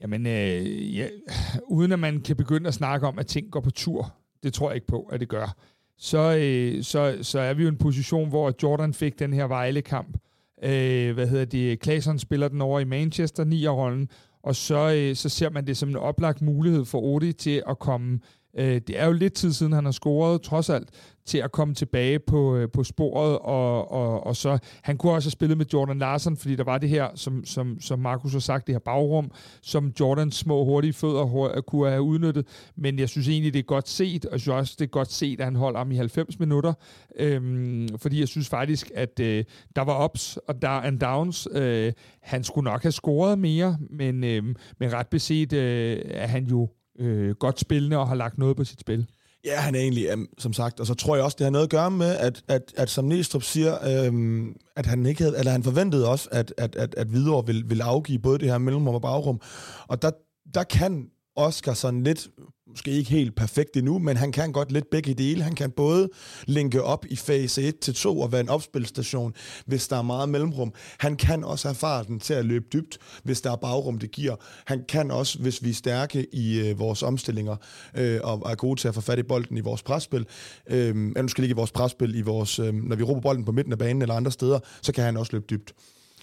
Jamen, 0.02 0.26
øh, 0.26 0.96
ja, 0.96 1.06
uden 1.76 1.92
at 1.92 1.98
man 1.98 2.20
kan 2.20 2.36
begynde 2.36 2.68
at 2.68 2.74
snakke 2.74 3.06
om, 3.06 3.18
at 3.18 3.26
ting 3.26 3.50
går 3.50 3.60
på 3.60 3.70
tur, 3.70 4.14
det 4.42 4.52
tror 4.52 4.68
jeg 4.68 4.74
ikke 4.74 4.86
på, 4.86 5.08
at 5.12 5.20
det 5.20 5.28
gør, 5.28 5.56
så, 5.98 6.36
øh, 6.38 6.82
så, 6.82 7.18
så 7.22 7.40
er 7.40 7.54
vi 7.54 7.62
jo 7.62 7.68
i 7.68 7.72
en 7.72 7.78
position, 7.78 8.28
hvor 8.28 8.54
Jordan 8.62 8.94
fik 8.94 9.18
den 9.18 9.32
her 9.32 9.44
Vejle-kamp. 9.44 10.16
Øh, 10.62 11.14
hvad 11.14 11.26
hedder 11.26 11.44
det? 11.44 11.82
Claesson 11.84 12.18
spiller 12.18 12.48
den 12.48 12.60
over 12.60 12.80
i 12.80 12.84
Manchester, 12.84 13.44
9-rollen, 13.44 14.08
og 14.42 14.56
så, 14.56 14.94
øh, 14.96 15.16
så 15.16 15.28
ser 15.28 15.50
man 15.50 15.66
det 15.66 15.76
som 15.76 15.88
en 15.88 15.96
oplagt 15.96 16.42
mulighed 16.42 16.84
for 16.84 17.00
Odi 17.00 17.32
til 17.32 17.62
at 17.68 17.78
komme 17.78 18.20
Øh, 18.58 18.80
det 18.86 19.00
er 19.00 19.06
jo 19.06 19.12
lidt 19.12 19.32
tid 19.32 19.52
siden, 19.52 19.72
han 19.72 19.84
har 19.84 19.92
scoret, 19.92 20.42
trods 20.42 20.70
alt, 20.70 20.88
til 21.24 21.38
at 21.38 21.52
komme 21.52 21.74
tilbage 21.74 22.18
på, 22.18 22.56
øh, 22.56 22.68
på 22.72 22.84
sporet, 22.84 23.38
og, 23.38 23.90
og, 23.90 24.26
og 24.26 24.36
så, 24.36 24.58
han 24.82 24.96
kunne 24.96 25.12
også 25.12 25.26
have 25.26 25.30
spillet 25.30 25.58
med 25.58 25.66
Jordan 25.72 25.98
Larsen, 25.98 26.36
fordi 26.36 26.56
der 26.56 26.64
var 26.64 26.78
det 26.78 26.88
her, 26.88 27.08
som, 27.14 27.44
som, 27.44 27.80
som 27.80 27.98
Markus 27.98 28.32
har 28.32 28.40
sagt, 28.40 28.66
det 28.66 28.74
her 28.74 28.80
bagrum, 28.80 29.30
som 29.62 29.92
Jordans 30.00 30.36
små 30.36 30.64
hurtige 30.64 30.92
fødder 30.92 31.60
kunne 31.66 31.90
have 31.90 32.02
udnyttet, 32.02 32.46
men 32.76 32.98
jeg 32.98 33.08
synes 33.08 33.28
egentlig, 33.28 33.52
det 33.52 33.58
er 33.58 33.62
godt 33.62 33.88
set, 33.88 34.24
og 34.24 34.32
jeg 34.32 34.40
synes 34.40 34.54
også, 34.54 34.76
det 34.78 34.84
er 34.84 34.90
godt 34.90 35.12
set, 35.12 35.40
at 35.40 35.44
han 35.44 35.56
holder 35.56 35.78
ham 35.78 35.92
i 35.92 35.96
90 35.96 36.38
minutter, 36.38 36.72
øhm, 37.16 37.88
fordi 37.98 38.20
jeg 38.20 38.28
synes 38.28 38.48
faktisk, 38.48 38.90
at 38.94 39.20
øh, 39.20 39.44
der 39.76 39.82
var 39.82 40.04
ups 40.04 40.38
og 40.48 40.62
der 40.62 40.68
and 40.68 41.00
downs. 41.00 41.48
Øh, 41.52 41.92
han 42.22 42.44
skulle 42.44 42.64
nok 42.64 42.82
have 42.82 42.92
scoret 42.92 43.38
mere, 43.38 43.78
men, 43.90 44.24
øh, 44.24 44.42
men 44.78 44.92
ret 44.92 45.08
beset 45.08 45.52
øh, 45.52 45.98
er 46.04 46.26
han 46.26 46.44
jo 46.44 46.68
øh, 47.00 47.34
godt 47.34 47.60
spillende 47.60 47.96
og 47.98 48.08
har 48.08 48.14
lagt 48.14 48.38
noget 48.38 48.56
på 48.56 48.64
sit 48.64 48.80
spil. 48.80 49.06
Ja, 49.44 49.56
han 49.56 49.74
er 49.74 49.80
egentlig, 49.80 50.12
um, 50.12 50.28
som 50.38 50.52
sagt, 50.52 50.80
og 50.80 50.86
så 50.86 50.94
tror 50.94 51.16
jeg 51.16 51.24
også, 51.24 51.36
det 51.38 51.44
har 51.44 51.50
noget 51.50 51.64
at 51.64 51.70
gøre 51.70 51.90
med, 51.90 52.16
at, 52.16 52.42
at, 52.48 52.74
at 52.76 52.90
som 52.90 53.04
Næstrup 53.04 53.42
siger, 53.42 54.04
øhm, 54.06 54.56
at 54.76 54.86
han 54.86 55.06
ikke 55.06 55.22
havde, 55.22 55.38
eller 55.38 55.52
han 55.52 55.62
forventede 55.62 56.08
også, 56.08 56.28
at, 56.32 56.54
at, 56.56 56.76
at, 56.76 56.94
at 56.94 57.06
Hvidovre 57.06 57.46
ville, 57.46 57.66
ville 57.66 57.84
afgive 57.84 58.18
både 58.18 58.38
det 58.38 58.48
her 58.48 58.58
mellemrum 58.58 58.94
og 58.94 59.02
bagrum. 59.02 59.40
Og 59.88 60.02
der, 60.02 60.10
der 60.54 60.62
kan 60.62 61.06
Oscar 61.36 61.72
sådan 61.72 62.04
lidt 62.04 62.28
måske 62.70 62.90
ikke 62.90 63.10
helt 63.10 63.34
perfekt 63.34 63.76
endnu, 63.76 63.98
men 63.98 64.16
han 64.16 64.32
kan 64.32 64.52
godt 64.52 64.72
lidt 64.72 64.90
begge 64.90 65.14
dele. 65.14 65.42
Han 65.42 65.54
kan 65.54 65.70
både 65.70 66.08
linke 66.46 66.82
op 66.82 67.06
i 67.08 67.16
fase 67.16 67.62
1 67.62 67.78
til 67.78 67.94
2 67.94 68.20
og 68.20 68.32
være 68.32 68.40
en 68.40 68.48
opspilstation, 68.48 69.34
hvis 69.66 69.88
der 69.88 69.96
er 69.96 70.02
meget 70.02 70.28
mellemrum. 70.28 70.72
Han 70.98 71.16
kan 71.16 71.44
også 71.44 71.68
have 71.68 71.74
farten 71.74 72.20
til 72.20 72.34
at 72.34 72.44
løbe 72.44 72.64
dybt, 72.72 72.98
hvis 73.22 73.40
der 73.40 73.52
er 73.52 73.56
bagrum, 73.56 73.98
det 73.98 74.10
giver. 74.10 74.36
Han 74.66 74.84
kan 74.88 75.10
også, 75.10 75.38
hvis 75.38 75.62
vi 75.62 75.70
er 75.70 75.74
stærke 75.74 76.26
i 76.34 76.60
øh, 76.60 76.78
vores 76.78 77.02
omstillinger 77.02 77.56
øh, 77.94 78.20
og 78.22 78.50
er 78.50 78.54
gode 78.54 78.80
til 78.80 78.88
at 78.88 78.94
få 78.94 79.00
fat 79.00 79.18
i 79.18 79.22
bolden 79.22 79.56
i 79.56 79.60
vores 79.60 79.82
presspil, 79.82 80.26
øh, 80.70 80.88
eller 80.88 81.22
nu 81.22 81.28
skal 81.28 81.44
ikke 81.44 81.52
i 81.52 81.56
vores 81.56 81.72
presspil, 81.72 82.14
i 82.14 82.20
vores, 82.20 82.58
øh, 82.58 82.74
når 82.74 82.96
vi 82.96 83.02
råber 83.02 83.20
bolden 83.20 83.44
på 83.44 83.52
midten 83.52 83.72
af 83.72 83.78
banen 83.78 84.02
eller 84.02 84.14
andre 84.14 84.32
steder, 84.32 84.58
så 84.82 84.92
kan 84.92 85.04
han 85.04 85.16
også 85.16 85.32
løbe 85.32 85.46
dybt. 85.50 85.74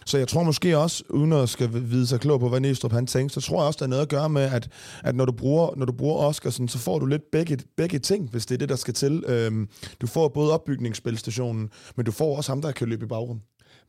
Så 0.08 0.18
jeg 0.18 0.28
tror 0.28 0.44
måske 0.44 0.78
også, 0.78 1.04
uden 1.10 1.34
at 1.34 1.50
skal 1.50 1.70
vide 1.74 2.08
sig 2.08 2.20
klog 2.20 2.40
på, 2.40 2.50
hvad 2.50 2.60
Næstrup 2.60 2.92
han 2.92 3.08
tænker, 3.08 3.34
så 3.34 3.42
tror 3.42 3.60
jeg 3.62 3.68
også, 3.68 3.78
der 3.78 3.86
er 3.86 3.90
noget 3.90 4.02
at 4.02 4.10
gøre 4.10 4.30
med, 4.30 4.42
at, 4.42 4.70
at 5.04 5.16
når, 5.16 5.26
du 5.26 5.32
bruger, 5.32 5.76
når 5.76 5.86
du 5.86 5.92
bruger 5.92 6.18
Oscarsen, 6.18 6.68
så 6.68 6.78
får 6.78 7.00
du 7.00 7.06
lidt 7.06 7.32
begge, 7.32 7.58
begge 7.78 8.00
ting, 8.00 8.30
hvis 8.30 8.46
det 8.46 8.56
er 8.56 8.60
det, 8.60 8.70
der 8.70 8.76
skal 8.76 8.94
til. 8.94 9.24
Øhm, 9.28 9.70
du 10.02 10.08
får 10.08 10.28
både 10.28 10.54
opbygningsspilstationen, 10.54 11.70
men 11.96 12.06
du 12.06 12.12
får 12.12 12.38
også 12.38 12.52
ham, 12.52 12.62
der 12.62 12.72
kan 12.72 12.90
løbe 12.90 13.06
i 13.06 13.08
bagrum. 13.08 13.42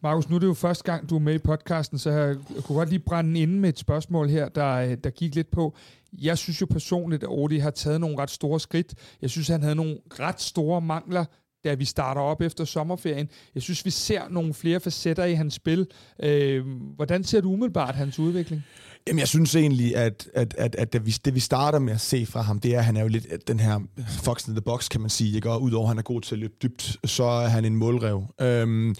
Markus, 0.02 0.28
nu 0.28 0.36
er 0.36 0.40
det 0.40 0.46
jo 0.46 0.54
første 0.54 0.84
gang, 0.84 1.10
du 1.10 1.14
er 1.14 1.20
med 1.20 1.34
i 1.34 1.38
podcasten, 1.38 1.98
så 1.98 2.10
jeg 2.10 2.36
kunne 2.64 2.76
godt 2.76 2.88
lige 2.88 3.02
brænde 3.06 3.40
ind 3.40 3.58
med 3.58 3.68
et 3.68 3.78
spørgsmål 3.78 4.28
her, 4.28 4.48
der, 4.48 4.96
der 4.96 5.10
gik 5.10 5.34
lidt 5.34 5.50
på. 5.50 5.76
Jeg 6.12 6.38
synes 6.38 6.60
jo 6.60 6.66
personligt, 6.66 7.22
at 7.22 7.28
Odi 7.32 7.58
har 7.58 7.70
taget 7.70 8.00
nogle 8.00 8.18
ret 8.18 8.30
store 8.30 8.60
skridt. 8.60 8.94
Jeg 9.22 9.30
synes, 9.30 9.48
han 9.48 9.62
havde 9.62 9.74
nogle 9.74 9.98
ret 10.20 10.40
store 10.40 10.80
mangler 10.80 11.24
da 11.64 11.74
vi 11.74 11.84
starter 11.84 12.20
op 12.20 12.40
efter 12.40 12.64
sommerferien. 12.64 13.28
Jeg 13.54 13.62
synes, 13.62 13.84
vi 13.84 13.90
ser 13.90 14.28
nogle 14.30 14.54
flere 14.54 14.80
facetter 14.80 15.24
i 15.24 15.34
hans 15.34 15.54
spil. 15.54 15.86
Øh, 16.22 16.64
hvordan 16.96 17.24
ser 17.24 17.40
du 17.40 17.52
umiddelbart 17.52 17.94
hans 17.94 18.18
udvikling? 18.18 18.62
Jamen, 19.06 19.18
jeg 19.18 19.28
synes 19.28 19.56
egentlig, 19.56 19.96
at, 19.96 20.28
at, 20.34 20.54
at, 20.58 20.74
at 20.74 20.92
det, 20.92 21.06
vi, 21.06 21.10
det, 21.10 21.34
vi 21.34 21.40
starter 21.40 21.78
med 21.78 21.92
at 21.92 22.00
se 22.00 22.26
fra 22.26 22.40
ham, 22.40 22.60
det 22.60 22.74
er, 22.74 22.78
at 22.78 22.84
han 22.84 22.96
er 22.96 23.02
jo 23.02 23.08
lidt 23.08 23.48
den 23.48 23.60
her 23.60 23.80
fox 24.22 24.48
in 24.48 24.54
the 24.54 24.62
box, 24.62 24.88
kan 24.88 25.00
man 25.00 25.10
sige. 25.10 25.36
Ikke? 25.36 25.50
Og 25.50 25.62
udover 25.62 25.84
at 25.84 25.88
han 25.88 25.98
er 25.98 26.02
god 26.02 26.20
til 26.20 26.34
at 26.34 26.38
løbe 26.38 26.54
dybt, 26.62 26.96
så 27.04 27.24
er 27.24 27.48
han 27.48 27.64
en 27.64 27.76
målrev. 27.76 28.24
Øhm, 28.40 28.94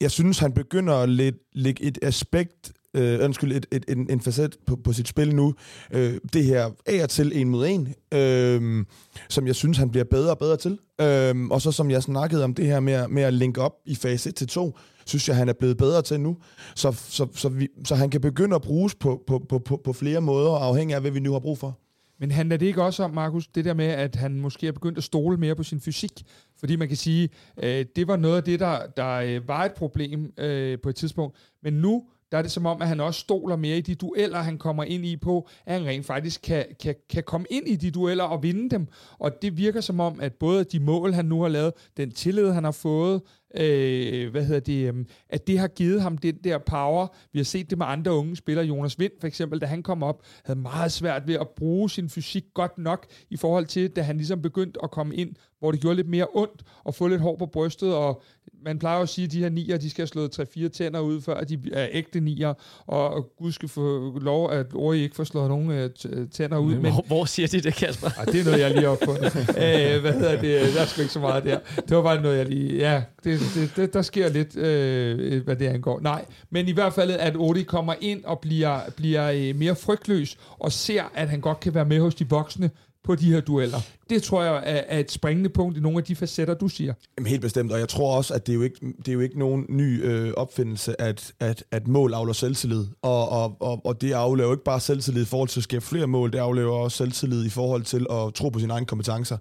jeg 0.00 0.10
synes, 0.10 0.38
han 0.38 0.52
begynder 0.52 0.94
at 0.94 1.08
lægge 1.52 1.82
et 1.82 1.98
aspekt 2.02 2.72
øh, 2.94 3.24
undskyld, 3.24 3.52
et, 3.52 3.66
et, 3.72 3.84
en, 3.88 4.10
en 4.10 4.20
facet 4.20 4.56
på, 4.66 4.76
på 4.76 4.92
sit 4.92 5.08
spil 5.08 5.34
nu. 5.34 5.54
Øh, 5.92 6.14
det 6.32 6.44
her 6.44 6.70
af 6.86 7.02
og 7.02 7.10
til 7.10 7.32
en 7.40 7.48
mod 7.48 7.66
en, 7.66 7.94
øh, 8.14 8.84
som 9.28 9.46
jeg 9.46 9.54
synes, 9.54 9.78
han 9.78 9.90
bliver 9.90 10.04
bedre 10.04 10.30
og 10.30 10.38
bedre 10.38 10.56
til. 10.56 10.78
Øh, 11.00 11.46
og 11.50 11.62
så 11.62 11.72
som 11.72 11.90
jeg 11.90 12.02
snakkede 12.02 12.44
om 12.44 12.54
det 12.54 12.66
her 12.66 12.80
med, 12.80 13.08
med 13.08 13.22
at 13.22 13.34
linke 13.34 13.60
op 13.60 13.74
i 13.86 13.94
fase 13.94 14.28
1 14.28 14.34
til 14.34 14.46
2, 14.48 14.78
synes 15.06 15.28
jeg, 15.28 15.36
han 15.36 15.48
er 15.48 15.52
blevet 15.52 15.76
bedre 15.76 16.02
til 16.02 16.20
nu. 16.20 16.36
Så, 16.74 16.92
så, 16.92 17.26
så, 17.34 17.48
vi, 17.48 17.68
så 17.84 17.94
han 17.94 18.10
kan 18.10 18.20
begynde 18.20 18.54
at 18.54 18.62
bruges 18.62 18.94
på, 18.94 19.22
på, 19.26 19.44
på, 19.48 19.58
på, 19.58 19.80
på 19.84 19.92
flere 19.92 20.20
måder, 20.20 20.50
afhængig 20.50 20.94
af, 20.94 21.00
hvad 21.00 21.10
vi 21.10 21.20
nu 21.20 21.32
har 21.32 21.38
brug 21.38 21.58
for. 21.58 21.78
Men 22.20 22.30
handler 22.30 22.56
det 22.56 22.66
ikke 22.66 22.82
også 22.82 23.02
om, 23.02 23.10
Markus, 23.10 23.46
det 23.46 23.64
der 23.64 23.74
med, 23.74 23.86
at 23.86 24.16
han 24.16 24.40
måske 24.40 24.66
er 24.66 24.72
begyndt 24.72 24.98
at 24.98 25.04
stole 25.04 25.36
mere 25.36 25.54
på 25.54 25.62
sin 25.62 25.80
fysik? 25.80 26.22
Fordi 26.58 26.76
man 26.76 26.88
kan 26.88 26.96
sige, 26.96 27.28
øh, 27.62 27.86
det 27.96 28.08
var 28.08 28.16
noget 28.16 28.36
af 28.36 28.44
det, 28.44 28.60
der, 28.60 28.86
der 28.96 29.08
øh, 29.08 29.48
var 29.48 29.64
et 29.64 29.72
problem 29.72 30.32
øh, 30.38 30.78
på 30.82 30.88
et 30.88 30.96
tidspunkt. 30.96 31.36
Men 31.62 31.72
nu 31.72 32.04
der 32.32 32.38
er 32.38 32.42
det 32.42 32.50
som 32.50 32.66
om, 32.66 32.82
at 32.82 32.88
han 32.88 33.00
også 33.00 33.20
stoler 33.20 33.56
mere 33.56 33.78
i 33.78 33.80
de 33.80 33.94
dueller, 33.94 34.38
han 34.38 34.58
kommer 34.58 34.84
ind 34.84 35.04
i 35.06 35.16
på, 35.16 35.48
at 35.66 35.74
han 35.74 35.86
rent 35.86 36.06
faktisk 36.06 36.42
kan, 36.42 36.64
kan, 36.82 36.94
kan 37.10 37.22
komme 37.22 37.46
ind 37.50 37.68
i 37.68 37.76
de 37.76 37.90
dueller 37.90 38.24
og 38.24 38.42
vinde 38.42 38.70
dem. 38.70 38.86
Og 39.18 39.42
det 39.42 39.56
virker 39.56 39.80
som 39.80 40.00
om, 40.00 40.20
at 40.20 40.34
både 40.34 40.64
de 40.64 40.80
mål, 40.80 41.12
han 41.12 41.24
nu 41.24 41.42
har 41.42 41.48
lavet, 41.48 41.72
den 41.96 42.10
tillid, 42.10 42.50
han 42.50 42.64
har 42.64 42.70
fået, 42.70 43.22
øh, 43.56 44.30
hvad 44.30 44.44
hedder 44.44 44.60
det, 44.60 44.94
øh, 44.94 45.04
at 45.28 45.46
det 45.46 45.58
har 45.58 45.68
givet 45.68 46.02
ham 46.02 46.18
den 46.18 46.34
der 46.44 46.58
power. 46.58 47.06
Vi 47.32 47.38
har 47.38 47.44
set 47.44 47.70
det 47.70 47.78
med 47.78 47.86
andre 47.88 48.12
unge 48.12 48.36
spillere. 48.36 48.66
Jonas 48.66 48.98
Vind 48.98 49.12
for 49.20 49.26
eksempel, 49.26 49.60
da 49.60 49.66
han 49.66 49.82
kom 49.82 50.02
op, 50.02 50.22
havde 50.44 50.60
meget 50.60 50.92
svært 50.92 51.26
ved 51.26 51.34
at 51.34 51.48
bruge 51.48 51.90
sin 51.90 52.08
fysik 52.08 52.44
godt 52.54 52.78
nok 52.78 53.06
i 53.30 53.36
forhold 53.36 53.66
til, 53.66 53.90
da 53.90 54.02
han 54.02 54.16
ligesom 54.16 54.42
begyndte 54.42 54.80
at 54.82 54.90
komme 54.90 55.16
ind, 55.16 55.34
hvor 55.58 55.70
det 55.70 55.80
gjorde 55.80 55.96
lidt 55.96 56.08
mere 56.08 56.26
ondt 56.34 56.62
og 56.84 56.94
få 56.94 57.06
lidt 57.06 57.20
hår 57.20 57.36
på 57.36 57.46
brystet, 57.46 57.94
og 57.94 58.22
man 58.64 58.78
plejer 58.78 58.96
jo 58.96 59.02
at 59.02 59.08
sige, 59.08 59.24
at 59.24 59.32
de 59.32 59.38
her 59.38 59.48
nier, 59.48 59.76
de 59.76 59.90
skal 59.90 60.02
have 60.02 60.06
slået 60.06 60.40
3-4 60.40 60.68
tænder 60.68 61.00
ud, 61.00 61.20
før 61.20 61.40
de 61.40 61.60
er 61.72 61.88
ægte 61.92 62.20
nier, 62.20 62.54
og 62.86 63.30
Gud 63.38 63.52
skal 63.52 63.68
få 63.68 64.18
lov, 64.18 64.50
at 64.50 64.66
Ori 64.74 65.02
ikke 65.02 65.16
får 65.16 65.24
slået 65.24 65.48
nogen 65.48 65.70
øh, 65.70 65.90
tænder 66.30 66.58
ud. 66.58 66.74
Men, 66.74 66.92
hvor, 66.92 67.04
hvor 67.06 67.24
siger 67.24 67.48
de 67.48 67.60
det, 67.60 67.74
Kasper? 67.74 68.08
Ej, 68.18 68.24
det 68.24 68.40
er 68.40 68.44
noget, 68.44 68.60
jeg 68.60 68.70
lige 68.70 68.82
har 68.82 68.88
opfundet. 68.88 69.36
Æh, 69.36 70.00
hvad 70.00 70.12
hedder 70.12 70.40
det? 70.40 70.74
Der 70.74 70.80
er 70.80 70.86
sgu 70.86 71.00
ikke 71.00 71.12
så 71.12 71.20
meget 71.20 71.44
der. 71.44 71.58
Det 71.88 71.96
var 71.96 72.02
bare 72.02 72.22
noget, 72.22 72.38
jeg 72.38 72.48
lige... 72.48 72.76
Ja, 72.76 73.02
det, 73.24 73.39
det, 73.54 73.72
det, 73.76 73.94
der 73.94 74.02
sker 74.02 74.28
lidt, 74.28 74.56
øh, 74.56 75.44
hvad 75.44 75.56
det 75.56 75.66
angår. 75.66 76.00
Nej, 76.00 76.24
men 76.50 76.68
i 76.68 76.72
hvert 76.72 76.92
fald, 76.92 77.10
at 77.10 77.36
Odi 77.36 77.62
kommer 77.62 77.94
ind 78.00 78.24
og 78.24 78.38
bliver, 78.38 78.80
bliver 78.96 79.30
øh, 79.30 79.56
mere 79.56 79.76
frygtløs, 79.76 80.36
og 80.58 80.72
ser, 80.72 81.02
at 81.14 81.28
han 81.28 81.40
godt 81.40 81.60
kan 81.60 81.74
være 81.74 81.84
med 81.84 82.00
hos 82.00 82.14
de 82.14 82.28
voksne, 82.28 82.70
på 83.04 83.14
de 83.14 83.32
her 83.32 83.40
dueller 83.40 83.78
det 84.10 84.22
tror 84.22 84.42
jeg 84.42 84.54
er, 84.54 84.82
er 84.88 84.98
et 84.98 85.10
springende 85.10 85.50
punkt 85.50 85.76
i 85.78 85.80
nogle 85.80 85.98
af 85.98 86.04
de 86.04 86.16
facetter, 86.16 86.54
du 86.54 86.68
siger. 86.68 86.94
Jamen, 87.18 87.28
helt 87.28 87.42
bestemt, 87.42 87.72
og 87.72 87.78
jeg 87.78 87.88
tror 87.88 88.16
også, 88.16 88.34
at 88.34 88.46
det 88.46 88.52
er 88.52 88.56
jo 88.56 88.62
ikke, 88.62 88.76
det 88.98 89.08
er 89.08 89.12
jo 89.12 89.20
ikke 89.20 89.38
nogen 89.38 89.66
ny 89.68 90.04
øh, 90.04 90.32
opfindelse, 90.36 91.00
at, 91.00 91.32
at, 91.40 91.64
at 91.70 91.88
mål 91.88 92.14
afler 92.14 92.32
selvtillid. 92.32 92.86
Og, 93.02 93.28
og, 93.28 93.56
og, 93.60 93.86
og 93.86 94.00
det 94.00 94.12
aflever 94.12 94.48
jo 94.48 94.54
ikke 94.54 94.64
bare 94.64 94.80
selvtillid 94.80 95.22
i 95.22 95.26
forhold 95.26 95.48
til 95.48 95.60
at 95.60 95.64
skabe 95.64 95.84
flere 95.84 96.06
mål, 96.06 96.32
det 96.32 96.38
aflever 96.38 96.72
også 96.72 96.96
selvtillid 96.96 97.46
i 97.46 97.48
forhold 97.48 97.82
til 97.82 98.06
at 98.10 98.34
tro 98.34 98.48
på 98.48 98.58
sine 98.58 98.72
egne 98.72 98.86
kompetencer. 98.86 99.36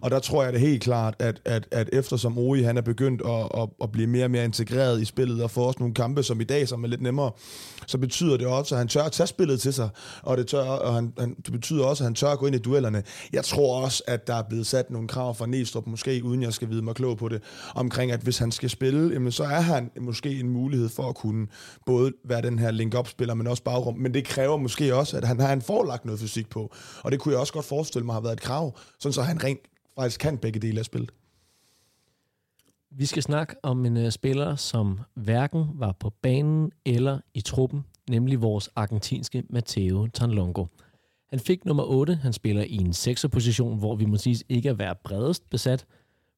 Og 0.00 0.10
der 0.10 0.18
tror 0.18 0.44
jeg 0.44 0.52
det 0.52 0.60
helt 0.60 0.82
klart, 0.82 1.14
at, 1.18 1.40
at, 1.44 1.66
at 1.70 1.88
eftersom 1.92 2.38
Ori 2.38 2.62
han 2.62 2.76
er 2.76 2.82
begyndt 2.82 3.22
at, 3.26 3.62
at, 3.62 3.68
at 3.82 3.92
blive 3.92 4.06
mere 4.06 4.24
og 4.24 4.30
mere 4.30 4.44
integreret 4.44 5.02
i 5.02 5.04
spillet, 5.04 5.42
og 5.42 5.50
få 5.50 5.60
også 5.60 5.78
nogle 5.78 5.94
kampe 5.94 6.22
som 6.22 6.40
i 6.40 6.44
dag, 6.44 6.68
som 6.68 6.84
er 6.84 6.88
lidt 6.88 7.02
nemmere, 7.02 7.30
så 7.86 7.98
betyder 7.98 8.36
det 8.36 8.46
også, 8.46 8.74
at 8.74 8.78
han 8.78 8.88
tør 8.88 9.02
at 9.02 9.12
tage 9.12 9.26
spillet 9.26 9.60
til 9.60 9.72
sig, 9.72 9.88
og 10.22 10.36
det, 10.36 10.46
tør, 10.46 10.60
og 10.60 10.94
han, 10.94 11.12
han, 11.18 11.34
det 11.34 11.52
betyder 11.52 11.84
også, 11.84 12.04
at 12.04 12.06
han 12.06 12.14
tør 12.14 12.28
at 12.28 12.38
gå 12.38 12.46
ind 12.46 12.54
i 12.54 12.58
duellerne. 12.58 13.02
Jeg 13.32 13.44
tror 13.44 13.82
også, 13.82 14.02
at 14.06 14.13
at 14.14 14.26
der 14.26 14.34
er 14.34 14.42
blevet 14.42 14.66
sat 14.66 14.90
nogle 14.90 15.08
krav 15.08 15.34
fra 15.34 15.46
Næstrup, 15.46 15.86
måske 15.86 16.24
uden 16.24 16.42
jeg 16.42 16.52
skal 16.52 16.70
vide 16.70 16.82
mig 16.82 16.94
klog 16.94 17.18
på 17.18 17.28
det, 17.28 17.42
omkring 17.74 18.12
at 18.12 18.20
hvis 18.20 18.38
han 18.38 18.52
skal 18.52 18.70
spille, 18.70 19.12
jamen, 19.12 19.32
så 19.32 19.44
er 19.44 19.60
han 19.60 19.90
måske 20.00 20.40
en 20.40 20.48
mulighed 20.48 20.88
for 20.88 21.08
at 21.08 21.14
kunne 21.14 21.46
både 21.86 22.12
være 22.24 22.42
den 22.42 22.58
her 22.58 22.70
link-up-spiller, 22.70 23.34
men 23.34 23.46
også 23.46 23.62
bagrum. 23.62 23.98
Men 23.98 24.14
det 24.14 24.24
kræver 24.24 24.56
måske 24.56 24.94
også, 24.94 25.16
at 25.16 25.24
han 25.24 25.40
har 25.40 25.52
en 25.52 25.62
forlagt 25.62 26.04
noget 26.04 26.20
fysik 26.20 26.48
på. 26.48 26.74
Og 27.02 27.12
det 27.12 27.20
kunne 27.20 27.32
jeg 27.32 27.40
også 27.40 27.52
godt 27.52 27.64
forestille 27.64 28.06
mig 28.06 28.14
har 28.14 28.20
været 28.20 28.32
et 28.32 28.40
krav, 28.40 28.78
sådan 28.98 29.12
så 29.12 29.22
han 29.22 29.44
rent 29.44 29.60
faktisk 29.98 30.20
kan 30.20 30.38
begge 30.38 30.60
dele 30.60 30.78
af 30.78 30.84
spillet. 30.84 31.10
Vi 32.90 33.06
skal 33.06 33.22
snakke 33.22 33.54
om 33.62 33.84
en 33.86 33.96
uh, 33.96 34.10
spiller, 34.10 34.56
som 34.56 35.00
hverken 35.14 35.64
var 35.74 35.92
på 35.92 36.10
banen 36.10 36.70
eller 36.84 37.18
i 37.34 37.40
truppen, 37.40 37.84
nemlig 38.10 38.42
vores 38.42 38.70
argentinske 38.76 39.42
Matteo 39.50 40.06
Tanlongo. 40.06 40.66
Han 41.34 41.40
fik 41.40 41.64
nummer 41.64 41.84
8. 41.84 42.14
Han 42.14 42.32
spiller 42.32 42.62
i 42.62 42.74
en 42.74 42.90
6'er 42.90 43.28
position, 43.28 43.78
hvor 43.78 43.96
vi 43.96 44.04
må 44.04 44.16
sige 44.16 44.44
ikke 44.48 44.68
er 44.68 44.72
være 44.72 44.94
bredest 45.04 45.50
besat. 45.50 45.86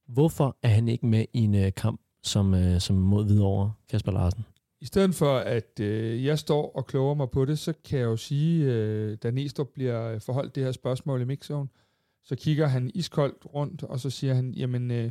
Hvorfor 0.08 0.56
er 0.62 0.68
han 0.68 0.88
ikke 0.88 1.06
med 1.06 1.24
i 1.32 1.38
en 1.38 1.54
uh, 1.54 1.68
kamp 1.76 2.00
som, 2.22 2.54
uh, 2.54 2.78
som 2.78 2.96
mod 2.96 3.24
Hvidovre, 3.24 3.72
Kasper 3.90 4.12
Larsen? 4.12 4.44
I 4.80 4.86
stedet 4.86 5.14
for, 5.14 5.36
at 5.36 5.80
øh, 5.80 6.24
jeg 6.24 6.38
står 6.38 6.72
og 6.76 6.86
kloger 6.86 7.14
mig 7.14 7.30
på 7.30 7.44
det, 7.44 7.58
så 7.58 7.72
kan 7.84 7.98
jeg 7.98 8.04
jo 8.04 8.16
sige, 8.16 8.64
øh, 8.64 9.16
da 9.22 9.30
Næstrup 9.30 9.68
bliver 9.74 10.18
forholdt 10.18 10.54
det 10.54 10.64
her 10.64 10.72
spørgsmål 10.72 11.20
i 11.20 11.24
mixzone, 11.24 11.68
så 12.24 12.36
kigger 12.36 12.66
han 12.66 12.90
iskoldt 12.94 13.46
rundt, 13.54 13.82
og 13.82 14.00
så 14.00 14.10
siger 14.10 14.34
han, 14.34 14.54
jamen, 14.54 14.90
øh, 14.90 15.10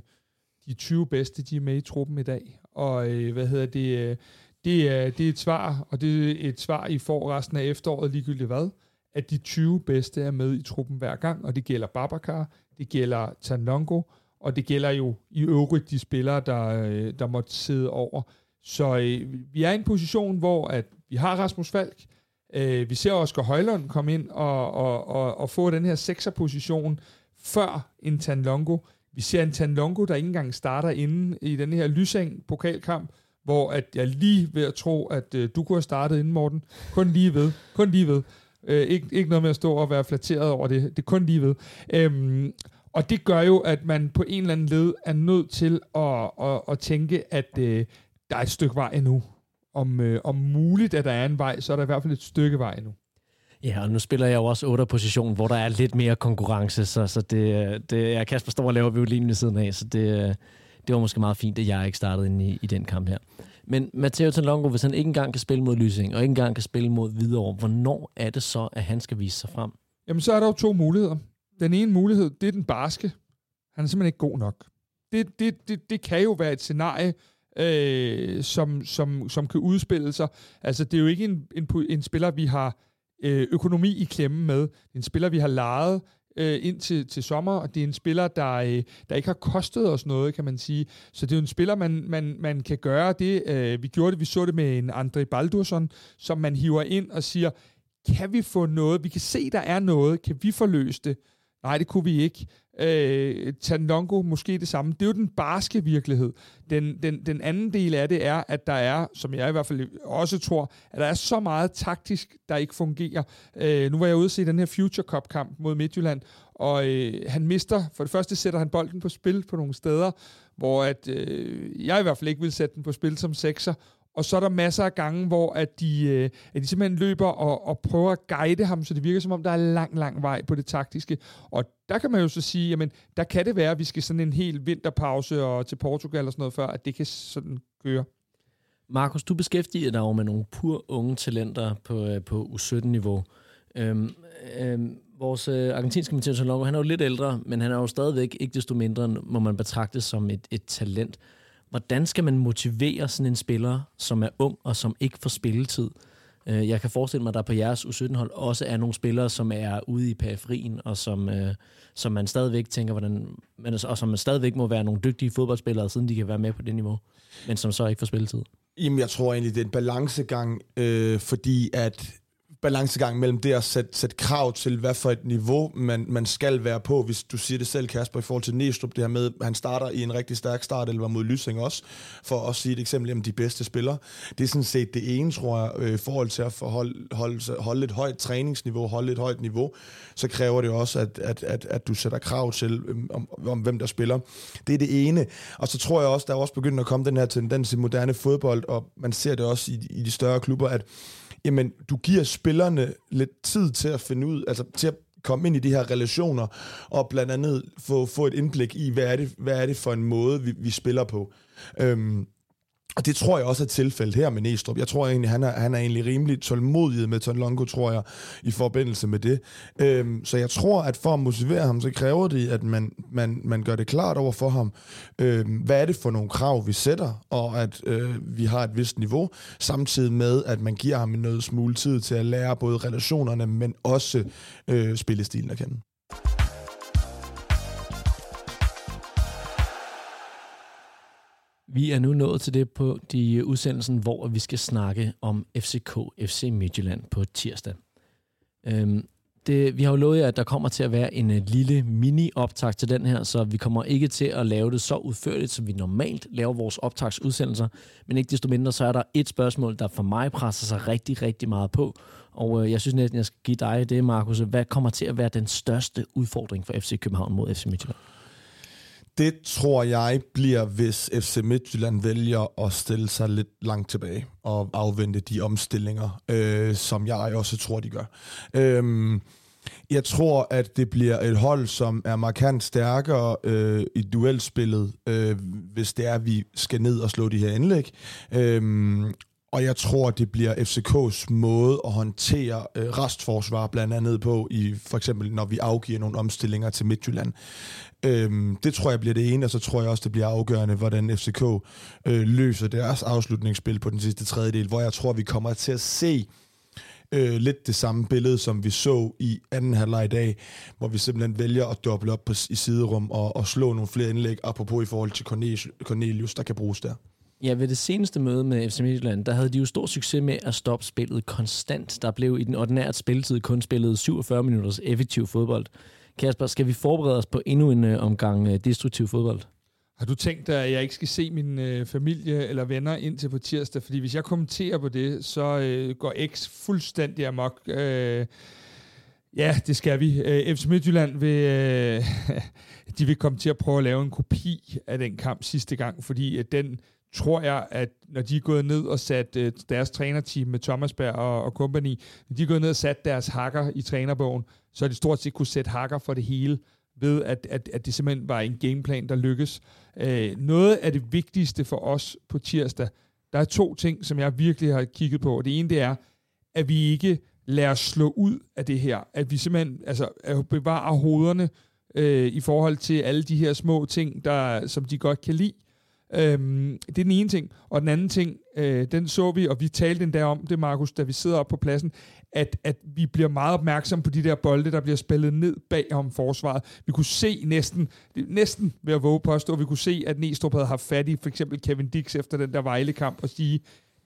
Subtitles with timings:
[0.68, 2.60] de 20 bedste, de er med i truppen i dag.
[2.72, 3.98] Og øh, hvad hedder det?
[3.98, 4.16] Øh,
[4.64, 7.64] det er, det er et svar, og det er et svar, I får resten af
[7.64, 8.70] efteråret, ligegyldigt hvad,
[9.16, 12.90] at de 20 bedste er med i truppen hver gang, og det gælder Babacar, det
[12.90, 14.02] gælder Tanongo,
[14.40, 18.22] og det gælder jo i øvrigt de spillere, der, øh, der måtte sidde over.
[18.64, 22.06] Så øh, vi er i en position, hvor at vi har Rasmus Falk,
[22.54, 27.00] øh, vi ser Oscar Højlund komme ind og, og, og, og få den her sekserposition
[27.40, 28.78] før en Tanlongo.
[29.14, 33.10] Vi ser en Tanlongo, der ikke engang starter inde i den her Lysang-pokalkamp,
[33.44, 36.64] hvor at jeg lige ved at tro, at øh, du kunne have startet inden, Morten.
[36.94, 37.52] Kun lige ved.
[37.74, 38.22] Kun lige ved.
[38.68, 40.82] Øh, ikke, ikke noget med at stå og være flatteret over det.
[40.84, 41.56] Det er kun lige ved.
[41.94, 42.54] Øhm,
[42.94, 46.32] og det gør jo, at man på en eller anden led er nødt til at,
[46.42, 47.86] at, at tænke, at øh,
[48.30, 49.24] der er et stykke vej endnu.
[49.74, 52.14] Om, øh, om muligt, at der er en vej, så er der i hvert fald
[52.14, 52.94] et stykke vej endnu.
[53.64, 56.86] Ja, og nu spiller jeg jo også 8 position, hvor der er lidt mere konkurrence,
[56.86, 60.00] så, så det, det er Kasper står og laver violinen ved siden af, så det,
[60.00, 60.36] øh,
[60.88, 63.18] det var måske meget fint, at jeg ikke startede ind i, i den kamp her.
[63.68, 66.62] Men Matteo Talongo, hvis han ikke engang kan spille mod Lysing, og ikke engang kan
[66.62, 69.72] spille mod Hvidovre, hvornår er det så, at han skal vise sig frem?
[70.08, 71.16] Jamen, så er der jo to muligheder.
[71.60, 73.12] Den ene mulighed, det er den barske.
[73.76, 74.66] Han er simpelthen ikke god nok.
[75.12, 77.14] Det, det, det, det kan jo være et scenarie,
[77.58, 80.28] øh, som, som, som kan udspille sig.
[80.62, 82.78] Altså, det er jo ikke en, en, en spiller, vi har
[83.24, 84.62] øh, økonomi i klemme med.
[84.62, 86.02] Det er en spiller, vi har lejet
[86.38, 89.34] øh, ind til, til sommer, og det er en spiller, der, øh, der ikke har
[89.34, 90.86] kostet os noget, kan man sige.
[91.14, 93.44] Så det er jo en spiller, man, man, man kan gøre det.
[93.48, 97.12] Øh, vi gjorde det, vi så det med en André Baldursson, som man hiver ind
[97.12, 97.50] og siger,
[98.14, 99.04] kan vi få noget?
[99.04, 100.22] Vi kan se, der er noget.
[100.22, 101.18] Kan vi forløse det?
[101.64, 102.48] Nej, det kunne vi ikke.
[102.80, 104.92] Øh, Tanongo, måske det samme.
[104.92, 106.34] Det er jo den barske virkelighed.
[106.70, 109.66] Den, den, den anden del af det er, at der er, som jeg i hvert
[109.66, 113.24] fald også tror, at der er så meget taktisk, der ikke fungerer.
[113.58, 116.22] Øh, nu var jeg ude og se den her Future Cup-kamp mod Midtjylland,
[116.56, 120.12] og øh, han mister, for det første sætter han bolden på spil på nogle steder,
[120.56, 123.74] hvor at, øh, jeg i hvert fald ikke vil sætte den på spil som sekser,
[124.16, 127.28] og så er der masser af gange, hvor at de, øh, at de simpelthen løber
[127.28, 130.22] og, og prøver at guide ham, så det virker som om, der er lang, lang
[130.22, 131.18] vej på det taktiske.
[131.52, 134.04] Og der kan man jo så sige, jamen, der kan det være, at vi skal
[134.04, 137.58] sådan en hel vinterpause og til Portugal og sådan noget før, at det kan sådan
[137.84, 138.04] køre.
[138.90, 143.24] Markus, du beskæftiger dig jo med nogle pur unge talenter på, øh, på U17-niveau.
[143.76, 144.10] Øhm,
[144.60, 147.88] øhm, vores øh, argentinske Matheus Longo, han er jo lidt ældre, men han er jo
[147.88, 151.18] stadigvæk ikke desto mindre, må man betragte som et, et talent.
[151.70, 155.90] Hvordan skal man motivere sådan en spiller, som er ung og som ikke får spilletid?
[156.48, 159.52] Øh, jeg kan forestille mig, at der på jeres U17-hold også er nogle spillere, som
[159.52, 161.56] er ude i periferien, og som, øh,
[161.96, 165.32] som man stadigvæk tænker, hvordan, men, altså, og som man stadigvæk må være nogle dygtige
[165.32, 166.98] fodboldspillere, siden de kan være med på det niveau,
[167.48, 168.42] men som så ikke får spilletid.
[168.78, 172.14] Jamen, jeg tror egentlig, det er en balancegang, øh, fordi at
[172.66, 176.64] balancegang mellem det at sætte, sætte krav til, hvad for et niveau man, man skal
[176.64, 179.26] være på, hvis du siger det selv, Kasper, i forhold til Næstrup, det her med,
[179.26, 181.84] at han starter i en rigtig stærk start, eller var mod Lysing også,
[182.24, 183.98] for at sige et eksempel om de bedste spillere.
[184.38, 187.42] Det er sådan set det ene, tror jeg, øh, i forhold til at forholde, holde,
[187.60, 189.72] holde et højt træningsniveau, holde et højt niveau,
[190.16, 193.60] så kræver det også, at, at, at, at du sætter krav til, øhm, om, om
[193.60, 194.20] hvem der spiller.
[194.68, 195.26] Det er det ene.
[195.58, 197.76] Og så tror jeg også, der er også begyndt at komme den her tendens i
[197.76, 200.86] moderne fodbold, og man ser det også i, i de større klubber, at
[201.46, 205.56] jamen, du giver spillerne lidt tid til at finde ud, altså til at komme ind
[205.56, 206.48] i de her relationer,
[206.90, 209.94] og blandt andet få, få et indblik i, hvad er det, hvad er det for
[209.94, 211.32] en måde, vi, vi spiller på.
[211.80, 212.28] Øhm,
[212.96, 214.78] og det tror jeg også er tilfældet her med Næstrup.
[214.78, 218.02] Jeg tror egentlig, han er, han er egentlig rimelig tålmodig med Tonlongo, tror jeg,
[218.44, 219.40] i forbindelse med det.
[219.82, 223.42] Øhm, så jeg tror, at for at motivere ham, så kræver det, at man, man,
[223.44, 224.74] man gør det klart over for ham,
[225.22, 228.78] øhm, hvad er det for nogle krav, vi sætter, og at øh, vi har et
[228.78, 229.30] vist niveau,
[229.60, 233.74] samtidig med, at man giver ham noget smule tid til at lære både relationerne, men
[233.84, 234.24] også
[234.68, 235.76] øh, spillestilen at kende.
[241.76, 246.00] Vi er nu nået til det på de udsendelsen, hvor vi skal snakke om FCK
[246.26, 247.74] FC Midtjylland på tirsdag.
[248.68, 249.08] Øhm,
[249.48, 251.84] det, vi har jo lovet jer, at der kommer til at være en øh, lille
[251.84, 255.68] mini-optag til den her, så vi kommer ikke til at lave det så udførligt, som
[255.68, 257.68] vi normalt laver vores optagsudsendelser.
[258.08, 261.22] Men ikke desto mindre, så er der et spørgsmål, der for mig presser sig rigtig,
[261.22, 261.94] rigtig meget på.
[262.32, 264.40] Og øh, jeg synes næsten, jeg skal give dig det, Markus.
[264.40, 267.98] Hvad kommer til at være den største udfordring for FC København mod FC Midtjylland?
[269.18, 274.70] Det tror jeg bliver, hvis FC Midtjylland vælger at stille sig lidt langt tilbage og
[274.74, 278.06] afvente de omstillinger, øh, som jeg også tror, de gør.
[278.54, 279.20] Øh,
[279.90, 285.38] jeg tror, at det bliver et hold, som er markant stærkere øh, i duelspillet, øh,
[285.74, 287.92] hvis det er, at vi skal ned og slå de her indlæg.
[288.32, 288.62] Øh,
[289.56, 294.76] og jeg tror, det bliver FCK's måde at håndtere øh, restforsvar blandt andet på, i
[294.86, 297.34] for eksempel når vi afgiver nogle omstillinger til Midtjylland.
[298.06, 300.76] Øhm, det tror jeg bliver det ene, og så tror jeg også, det bliver afgørende,
[300.76, 301.42] hvordan FCK
[302.06, 305.82] øh, løser deres afslutningsspil på den sidste tredjedel, hvor jeg tror, vi kommer til at
[305.82, 306.28] se
[307.12, 310.38] øh, lidt det samme billede, som vi så i anden halvleg i dag,
[310.78, 314.10] hvor vi simpelthen vælger at doble op på, i siderum og, og slå nogle flere
[314.10, 316.94] indlæg, apropos i forhold til Cornelius, Cornelius der kan bruges der.
[317.44, 320.38] Ja, ved det seneste møde med FC Midtjylland, der havde de jo stor succes med
[320.44, 322.02] at stoppe spillet konstant.
[322.02, 325.66] Der blev i den ordinære spilletid kun spillet 47 minutters effektiv fodbold.
[326.18, 329.40] Kasper, skal vi forberede os på endnu en øh, omgang øh, destruktiv fodbold?
[329.98, 333.30] Har du tænkt dig, at jeg ikke skal se min øh, familie eller venner indtil
[333.30, 333.84] på tirsdag?
[333.84, 337.62] Fordi hvis jeg kommenterer på det, så øh, går X fuldstændig amok.
[337.68, 338.26] Øh,
[339.36, 340.22] ja, det skal vi.
[340.22, 342.04] Øh, FC Midtjylland vil, øh,
[342.98, 346.04] de vil komme til at prøve at lave en kopi af den kamp sidste gang,
[346.04, 346.80] fordi at den
[347.16, 350.94] tror jeg, at når de er gået ned og sat øh, deres trænerteam med Thomas
[350.94, 352.00] Berg og, og company,
[352.30, 354.44] når de er gået ned og sat deres hakker i trænerbogen,
[354.74, 356.60] så har de stort set kunne sætte hakker for det hele,
[357.00, 359.62] ved at, at, at det simpelthen var en gameplan, der lykkes.
[359.98, 362.88] Øh, noget af det vigtigste for os på tirsdag,
[363.34, 365.42] der er to ting, som jeg virkelig har kigget på.
[365.46, 365.96] Det ene det er,
[366.56, 369.00] at vi ikke lader os slå ud af det her.
[369.14, 370.10] At vi simpelthen altså,
[370.50, 371.50] bevarer hovederne
[371.96, 375.54] øh, i forhold til alle de her små ting, der, som de godt kan lide.
[376.18, 377.52] Øhm, det er den ene ting.
[377.70, 380.92] Og den anden ting, øh, den så vi, og vi talte endda om det, Markus,
[380.92, 381.92] da vi sidder op på pladsen,
[382.32, 385.86] at, at vi bliver meget opmærksom på de der bolde, der bliver spillet ned bag
[385.92, 386.64] om forsvaret.
[386.86, 387.90] Vi kunne se næsten,
[388.28, 391.16] næsten ved at våge påstå, at vi kunne se, at Næstrup havde haft fat i
[391.22, 393.60] for eksempel Kevin Dix efter den der Vejle-kamp og sige,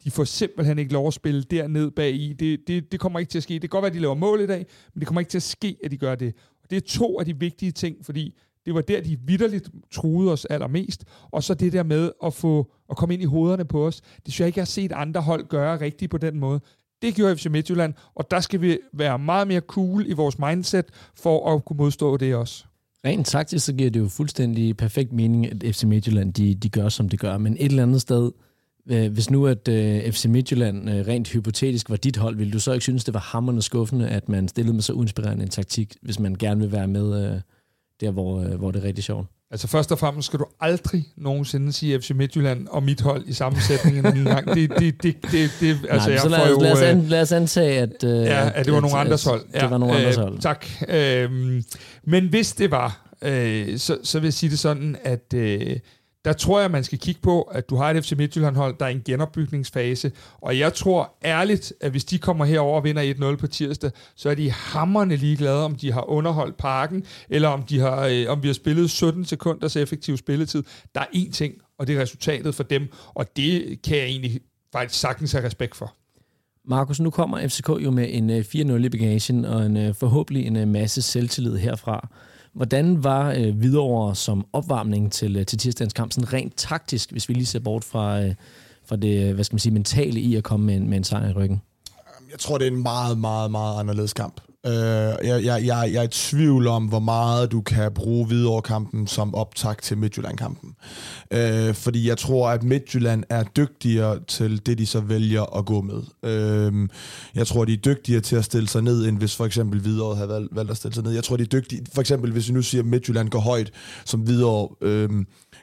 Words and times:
de 0.03 0.11
får 0.11 0.23
simpelthen 0.23 0.79
ikke 0.79 0.93
lov 0.93 1.07
at 1.07 1.13
spille 1.13 1.43
derned 1.43 1.91
bag 1.91 2.13
i. 2.13 2.33
Det, 2.33 2.59
det, 2.67 2.91
det 2.91 2.99
kommer 2.99 3.19
ikke 3.19 3.29
til 3.29 3.39
at 3.39 3.43
ske. 3.43 3.53
Det 3.53 3.61
kan 3.61 3.69
godt 3.69 3.81
være, 3.81 3.89
at 3.89 3.95
de 3.95 3.99
laver 3.99 4.15
mål 4.15 4.41
i 4.41 4.47
dag, 4.47 4.65
men 4.93 4.99
det 4.99 5.07
kommer 5.07 5.21
ikke 5.21 5.29
til 5.29 5.37
at 5.37 5.43
ske, 5.43 5.77
at 5.83 5.91
de 5.91 5.97
gør 5.97 6.15
det. 6.15 6.33
Og 6.63 6.69
det 6.69 6.75
er 6.75 6.81
to 6.81 7.19
af 7.19 7.25
de 7.25 7.39
vigtige 7.39 7.71
ting, 7.71 8.05
fordi 8.05 8.35
det 8.69 8.75
var 8.75 8.81
der, 8.81 9.01
de 9.01 9.17
vidderligt 9.25 9.69
truede 9.91 10.31
os 10.31 10.45
allermest. 10.45 11.05
Og 11.31 11.43
så 11.43 11.53
det 11.53 11.73
der 11.73 11.83
med 11.83 12.11
at 12.25 12.33
få 12.33 12.71
at 12.89 12.97
komme 12.97 13.13
ind 13.13 13.23
i 13.23 13.25
hovederne 13.25 13.65
på 13.65 13.87
os. 13.87 14.01
Det 14.01 14.23
synes 14.23 14.39
jeg 14.39 14.47
ikke, 14.47 14.57
jeg 14.57 14.61
har 14.61 14.65
set 14.65 14.91
andre 14.91 15.21
hold 15.21 15.47
gøre 15.47 15.81
rigtigt 15.81 16.11
på 16.11 16.17
den 16.17 16.39
måde. 16.39 16.59
Det 17.01 17.15
gjorde 17.15 17.37
FC 17.37 17.45
Midtjylland, 17.45 17.93
og 18.15 18.31
der 18.31 18.39
skal 18.39 18.61
vi 18.61 18.77
være 18.93 19.19
meget 19.19 19.47
mere 19.47 19.59
cool 19.59 20.05
i 20.07 20.13
vores 20.13 20.39
mindset 20.39 20.85
for 21.15 21.55
at 21.55 21.65
kunne 21.65 21.77
modstå 21.77 22.17
det 22.17 22.35
også. 22.35 22.63
Rent 23.05 23.27
taktisk, 23.27 23.65
så 23.65 23.73
giver 23.73 23.89
det 23.89 23.99
jo 23.99 24.07
fuldstændig 24.07 24.77
perfekt 24.77 25.13
mening, 25.13 25.45
at 25.45 25.75
FC 25.75 25.83
Midtjylland 25.83 26.33
de, 26.33 26.55
de 26.55 26.69
gør, 26.69 26.89
som 26.89 27.09
de 27.09 27.17
gør. 27.17 27.37
Men 27.37 27.53
et 27.59 27.65
eller 27.65 27.83
andet 27.83 28.01
sted, 28.01 28.31
øh, 28.89 29.11
hvis 29.11 29.29
nu 29.29 29.47
at 29.47 29.67
øh, 29.67 30.11
FC 30.11 30.25
Midtjylland 30.25 30.89
øh, 30.89 31.07
rent 31.07 31.27
hypotetisk 31.27 31.89
var 31.89 31.95
dit 31.95 32.17
hold, 32.17 32.35
ville 32.35 32.53
du 32.53 32.59
så 32.59 32.71
ikke 32.71 32.83
synes, 32.83 33.03
det 33.03 33.13
var 33.13 33.19
hammerende 33.19 33.61
skuffende, 33.61 34.09
at 34.09 34.29
man 34.29 34.47
stillede 34.47 34.73
med 34.73 34.81
så 34.81 34.93
uinspirerende 34.93 35.43
en 35.43 35.49
taktik, 35.49 35.95
hvis 36.01 36.19
man 36.19 36.35
gerne 36.35 36.61
vil 36.61 36.71
være 36.71 36.87
med 36.87 37.33
øh, 37.33 37.41
der, 38.01 38.11
hvor, 38.11 38.41
øh, 38.41 38.51
hvor 38.51 38.71
det 38.71 38.83
er 38.83 38.87
rigtig 38.87 39.03
sjovt? 39.03 39.27
Altså 39.51 39.67
først 39.67 39.91
og 39.91 39.99
fremmest 39.99 40.25
skal 40.25 40.39
du 40.39 40.45
aldrig 40.59 41.07
nogensinde 41.17 41.73
sige 41.73 42.01
FC 42.01 42.11
Midtjylland 42.15 42.67
og 42.67 42.83
mit 42.83 43.01
hold 43.01 43.23
i 43.27 43.33
samme 43.33 43.59
sætning 43.61 43.97
en 43.97 44.25
gang. 44.25 44.47
Det, 44.47 44.69
det, 44.79 45.03
det, 45.03 45.15
det, 45.31 45.51
det, 45.59 45.77
altså, 45.89 46.09
Nej, 46.09 46.17
så 46.17 46.29
lad, 46.29 46.55
os, 46.55 46.61
lad, 46.61 46.71
os 46.71 46.81
an, 46.81 47.01
lad 47.01 47.21
os 47.21 47.31
antage, 47.31 47.79
at... 47.79 48.03
Øh, 48.03 48.25
ja, 48.25 48.49
at 48.55 48.65
det 48.65 48.71
var 48.71 48.77
at, 48.77 48.83
nogle 48.83 48.97
andres 48.97 49.23
hold. 49.23 49.41
Ja, 49.53 49.61
det 49.61 49.69
var 49.69 49.77
nogle 49.77 49.97
andres 49.97 50.17
øh, 50.17 50.23
hold. 50.23 50.39
Tak. 50.39 50.65
Øh, 50.89 51.31
men 52.03 52.27
hvis 52.29 52.53
det 52.53 52.71
var, 52.71 53.09
øh, 53.21 53.77
så, 53.77 53.97
så 54.03 54.19
vil 54.19 54.27
jeg 54.27 54.33
sige 54.33 54.49
det 54.49 54.59
sådan, 54.59 54.95
at... 55.03 55.33
Øh, 55.33 55.77
der 56.25 56.33
tror 56.33 56.61
jeg, 56.61 56.71
man 56.71 56.83
skal 56.83 56.99
kigge 56.99 57.21
på, 57.21 57.41
at 57.41 57.69
du 57.69 57.75
har 57.75 57.89
et 57.91 58.05
FC 58.05 58.11
Midtjylland-hold, 58.17 58.75
der 58.79 58.85
er 58.85 58.89
i 58.89 58.93
en 58.93 59.01
genopbygningsfase, 59.05 60.11
og 60.41 60.59
jeg 60.59 60.73
tror 60.73 61.13
ærligt, 61.25 61.73
at 61.81 61.91
hvis 61.91 62.05
de 62.05 62.19
kommer 62.19 62.45
herover 62.45 62.77
og 62.77 62.83
vinder 62.83 63.33
1-0 63.33 63.35
på 63.35 63.47
tirsdag, 63.47 63.91
så 64.15 64.29
er 64.29 64.35
de 64.35 64.51
hammerne 64.51 65.15
ligeglade, 65.15 65.65
om 65.65 65.75
de 65.75 65.91
har 65.91 66.09
underholdt 66.09 66.57
parken, 66.57 67.03
eller 67.29 67.49
om, 67.49 67.63
de 67.63 67.79
har, 67.79 68.05
øh, 68.05 68.25
om 68.29 68.43
vi 68.43 68.47
har 68.47 68.53
spillet 68.53 68.89
17 68.89 69.25
sekunders 69.25 69.75
effektiv 69.75 70.17
spilletid. 70.17 70.63
Der 70.95 71.01
er 71.01 71.05
én 71.15 71.31
ting, 71.31 71.53
og 71.77 71.87
det 71.87 71.97
er 71.97 72.01
resultatet 72.01 72.55
for 72.55 72.63
dem, 72.63 72.87
og 73.13 73.35
det 73.35 73.81
kan 73.81 73.97
jeg 73.97 74.05
egentlig 74.05 74.39
faktisk 74.71 74.99
sagtens 74.99 75.31
have 75.31 75.45
respekt 75.45 75.75
for. 75.75 75.93
Markus, 76.65 76.99
nu 76.99 77.09
kommer 77.09 77.47
FCK 77.47 77.69
jo 77.69 77.91
med 77.91 78.07
en 78.09 78.29
øh, 78.29 78.45
4-0 78.55 78.85
i 78.85 78.89
bagagen, 78.89 79.45
og 79.45 79.65
en, 79.65 79.77
øh, 79.77 79.95
forhåbentlig 79.95 80.47
en 80.47 80.55
øh, 80.55 80.67
masse 80.67 81.01
selvtillid 81.01 81.57
herfra. 81.57 82.09
Hvordan 82.53 83.03
var 83.03 83.31
øh, 83.31 83.57
Hvidovre 83.57 84.15
som 84.15 84.45
opvarmning 84.53 85.11
til, 85.11 85.35
øh, 85.35 85.45
til 85.45 85.57
tirsdagens 85.57 85.93
kamp, 85.93 86.11
sådan 86.11 86.33
rent 86.33 86.53
taktisk, 86.57 87.11
hvis 87.11 87.29
vi 87.29 87.33
lige 87.33 87.45
ser 87.45 87.59
bort 87.59 87.83
fra, 87.83 88.21
øh, 88.21 88.35
fra 88.85 88.95
det 88.95 89.27
øh, 89.27 89.33
hvad 89.35 89.43
skal 89.43 89.53
man 89.53 89.59
sige, 89.59 89.73
mentale 89.73 90.19
i 90.19 90.35
at 90.35 90.43
komme 90.43 90.65
med 90.65 90.75
en, 90.75 90.89
med 90.89 90.97
en 90.97 91.03
sejr 91.03 91.29
i 91.29 91.33
ryggen? 91.33 91.61
Jeg 92.31 92.39
tror, 92.39 92.57
det 92.57 92.67
er 92.67 92.71
en 92.71 92.83
meget, 92.83 93.17
meget, 93.17 93.51
meget 93.51 93.79
anderledes 93.79 94.13
kamp. 94.13 94.41
Øh, 94.65 94.73
jeg, 94.73 95.43
jeg, 95.43 95.65
jeg, 95.65 95.89
jeg 95.93 95.99
er 95.99 96.03
i 96.03 96.07
tvivl 96.07 96.67
om, 96.67 96.85
hvor 96.85 96.99
meget 96.99 97.51
du 97.51 97.61
kan 97.61 97.91
bruge 97.93 98.27
Hvidovre-kampen 98.27 99.07
som 99.07 99.35
optakt 99.35 99.83
til 99.83 99.97
Midtjylland-kampen. 99.97 100.75
Øh, 101.33 101.73
fordi 101.73 102.07
jeg 102.07 102.17
tror, 102.17 102.49
at 102.49 102.63
Midtjylland 102.63 103.23
er 103.29 103.43
dygtigere 103.43 104.19
til 104.27 104.65
det, 104.65 104.77
de 104.77 104.85
så 104.85 104.99
vælger 104.99 105.57
at 105.57 105.65
gå 105.65 105.81
med. 105.81 106.01
Øh, 106.23 106.89
jeg 107.35 107.47
tror, 107.47 107.65
de 107.65 107.73
er 107.73 107.77
dygtigere 107.77 108.21
til 108.21 108.35
at 108.35 108.45
stille 108.45 108.69
sig 108.69 108.81
ned, 108.81 109.07
end 109.07 109.17
hvis 109.17 109.35
for 109.35 109.45
eksempel 109.45 109.81
Hvidovre 109.81 110.15
havde 110.15 110.29
valgt, 110.29 110.55
valgt 110.55 110.71
at 110.71 110.77
stille 110.77 110.95
sig 110.95 111.03
ned. 111.03 111.11
Jeg 111.11 111.23
tror, 111.23 111.37
de 111.37 111.43
er 111.43 111.47
dygtige. 111.47 111.85
For 111.93 112.01
eksempel, 112.01 112.31
hvis 112.31 112.47
vi 112.47 112.53
nu 112.53 112.61
siger, 112.61 112.81
at 112.81 112.87
Midtjylland 112.87 113.29
går 113.29 113.39
højt, 113.39 113.71
som 114.05 114.19
Hvidovre 114.19 114.75
øh, 114.81 115.09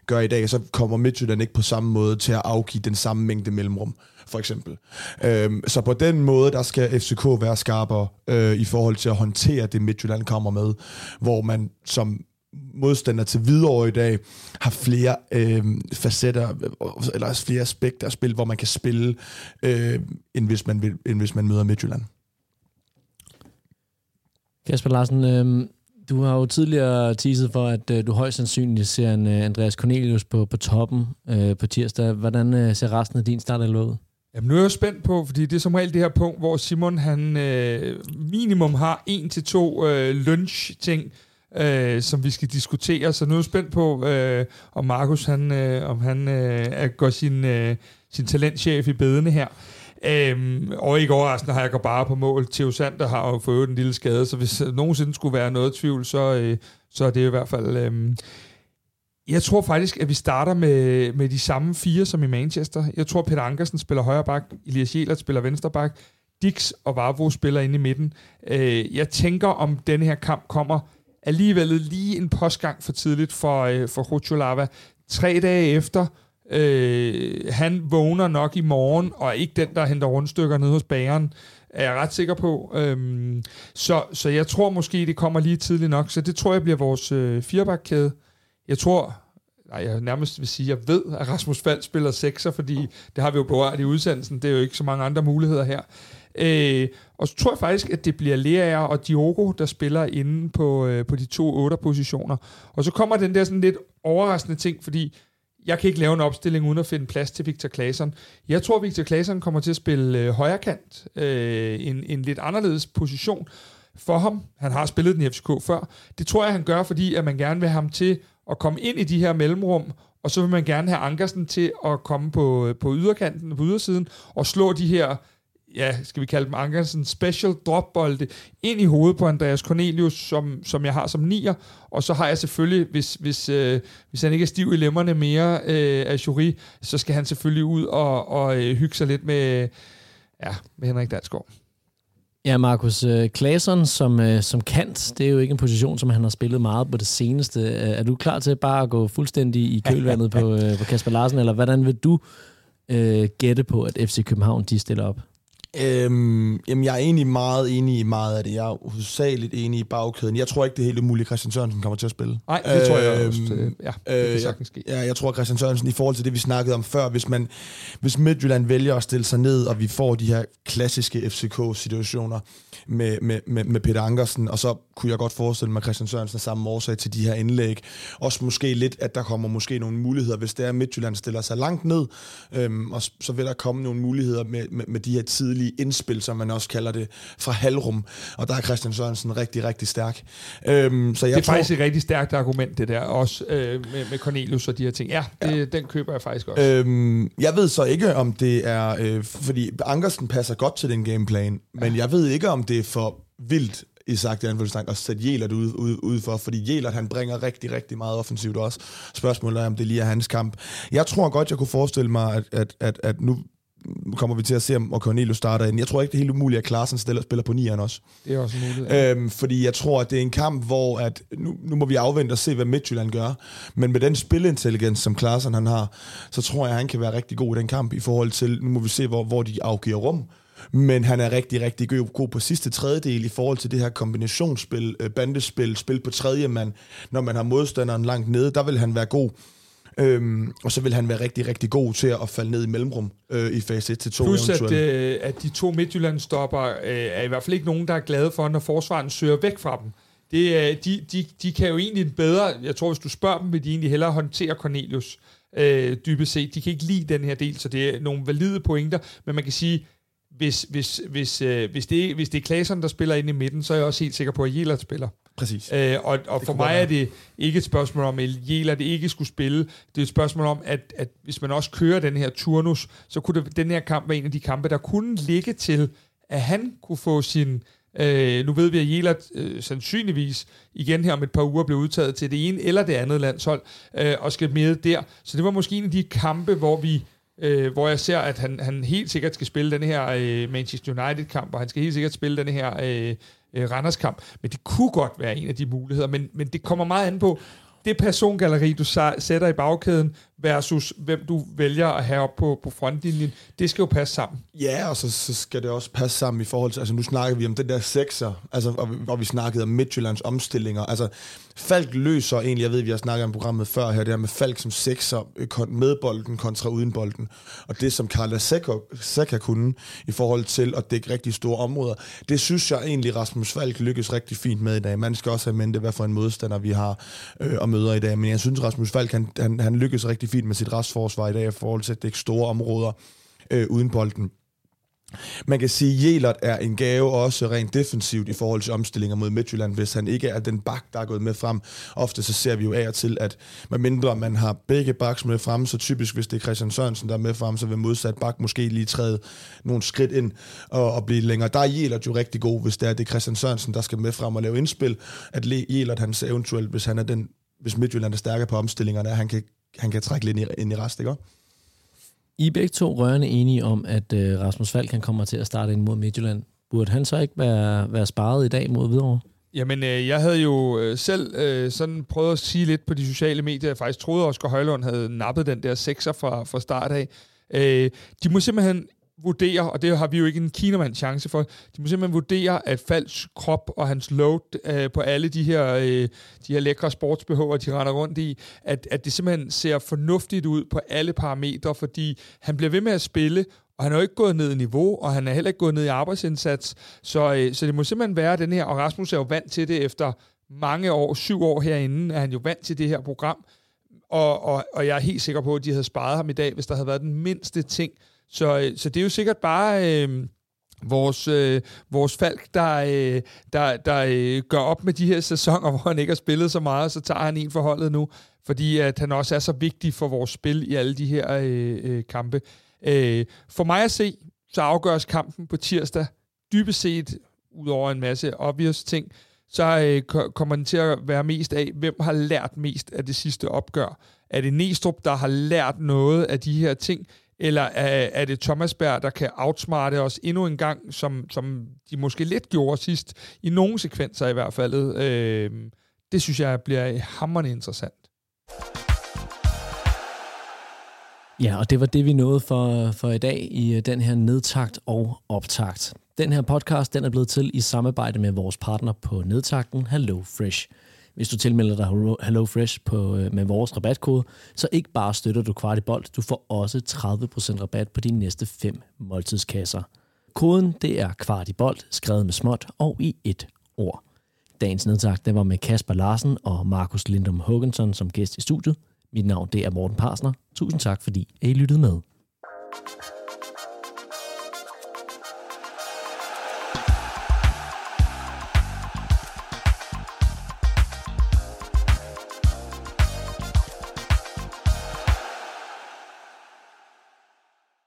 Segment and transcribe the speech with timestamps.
[0.07, 3.24] gør i dag, så kommer Midtjylland ikke på samme måde til at afgive den samme
[3.24, 3.94] mængde mellemrum
[4.29, 4.79] for eksempel.
[5.24, 9.16] Øhm, så på den måde, der skal FCK være skarpere øh, i forhold til at
[9.16, 10.74] håndtere det, Midtjylland kommer med,
[11.20, 12.24] hvor man som
[12.74, 14.18] modstander til Hvidovre i dag
[14.61, 16.49] har flere øhm, øh, facetter,
[17.14, 19.14] eller flere aspekter af spil, hvor man kan spille,
[19.62, 20.01] øh,
[20.35, 22.03] end, hvis man vil, end hvis man møder Midtjylland.
[24.66, 25.68] Kasper Larsen, øh,
[26.09, 29.74] du har jo tidligere teaset for, at øh, du højst sandsynligt ser en øh, Andreas
[29.74, 32.12] Cornelius på, på toppen øh, på tirsdag.
[32.12, 33.97] Hvordan øh, ser resten af din start ud?
[34.37, 36.39] Jamen, nu er jeg jo spændt på, fordi det er som regel det her punkt,
[36.39, 41.12] hvor Simon han øh, minimum har en til to øh, lunch-ting,
[41.57, 43.12] øh, som vi skal diskutere.
[43.12, 47.11] Så nu er jeg spændt på, øh, om Markus han, øh, om han øh, går
[47.11, 47.76] sin, øh,
[48.12, 49.47] sin talentchef i bedene her.
[50.05, 52.47] Øhm, og ikke overraskende har jeg går bare på mål.
[52.53, 56.05] Theo Sander har jo fået en lille skade, så hvis nogensinde skulle være noget tvivl,
[56.05, 56.57] så, øh,
[56.91, 57.76] så er det i hvert fald...
[57.76, 57.93] Øh,
[59.29, 62.85] jeg tror faktisk, at vi starter med, med de samme fire som i Manchester.
[62.97, 65.97] Jeg tror, Peter Ankersen spiller højre bak, Elias Jelert spiller venstre bak,
[66.43, 68.12] Dix og Vavro spiller inde i midten.
[68.47, 70.81] Øh, jeg tænker, om den her kamp kommer
[71.22, 74.66] alligevel lige en postgang for tidligt for, øh, for Rucholava.
[75.09, 76.07] Tre dage efter,
[76.51, 81.33] øh, han vågner nok i morgen, og ikke den, der henter rundstykker nede hos bageren,
[81.70, 82.72] er jeg ret sikker på.
[82.74, 83.43] Øhm,
[83.74, 86.11] så, så jeg tror måske, det kommer lige tidligt nok.
[86.11, 88.12] Så det tror jeg bliver vores øh, firebakkæde.
[88.69, 89.17] Jeg tror,
[89.69, 92.87] nej, jeg nærmest vil sige, jeg ved, at Rasmus Fald spiller sekser, fordi
[93.17, 94.39] det har vi jo berørt i udsendelsen.
[94.39, 95.81] Det er jo ikke så mange andre muligheder her.
[96.39, 96.89] Øh,
[97.19, 100.87] og så tror jeg faktisk, at det bliver Lea og Diogo, der spiller inde på,
[100.87, 102.37] øh, på de to otte positioner.
[102.73, 105.17] Og så kommer den der sådan lidt overraskende ting, fordi
[105.67, 108.14] jeg kan ikke lave en opstilling uden at finde plads til Victor Claesson.
[108.49, 112.39] Jeg tror, Victor Claesson kommer til at spille øh, højre kant, øh, en, en lidt
[112.39, 113.49] anderledes position
[113.97, 114.43] for ham.
[114.59, 115.89] Han har spillet den i FCK før.
[116.19, 118.19] Det tror jeg, han gør, fordi at man gerne vil have ham til
[118.51, 119.92] at komme ind i de her mellemrum,
[120.22, 124.09] og så vil man gerne have Ankersen til at komme på, på yderkanten, på ydersiden,
[124.34, 125.16] og slå de her,
[125.74, 128.26] ja, skal vi kalde dem Ankersen special dropbolde
[128.62, 131.55] ind i hovedet på Andreas Cornelius, som, som jeg har som nier,
[131.90, 133.80] og så har jeg selvfølgelig, hvis, hvis, øh,
[134.11, 137.64] hvis han ikke er stiv i lemmerne mere øh, af jury, så skal han selvfølgelig
[137.64, 139.68] ud og, og øh, hygge sig lidt med,
[140.44, 141.47] ja, med Henrik Dansgaard.
[142.47, 146.11] Ja, Markus øh, Claesson som, øh, som kant, det er jo ikke en position, som
[146.11, 147.61] han har spillet meget på det seneste.
[147.61, 151.38] Øh, er du klar til bare at gå fuldstændig i kølvandet på, på Kasper Larsen,
[151.38, 152.18] eller hvordan vil du
[152.88, 155.20] øh, gætte på, at FC København de stiller op?
[155.81, 158.53] Øhm, jamen, jeg er egentlig meget enig i meget af det.
[158.53, 160.37] Jeg er hovedsageligt enig i bagkæden.
[160.37, 162.39] Jeg tror ikke, det er helt umuligt, Christian Sørensen kommer til at spille.
[162.49, 163.41] Nej, det øhm, tror jeg også.
[163.41, 164.83] Det, ja, det kan sagtens ske.
[164.89, 167.49] Ja, jeg tror, Christian Sørensen, i forhold til det, vi snakkede om før, hvis, man,
[168.01, 172.41] hvis Midtjylland vælger at stille sig ned, og vi får de her klassiske FCK-situationer
[172.87, 176.36] med, med, med, med Peter Ankersen, og så kunne jeg godt forestille mig, Christian Sørensen
[176.36, 177.78] er samme årsag til de her indlæg.
[178.20, 181.57] Også måske lidt, at der kommer måske nogle muligheder, hvis det er, Midtjylland stiller sig
[181.57, 182.07] langt ned,
[182.53, 186.22] øhm, og så vil der komme nogle muligheder med, med, med de her tidlige indspil,
[186.22, 188.05] som man også kalder det, fra halvrum.
[188.38, 190.22] Og der er Christian Sørensen rigtig, rigtig stærk.
[190.68, 193.84] Øhm, så jeg det er tror, faktisk et rigtig stærkt argument, det der, også øh,
[193.92, 195.11] med, med Cornelius og de her ting.
[195.11, 195.64] Ja, det, ja.
[195.64, 196.62] den køber jeg faktisk også.
[196.62, 201.05] Øhm, jeg ved så ikke, om det er, øh, fordi Ankersen passer godt til den
[201.05, 201.99] gameplan, men ja.
[201.99, 205.52] jeg ved ikke, om det er for vildt i sagt i anfølgelsestegn, at sætte Jelert
[205.52, 208.78] ud, ud, ud for, fordi Jelert han bringer rigtig, rigtig meget offensivt også.
[209.14, 210.57] Spørgsmålet er, om det lige er hans kamp.
[210.92, 213.38] Jeg tror godt, jeg kunne forestille mig, at, at, at, at nu
[214.16, 215.78] kommer vi til at se, om Cornelius starter ind.
[215.78, 218.00] Jeg tror ikke, det er helt umuligt, at Klaassen stiller, spiller på nieren også.
[218.24, 218.92] Det er også muligt.
[218.92, 219.11] Ja.
[219.11, 221.94] Øhm, fordi jeg tror, at det er en kamp, hvor at, nu, nu må vi
[221.94, 223.34] afvente og se, hvad Midtjylland gør.
[223.74, 225.92] Men med den spilintelligens, som Klaassen han har,
[226.30, 228.59] så tror jeg, at han kan være rigtig god i den kamp i forhold til,
[228.62, 230.24] nu må vi se, hvor, hvor de afgiver rum.
[230.72, 234.96] Men han er rigtig, rigtig god på sidste tredjedel i forhold til det her kombinationsspil,
[235.00, 236.72] øh, bandespil, spil på tredje mand.
[237.11, 239.30] Når man har modstanderen langt nede, der vil han være god.
[240.00, 243.12] Øhm, og så vil han være rigtig, rigtig god til at falde ned i mellemrum
[243.30, 247.22] øh, i fase 1 til 2 Plus at, øh, at de to Midtjylland-stopper øh, er
[247.22, 249.90] i hvert fald ikke nogen, der er glade for, når forsvaren søger væk fra dem.
[250.30, 253.52] Det, øh, de, de, de kan jo egentlig bedre, jeg tror, hvis du spørger dem,
[253.52, 255.18] vil de egentlig hellere håndtere Cornelius
[255.57, 256.54] øh, dybest set.
[256.54, 259.44] De kan ikke lide den her del, så det er nogle valide pointer, men man
[259.44, 259.86] kan sige,
[260.37, 263.62] hvis, hvis, hvis, øh, hvis, det, hvis det er Klaseren, der spiller ind i midten,
[263.62, 265.09] så er jeg også helt sikker på, at Jelert spiller.
[265.37, 265.72] Præcis.
[265.72, 267.09] Øh, og og for mig er det
[267.39, 269.59] ikke et spørgsmål om, at Jelert ikke skulle spille.
[269.59, 273.20] Det er et spørgsmål om, at, at hvis man også kører den her turnus, så
[273.20, 275.89] kunne det, den her kamp være en af de kampe, der kunne ligge til,
[276.30, 277.62] at han kunne få sin
[278.01, 281.78] Øh, nu ved vi, at Jelert øh, sandsynligvis igen her om et par uger blev
[281.78, 283.62] udtaget til det ene eller det andet landshold,
[283.99, 285.03] øh, og skal med der.
[285.24, 287.05] Så det var måske en af de kampe, hvor vi
[287.43, 291.05] øh, hvor jeg ser, at han, han helt sikkert skal spille den her øh, Manchester
[291.05, 293.14] United-kamp, og han skal helt sikkert spille den her øh,
[293.55, 294.22] øh, Randers-kamp.
[294.43, 297.18] Men det kunne godt være en af de muligheder, men, men det kommer meget an
[297.18, 297.39] på,
[297.84, 298.84] det persongalleri, du
[299.18, 303.82] sætter i bagkæden, versus hvem du vælger at have op på, på frontlinjen, det skal
[303.82, 304.41] jo passe sammen.
[304.55, 307.37] Ja, og så, så skal det også passe sammen i forhold til, altså nu snakker
[307.37, 310.82] vi om den der sekser, altså, og, og vi snakkede om Midtjyllands omstillinger.
[310.82, 311.09] Altså,
[311.59, 314.28] Falk løser egentlig, jeg ved, vi har snakket om programmet før her, det her med
[314.28, 317.28] Falk som sekser øh, med bolden kontra uden bolden.
[317.66, 318.39] Og det, som Karla
[319.01, 319.74] Sækker kunne
[320.07, 321.95] i forhold til at dække rigtig store områder,
[322.28, 324.99] det synes jeg egentlig, Rasmus Falk lykkes rigtig fint med i dag.
[324.99, 327.05] Man skal også have mente, hvad for en modstander vi har
[327.41, 328.18] øh, og møder i dag.
[328.18, 331.33] Men jeg synes, Rasmus Falk, han, han, han lykkes rigtig fint med sit restforsvar i
[331.33, 332.93] dag i forhold til at dække store områder
[333.51, 334.31] øh, uden bolden.
[335.47, 339.16] Man kan sige, at Jelert er en gave også rent defensivt i forhold til omstillinger
[339.16, 341.61] mod Midtjylland, hvis han ikke er den bak, der er gået med frem.
[341.97, 343.37] Ofte så ser vi jo af og til, at
[343.70, 347.14] mindre man har begge baks med frem, så typisk hvis det er Christian Sørensen, der
[347.14, 349.20] er med frem, så vil modsat bak måske lige træde
[349.64, 350.33] nogle skridt ind
[350.70, 351.51] og, og blive længere.
[351.53, 353.99] Der er Jelert jo rigtig god, hvis det er det er Christian Sørensen, der skal
[353.99, 354.97] med frem og lave indspil.
[355.33, 357.29] At Jelert, han eventuelt, hvis han er den
[357.61, 359.43] hvis Midtjylland er stærkere på omstillingerne, at han kan,
[359.79, 361.14] han kan trække lidt ind i, rest, ikke?
[362.39, 365.47] I er begge to rørende enige om, at uh, Rasmus Falk kan kommer til at
[365.47, 366.43] starte ind mod Midtjylland.
[366.70, 369.20] Burde han så ikke være, være sparet i dag mod Hvidovre?
[369.55, 373.07] Jamen, øh, jeg havde jo øh, selv øh, sådan prøvet at sige lidt på de
[373.07, 373.70] sociale medier.
[373.70, 377.09] Jeg faktisk troede, at Oscar Højlund havde nappet den der sekser fra, fra start af.
[377.55, 377.91] Øh,
[378.24, 378.87] de må simpelthen
[379.23, 382.69] vurdere, og det har vi jo ikke en kinamand chance for, de må simpelthen vurdere,
[382.69, 386.09] at falsk krop og hans load øh, på alle de her, øh,
[386.47, 390.64] de her lækre sportsbehøver, de render rundt i, at, at det simpelthen ser fornuftigt ud
[390.64, 393.45] på alle parametre, fordi han bliver ved med at spille,
[393.79, 395.75] og han er jo ikke gået ned i niveau, og han er heller ikke gået
[395.75, 399.17] ned i arbejdsindsats, så, øh, så det må simpelthen være den her, og Rasmus er
[399.17, 400.12] jo vant til det efter
[400.51, 403.45] mange år, syv år herinde, er han jo vant til det her program,
[404.11, 406.55] og, og, og jeg er helt sikker på, at de havde sparet ham i dag,
[406.55, 407.93] hvis der havde været den mindste ting,
[408.29, 410.03] så, øh, så det er jo sikkert bare...
[410.03, 410.27] Øh,
[410.83, 411.61] vores, øh,
[411.91, 413.22] vores Falk, der, øh,
[413.53, 416.61] der, der øh, gør op med de her sæsoner, hvor han ikke har spillet så
[416.61, 418.09] meget, så tager han en forholdet nu,
[418.47, 421.79] fordi at han også er så vigtig for vores spil i alle de her øh,
[421.83, 422.41] øh, kampe.
[422.87, 424.16] Øh, for mig at se,
[424.53, 426.07] så afgøres kampen på tirsdag
[426.53, 427.18] dybest set,
[427.51, 429.12] ud over en masse obvious ting,
[429.49, 430.03] så øh,
[430.33, 433.99] kommer den til at være mest af, hvem har lært mest af det sidste opgør.
[434.31, 437.07] Er det Næstrup, der har lært noget af de her ting,
[437.39, 441.66] eller er, er det Thomas Berg, der kan outsmarte os endnu en gang, som, som
[441.91, 444.97] de måske lidt gjorde sidst, i nogle sekvenser i hvert fald.
[444.97, 445.51] Øh,
[446.12, 447.95] det synes jeg bliver hammerende interessant.
[451.41, 454.14] Ja, og det var det, vi nåede for, for i dag i øh, den her
[454.14, 455.95] nedtakt og optakt.
[456.18, 460.22] Den her podcast den er blevet til i samarbejde med vores partner på nedtakten, Hello
[460.22, 460.68] Fresh.
[461.17, 464.25] Hvis du tilmelder dig HelloFresh på, øh, med vores rabatkode,
[464.57, 468.83] så ikke bare støtter du Kvartibolt, du får også 30% rabat på dine næste fem
[468.99, 469.83] måltidskasser.
[470.35, 473.47] Koden det er Kvartibolt, skrevet med småt og i et
[473.77, 474.03] ord.
[474.61, 478.77] Dagens nedtag det var med Kasper Larsen og Markus Lindum Hågensson som gæst i studiet.
[479.12, 480.33] Mit navn det er Morten Parsner.
[480.55, 482.01] Tusind tak, fordi I lyttede med.